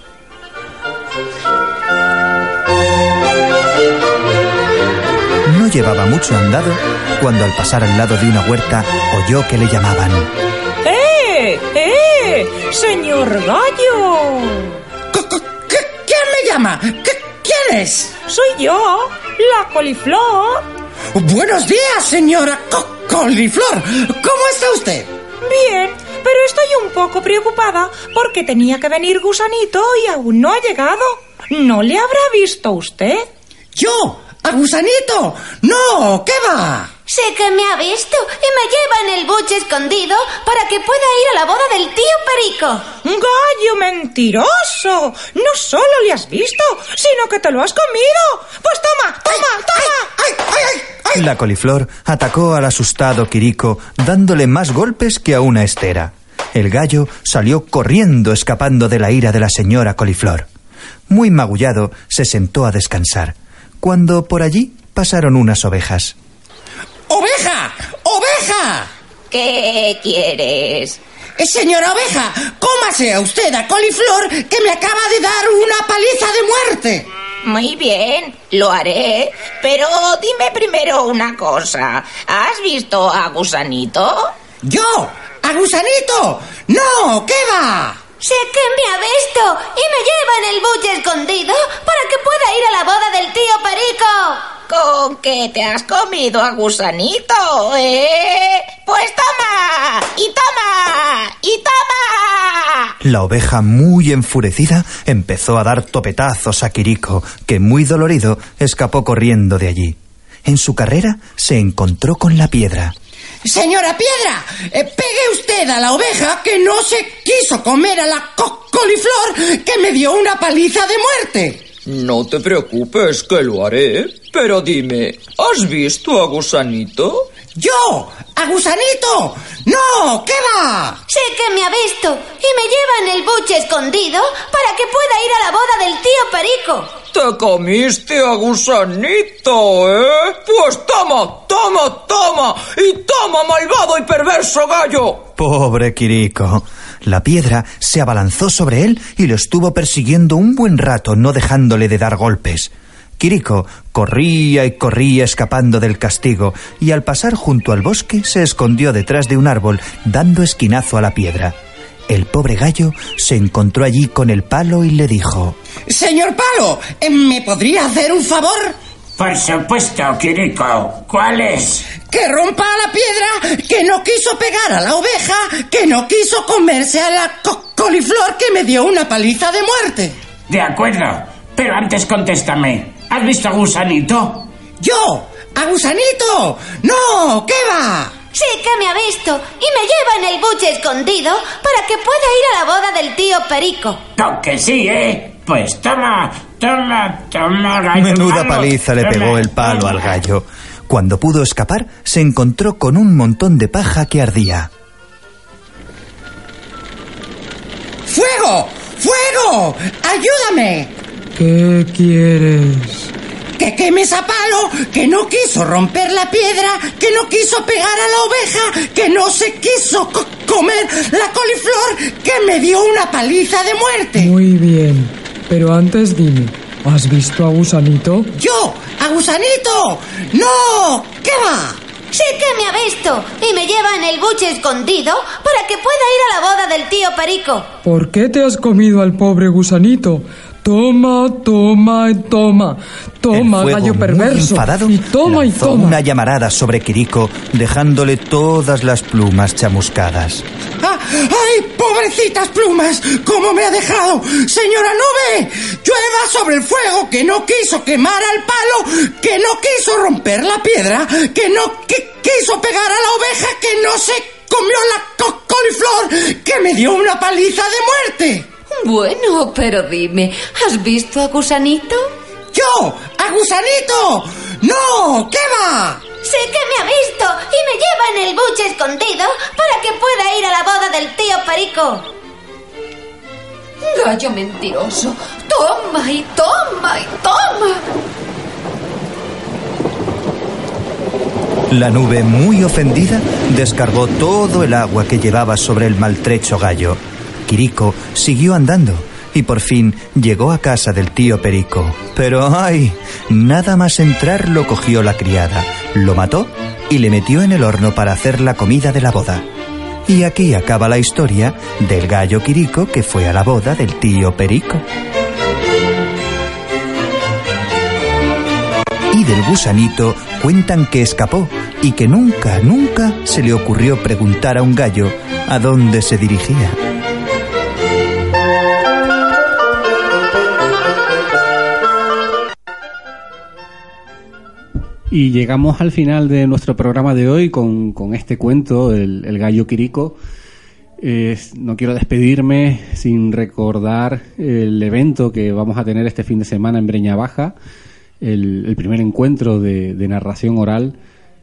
No 5.58 5.66
llevaba 5.68 6.06
mucho 6.06 6.36
andado 6.36 6.72
cuando 7.20 7.44
al 7.44 7.52
pasar 7.54 7.82
al 7.84 7.96
lado 7.98 8.16
de 8.16 8.28
una 8.28 8.42
huerta 8.48 8.84
oyó 9.24 9.46
que 9.48 9.58
le 9.58 9.66
llamaban. 9.66 10.10
¡Eh! 11.54 11.60
¡Eh! 11.74 12.46
¡Señor 12.72 13.28
Gallo! 13.44 14.40
¿Quién 15.66 16.20
me 16.32 16.48
llama? 16.50 16.78
¿Quién 16.80 17.80
es? 17.80 18.14
Soy 18.26 18.64
yo, 18.64 19.08
la 19.38 19.68
coliflor. 19.72 20.62
Buenos 21.14 21.66
días, 21.66 22.04
señora 22.04 22.58
Co- 22.70 22.86
Coliflor. 23.08 23.82
¿Cómo 23.82 24.42
está 24.52 24.70
usted? 24.74 25.06
Bien, 25.48 25.90
pero 26.22 26.36
estoy 26.46 26.66
un 26.84 26.90
poco 26.92 27.22
preocupada 27.22 27.90
porque 28.12 28.42
tenía 28.44 28.78
que 28.78 28.88
venir 28.88 29.20
Gusanito 29.20 29.82
y 30.04 30.08
aún 30.10 30.40
no 30.40 30.52
ha 30.52 30.60
llegado. 30.60 31.02
¿No 31.50 31.82
le 31.82 31.96
habrá 31.98 32.20
visto 32.32 32.72
usted? 32.72 33.16
¿Yo? 33.74 34.20
¿A 34.42 34.50
Gusanito? 34.50 35.34
No, 35.62 36.22
¿qué 36.26 36.32
va? 36.46 36.90
Sé 37.08 37.22
que 37.34 37.50
me 37.50 37.62
ha 37.64 37.76
visto 37.76 38.18
y 38.20 38.48
me 38.52 38.64
lleva 38.68 38.96
en 39.02 39.18
el 39.18 39.26
buche 39.26 39.56
escondido 39.56 40.14
para 40.44 40.68
que 40.68 40.78
pueda 40.78 41.08
ir 41.22 41.28
a 41.32 41.40
la 41.40 41.46
boda 41.46 41.62
del 41.72 41.88
tío 41.94 42.04
Perico. 42.26 42.82
¡Gallo 43.02 43.76
mentiroso! 43.80 45.14
No 45.34 45.54
solo 45.56 45.82
le 46.04 46.12
has 46.12 46.28
visto, 46.28 46.62
sino 46.94 47.26
que 47.30 47.38
te 47.38 47.50
lo 47.50 47.62
has 47.62 47.72
comido. 47.72 48.60
Pues 48.62 48.78
toma, 48.82 49.22
toma, 49.24 49.66
toma. 49.66 51.24
La 51.24 51.38
coliflor 51.38 51.88
atacó 52.04 52.54
al 52.54 52.66
asustado 52.66 53.30
Quirico 53.30 53.78
dándole 54.04 54.46
más 54.46 54.74
golpes 54.74 55.18
que 55.18 55.34
a 55.34 55.40
una 55.40 55.64
estera. 55.64 56.12
El 56.52 56.68
gallo 56.68 57.08
salió 57.24 57.64
corriendo 57.64 58.34
escapando 58.34 58.90
de 58.90 58.98
la 58.98 59.10
ira 59.12 59.32
de 59.32 59.40
la 59.40 59.48
señora 59.48 59.96
coliflor. 59.96 60.46
Muy 61.08 61.30
magullado 61.30 61.90
se 62.08 62.26
sentó 62.26 62.66
a 62.66 62.70
descansar, 62.70 63.34
cuando 63.80 64.28
por 64.28 64.42
allí 64.42 64.74
pasaron 64.92 65.36
unas 65.36 65.64
ovejas. 65.64 66.14
¡Oveja! 67.08 67.74
¡Oveja! 68.02 68.86
¿Qué 69.30 69.98
quieres? 70.02 71.00
Eh, 71.36 71.46
Señora 71.46 71.92
oveja, 71.92 72.32
cómase 72.58 73.12
a 73.12 73.20
usted 73.20 73.54
a 73.54 73.66
Coliflor 73.68 74.28
que 74.48 74.60
me 74.62 74.70
acaba 74.70 75.08
de 75.10 75.20
dar 75.20 75.48
una 75.50 75.86
paliza 75.86 76.26
de 76.32 76.42
muerte. 76.42 77.08
Muy 77.44 77.76
bien, 77.76 78.36
lo 78.52 78.70
haré. 78.70 79.30
Pero 79.62 79.86
dime 80.20 80.50
primero 80.52 81.04
una 81.04 81.36
cosa. 81.36 82.04
¿Has 82.26 82.60
visto 82.62 83.08
a 83.08 83.28
Gusanito? 83.28 84.30
¿Yo? 84.62 84.82
¿A 85.42 85.52
Gusanito? 85.52 86.40
No, 86.66 87.24
¿qué 87.24 87.36
va? 87.52 87.96
Sé 88.18 88.34
que 88.52 88.60
me 88.76 88.92
ha 88.92 88.98
visto 88.98 89.58
y 89.76 89.82
me 89.92 89.98
lleva 90.08 90.38
en 90.38 90.54
el 90.54 90.60
buche 90.60 90.92
escondido 90.94 91.54
para 91.84 92.00
que 92.10 92.16
pueda 92.24 92.58
ir 92.58 92.64
a 92.66 92.70
la 92.72 92.84
boda 92.84 93.10
del 93.12 93.32
tío 93.32 93.54
Perico. 93.62 94.57
¿Con 94.68 95.16
qué 95.16 95.50
te 95.54 95.62
has 95.64 95.82
comido 95.84 96.42
a 96.42 96.50
Gusanito, 96.52 97.74
eh? 97.76 98.60
Pues 98.84 99.10
toma, 99.14 100.00
y 100.16 100.26
toma, 100.26 101.36
y 101.40 101.50
toma. 101.62 102.96
La 103.00 103.22
oveja, 103.22 103.62
muy 103.62 104.12
enfurecida, 104.12 104.84
empezó 105.06 105.58
a 105.58 105.64
dar 105.64 105.82
topetazos 105.84 106.62
a 106.62 106.70
Quirico, 106.70 107.22
que 107.46 107.58
muy 107.60 107.84
dolorido 107.84 108.38
escapó 108.58 109.04
corriendo 109.04 109.58
de 109.58 109.68
allí. 109.68 109.96
En 110.44 110.58
su 110.58 110.74
carrera 110.74 111.18
se 111.36 111.58
encontró 111.58 112.16
con 112.16 112.36
la 112.36 112.48
piedra. 112.48 112.94
Señora 113.44 113.96
Piedra, 113.96 114.44
eh, 114.72 114.84
pegue 114.84 115.38
usted 115.40 115.68
a 115.70 115.80
la 115.80 115.92
oveja 115.92 116.42
que 116.42 116.58
no 116.58 116.82
se 116.82 116.96
quiso 117.24 117.62
comer 117.62 118.00
a 118.00 118.06
la 118.06 118.30
co- 118.36 118.66
coliflor 118.70 119.62
que 119.64 119.78
me 119.80 119.92
dio 119.92 120.12
una 120.12 120.38
paliza 120.38 120.80
de 120.86 120.94
muerte. 120.98 121.67
No 121.88 122.26
te 122.26 122.38
preocupes, 122.40 123.22
que 123.22 123.42
lo 123.42 123.64
haré. 123.64 124.06
Pero 124.30 124.60
dime, 124.60 125.18
¿has 125.38 125.66
visto 125.66 126.20
a 126.20 126.26
Gusanito? 126.26 127.30
¿Yo? 127.54 128.10
¿A 128.36 128.44
Gusanito? 128.44 129.34
No, 129.64 130.22
¿qué 130.22 130.34
va? 130.54 131.02
Sé 131.08 131.18
que 131.34 131.54
me 131.54 131.64
ha 131.64 131.70
visto 131.70 132.08
y 132.12 132.48
me 132.56 132.62
lleva 132.68 132.94
en 133.02 133.08
el 133.16 133.22
buche 133.24 133.56
escondido 133.56 134.20
para 134.52 134.76
que 134.76 134.84
pueda 134.84 135.24
ir 135.24 135.32
a 135.32 135.44
la 135.46 135.50
boda 135.50 135.84
del 135.86 136.02
tío 136.02 136.22
Perico. 136.30 136.88
Te 137.10 137.38
comiste 137.38 138.18
a 138.18 138.34
Gusanito, 138.34 139.90
¿eh? 139.90 140.36
Pues 140.46 140.86
toma, 140.86 141.46
toma, 141.48 142.06
toma. 142.06 142.54
Y 142.76 142.98
toma, 142.98 143.44
malvado 143.44 143.96
y 143.96 144.02
perverso 144.02 144.66
gallo. 144.66 145.16
Pobre 145.34 145.94
Quirico. 145.94 146.62
La 147.02 147.22
piedra 147.22 147.64
se 147.78 148.00
abalanzó 148.00 148.50
sobre 148.50 148.84
él 148.84 149.00
y 149.16 149.26
lo 149.26 149.34
estuvo 149.34 149.74
persiguiendo 149.74 150.36
un 150.36 150.54
buen 150.54 150.78
rato, 150.78 151.16
no 151.16 151.32
dejándole 151.32 151.88
de 151.88 151.98
dar 151.98 152.16
golpes. 152.16 152.70
Quirico 153.18 153.66
corría 153.90 154.64
y 154.64 154.76
corría 154.78 155.24
escapando 155.24 155.80
del 155.80 155.98
castigo 155.98 156.54
y 156.80 156.92
al 156.92 157.02
pasar 157.02 157.34
junto 157.34 157.72
al 157.72 157.82
bosque 157.82 158.22
se 158.24 158.42
escondió 158.42 158.92
detrás 158.92 159.26
de 159.28 159.36
un 159.36 159.48
árbol 159.48 159.80
dando 160.04 160.42
esquinazo 160.42 160.96
a 160.96 161.00
la 161.00 161.14
piedra. 161.14 161.54
El 162.08 162.24
pobre 162.24 162.54
gallo 162.54 162.92
se 163.16 163.36
encontró 163.36 163.84
allí 163.84 164.06
con 164.06 164.30
el 164.30 164.42
palo 164.42 164.84
y 164.84 164.90
le 164.90 165.06
dijo 165.06 165.56
Señor 165.88 166.34
Palo, 166.34 166.80
¿me 167.10 167.42
podría 167.42 167.86
hacer 167.86 168.12
un 168.12 168.24
favor? 168.24 168.87
Por 169.18 169.36
supuesto, 169.36 170.16
Kiriko. 170.16 171.04
¿Cuál 171.08 171.40
es? 171.40 171.84
Que 172.08 172.28
rompa 172.28 172.64
la 172.86 172.92
piedra, 172.92 173.58
que 173.68 173.82
no 173.82 174.02
quiso 174.04 174.38
pegar 174.38 174.72
a 174.74 174.80
la 174.80 174.94
oveja, 174.94 175.34
que 175.68 175.86
no 175.88 176.06
quiso 176.06 176.46
comerse 176.46 177.00
a 177.00 177.10
la 177.10 177.32
co- 177.42 177.72
coliflor 177.76 178.36
que 178.38 178.52
me 178.52 178.62
dio 178.62 178.84
una 178.84 179.08
paliza 179.08 179.50
de 179.50 179.58
muerte. 179.62 180.12
De 180.48 180.60
acuerdo, 180.60 181.04
pero 181.56 181.74
antes 181.74 182.06
contéstame. 182.06 182.94
¿Has 183.10 183.24
visto 183.26 183.48
a 183.48 183.52
Gusanito? 183.52 184.46
¿Yo? 184.80 185.26
¿A 185.56 185.64
Gusanito? 185.64 186.56
No, 186.84 187.44
¿qué 187.44 187.54
va? 187.68 188.12
Sí 188.30 188.44
que 188.62 188.76
me 188.78 188.86
ha 188.88 188.94
visto 188.94 189.34
y 189.56 189.64
me 189.74 189.82
lleva 189.82 190.28
en 190.28 190.34
el 190.36 190.40
buche 190.40 190.70
escondido 190.70 191.32
para 191.34 191.86
que 191.88 191.94
pueda 191.98 192.06
ir 192.38 192.54
a 192.54 192.58
la 192.60 192.64
boda 192.66 192.92
del 192.92 193.16
tío 193.16 193.36
Perico. 193.48 193.98
No, 194.16 194.40
que 194.40 194.56
sí, 194.58 194.86
¿eh? 194.88 195.34
Pues 195.44 195.80
toma, 195.80 196.30
toma, 196.58 197.18
toma, 197.30 197.80
gallo 197.80 198.02
Menuda 198.02 198.34
malo, 198.44 198.48
paliza 198.48 198.94
le 198.94 199.02
toma, 199.02 199.12
pegó 199.14 199.38
el 199.38 199.48
palo 199.50 199.80
toma. 199.80 199.90
al 199.92 200.00
gallo. 200.00 200.44
Cuando 200.86 201.18
pudo 201.20 201.42
escapar, 201.42 201.86
se 202.02 202.20
encontró 202.20 202.78
con 202.78 202.96
un 202.96 203.16
montón 203.16 203.58
de 203.58 203.68
paja 203.68 204.06
que 204.06 204.22
ardía. 204.22 204.70
¡Fuego! 208.06 208.68
¡Fuego! 208.98 209.76
¡Ayúdame! 210.02 210.88
¿Qué 211.36 211.86
quieres? 211.94 212.76
Que 213.58 213.74
que 213.74 213.74
quemes 213.74 214.12
a 214.12 214.24
palo, 214.24 214.70
que 214.92 215.06
no 215.08 215.26
quiso 215.28 215.64
romper 215.64 216.10
la 216.12 216.30
piedra, 216.30 216.78
que 216.98 217.08
no 217.12 217.28
quiso 217.28 217.64
pegar 217.66 217.86
a 217.86 218.08
la 218.08 218.22
oveja, 218.28 218.92
que 218.94 219.08
no 219.08 219.28
se 219.30 219.52
quiso 219.54 220.08
co- 220.10 220.24
comer 220.46 220.86
la 221.10 221.30
coliflor, 221.32 222.22
que 222.22 222.32
me 222.46 222.60
dio 222.60 222.82
una 222.84 223.10
paliza 223.10 223.62
de 223.64 223.74
muerte. 223.74 224.20
Muy 224.26 224.52
bien, 224.52 225.08
pero 225.48 225.72
antes 225.72 226.16
dime, 226.16 226.46
¿has 226.84 227.08
visto 227.08 227.46
a 227.46 227.50
Gusanito? 227.50 228.24
¿Yo? 228.38 228.74
¿A 229.00 229.08
Gusanito? 229.08 229.98
¡No! 230.34 231.04
¿Qué 231.22 231.30
va? 231.44 231.74
Sí 232.10 232.22
que 232.38 232.56
me 232.56 232.68
ha 232.68 232.84
visto 232.84 233.22
y 233.48 233.54
me 233.54 233.66
lleva 233.66 233.96
en 233.96 234.04
el 234.04 234.20
buche 234.20 234.50
escondido 234.50 235.12
para 235.44 235.66
que 235.68 235.74
pueda 235.74 236.04
ir 236.14 236.22
a 236.26 236.40
la 236.40 236.46
boda 236.46 236.66
del 236.66 236.88
tío 236.88 237.08
Perico. 237.14 237.62
¿Por 237.84 238.10
qué 238.10 238.28
te 238.30 238.42
has 238.42 238.56
comido 238.56 239.02
al 239.02 239.12
pobre 239.14 239.48
Gusanito? 239.48 240.22
Toma, 240.72 241.26
toma 241.42 242.10
y 242.10 242.14
toma. 242.28 242.76
Toma, 243.22 243.62
Fuego, 243.62 243.78
gallo 243.80 243.94
muy 243.94 244.00
perverso. 244.06 244.50
enfadado, 244.54 244.90
y 244.90 244.98
toma 244.98 245.46
y 245.46 245.50
toma. 245.50 245.86
una 245.86 246.00
llamarada 246.02 246.50
sobre 246.50 246.80
Kiriko, 246.80 247.30
dejándole 247.54 248.18
todas 248.18 248.84
las 248.84 249.00
plumas 249.00 249.54
chamuscadas. 249.54 250.44
Ah, 250.82 250.98
¡Ay, 251.10 251.72
pobrecitas 251.78 252.48
plumas! 252.48 253.00
¿Cómo 253.24 253.54
me 253.54 253.64
ha 253.64 253.70
dejado? 253.70 254.20
¡Señora 254.46 254.90
Nube! 254.92 255.50
Llueva 255.86 256.30
sobre 256.30 256.56
el 256.56 256.62
fuego 256.62 257.08
que 257.08 257.24
no 257.24 257.46
quiso 257.46 257.82
quemar 257.82 258.22
al 258.22 258.44
palo, 258.44 259.10
que 259.22 259.38
no 259.38 259.58
quiso 259.62 259.96
romper 259.96 260.44
la 260.44 260.62
piedra, 260.62 261.06
que 261.08 261.48
no 261.48 261.62
qui- 261.86 262.04
quiso 262.20 262.60
pegar 262.60 262.84
a 262.84 262.88
la 262.88 263.10
oveja, 263.16 263.46
que 263.58 263.68
no 263.82 263.96
se 263.98 264.12
comió 264.50 264.76
la 264.94 265.24
co- 265.24 265.42
coliflor, 265.46 266.42
que 266.44 266.60
me 266.60 266.74
dio 266.74 266.92
una 266.92 267.18
paliza 267.18 267.62
de 267.62 268.26
muerte. 268.28 268.44
Bueno, 268.84 269.52
pero 269.54 269.82
dime, 269.82 270.32
¿has 270.66 270.82
visto 270.82 271.20
a 271.20 271.28
Gusanito? 271.28 271.96
¡Yo! 272.52 272.94
¡A 273.18 273.30
Gusanito! 273.30 274.24
¡No! 274.62 275.28
¿Qué 275.30 275.38
va? 275.52 276.00
Sí 276.22 276.36
que 276.46 276.58
me 276.68 276.82
ha 276.82 276.86
visto 276.86 277.24
y 277.52 277.58
me 277.66 277.74
lleva 277.74 278.04
en 278.14 278.28
el 278.28 278.34
buche 278.34 278.66
escondido 278.66 279.24
para 279.56 279.80
que 279.82 279.92
pueda 279.98 280.38
ir 280.38 280.44
a 280.44 280.50
la 280.50 280.62
boda 280.62 280.88
del 280.90 281.14
tío 281.16 281.36
Perico. 281.46 282.02
Gallo 284.04 284.30
mentiroso. 284.30 285.14
Toma 285.48 286.10
y 286.10 286.24
toma 286.34 286.98
y 287.00 287.04
toma. 287.22 287.74
La 291.72 291.90
nube, 291.90 292.22
muy 292.22 292.64
ofendida, 292.64 293.20
descargó 293.54 294.06
todo 294.06 294.64
el 294.64 294.72
agua 294.72 295.04
que 295.04 295.18
llevaba 295.18 295.56
sobre 295.56 295.86
el 295.86 295.96
maltrecho 295.96 296.58
gallo. 296.58 296.96
Kiriko 297.48 297.94
siguió 298.12 298.54
andando 298.54 298.92
y 299.34 299.42
por 299.42 299.60
fin 299.60 299.94
llegó 300.14 300.52
a 300.52 300.58
casa 300.58 300.92
del 300.92 301.10
tío 301.10 301.40
Perico. 301.40 301.84
Pero 302.14 302.56
¡ay! 302.56 302.92
Nada 303.30 303.76
más 303.76 303.98
entrar 303.98 304.48
lo 304.48 304.66
cogió 304.66 305.02
la 305.02 305.14
criada, 305.14 305.64
lo 305.94 306.14
mató 306.14 306.46
y 306.90 306.98
le 306.98 307.10
metió 307.10 307.42
en 307.42 307.52
el 307.52 307.64
horno 307.64 307.94
para 307.94 308.12
hacer 308.12 308.40
la 308.40 308.54
comida 308.54 308.92
de 308.92 309.00
la 309.00 309.10
boda. 309.10 309.42
Y 310.06 310.22
aquí 310.22 310.54
acaba 310.54 310.88
la 310.88 310.98
historia 310.98 311.54
del 311.88 312.06
gallo 312.06 312.42
Kiriko 312.42 312.86
que 312.86 313.02
fue 313.02 313.28
a 313.28 313.32
la 313.32 313.42
boda 313.42 313.74
del 313.74 313.94
tío 313.94 314.36
Perico. 314.36 314.80
Y 319.14 319.24
del 319.24 319.42
gusanito 319.44 320.14
cuentan 320.42 320.86
que 320.86 321.02
escapó 321.02 321.48
y 321.82 321.92
que 321.92 322.08
nunca, 322.08 322.60
nunca 322.60 323.12
se 323.24 323.42
le 323.42 323.52
ocurrió 323.52 324.02
preguntar 324.02 324.58
a 324.58 324.62
un 324.62 324.74
gallo 324.74 325.10
a 325.48 325.58
dónde 325.58 326.02
se 326.02 326.18
dirigía. 326.18 326.87
Y 335.10 335.30
llegamos 335.30 335.80
al 335.80 335.90
final 335.90 336.28
de 336.28 336.46
nuestro 336.46 336.76
programa 336.76 337.14
de 337.14 337.28
hoy 337.28 337.48
con, 337.50 337.92
con 337.92 338.14
este 338.14 338.36
cuento, 338.36 338.94
el, 338.94 339.38
gallo 339.38 339.66
Quirico. 339.66 340.16
No 341.56 341.76
quiero 341.76 341.94
despedirme 341.94 342.80
sin 342.92 343.32
recordar 343.32 344.20
el 344.36 344.82
evento 344.82 345.32
que 345.32 345.50
vamos 345.52 345.78
a 345.78 345.84
tener 345.84 346.06
este 346.06 346.24
fin 346.24 346.38
de 346.40 346.44
semana 346.44 346.78
en 346.78 346.86
Breña 346.86 347.16
Baja, 347.16 347.54
el, 348.20 348.74
primer 348.76 349.00
encuentro 349.00 349.60
de, 349.60 349.94
narración 350.08 350.58
oral. 350.58 350.94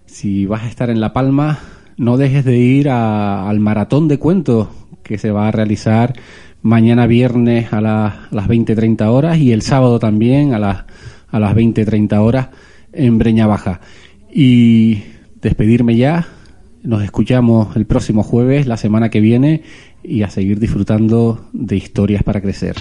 Si 0.05 0.45
vas 0.45 0.63
a 0.63 0.67
estar 0.67 0.91
en 0.91 0.99
La 0.99 1.11
Palma, 1.13 1.59
no 1.97 2.17
dejes 2.17 2.45
de 2.45 2.57
ir 2.57 2.89
a- 2.89 3.49
al 3.49 3.59
maratón 3.59 4.07
de 4.07 4.19
cuentos 4.19 4.67
que 5.01 5.17
se 5.17 5.31
va 5.31 5.47
a 5.47 5.51
realizar 5.51 6.13
mañana 6.61 7.07
viernes 7.07 7.73
a, 7.73 7.81
las- 7.81 8.13
a 8.13 8.27
las 8.31 8.47
20-30 8.47 9.07
horas 9.07 9.37
y 9.39 9.51
el 9.51 9.63
sábado 9.63 9.97
también 9.97 10.53
a 10.53 10.59
las, 10.59 10.83
a 11.29 11.39
las 11.39 11.55
20-30 11.55 12.19
horas 12.19 12.49
en 12.95 13.17
Breña 13.17 13.47
Baja. 13.47 13.81
Y 14.31 15.03
despedirme 15.41 15.95
ya. 15.95 16.27
Nos 16.83 17.03
escuchamos 17.03 17.75
el 17.75 17.85
próximo 17.85 18.23
jueves, 18.23 18.67
la 18.67 18.77
semana 18.77 19.09
que 19.09 19.19
viene, 19.19 19.63
y 20.03 20.23
a 20.23 20.29
seguir 20.29 20.59
disfrutando 20.59 21.49
de 21.51 21.77
historias 21.77 22.23
para 22.23 22.41
crecer. 22.41 22.75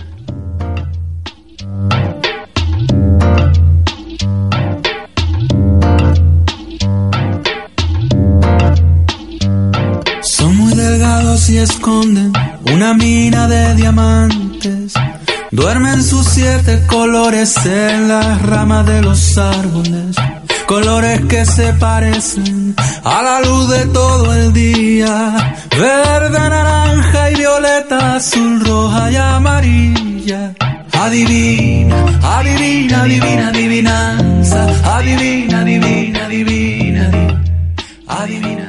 Son 10.21 10.57
muy 10.57 10.75
delgados 10.75 11.49
y 11.49 11.59
esconden 11.59 12.33
una 12.73 12.95
mina 12.95 13.49
de 13.49 13.75
diamantes. 13.77 14.95
Duermen 15.55 16.03
sus 16.03 16.27
siete 16.27 16.83
colores 16.89 17.55
en 17.65 18.09
las 18.09 18.43
ramas 18.43 18.85
de 18.87 19.01
los 19.01 19.39
árboles. 19.39 20.17
Colores 20.67 21.21
que 21.27 21.47
se 21.47 21.73
parecen 21.75 22.75
a 23.05 23.23
la 23.23 23.41
luz 23.41 23.71
de 23.71 23.87
todo 23.87 24.35
el 24.35 24.53
día. 24.53 25.57
Verde, 25.71 26.31
naranja 26.31 27.31
y 27.31 27.37
violeta, 27.37 28.17
azul, 28.17 28.65
roja 28.67 29.13
y 29.13 29.17
amarilla. 29.17 30.55
Adivina, 30.93 32.05
adivina, 32.21 33.03
adivina, 33.03 33.49
adivinanza. 33.51 34.67
Adivina, 34.97 35.61
adivina, 35.61 36.25
adivina, 36.27 37.07
adivina. 37.07 37.43
adivina. 38.09 38.64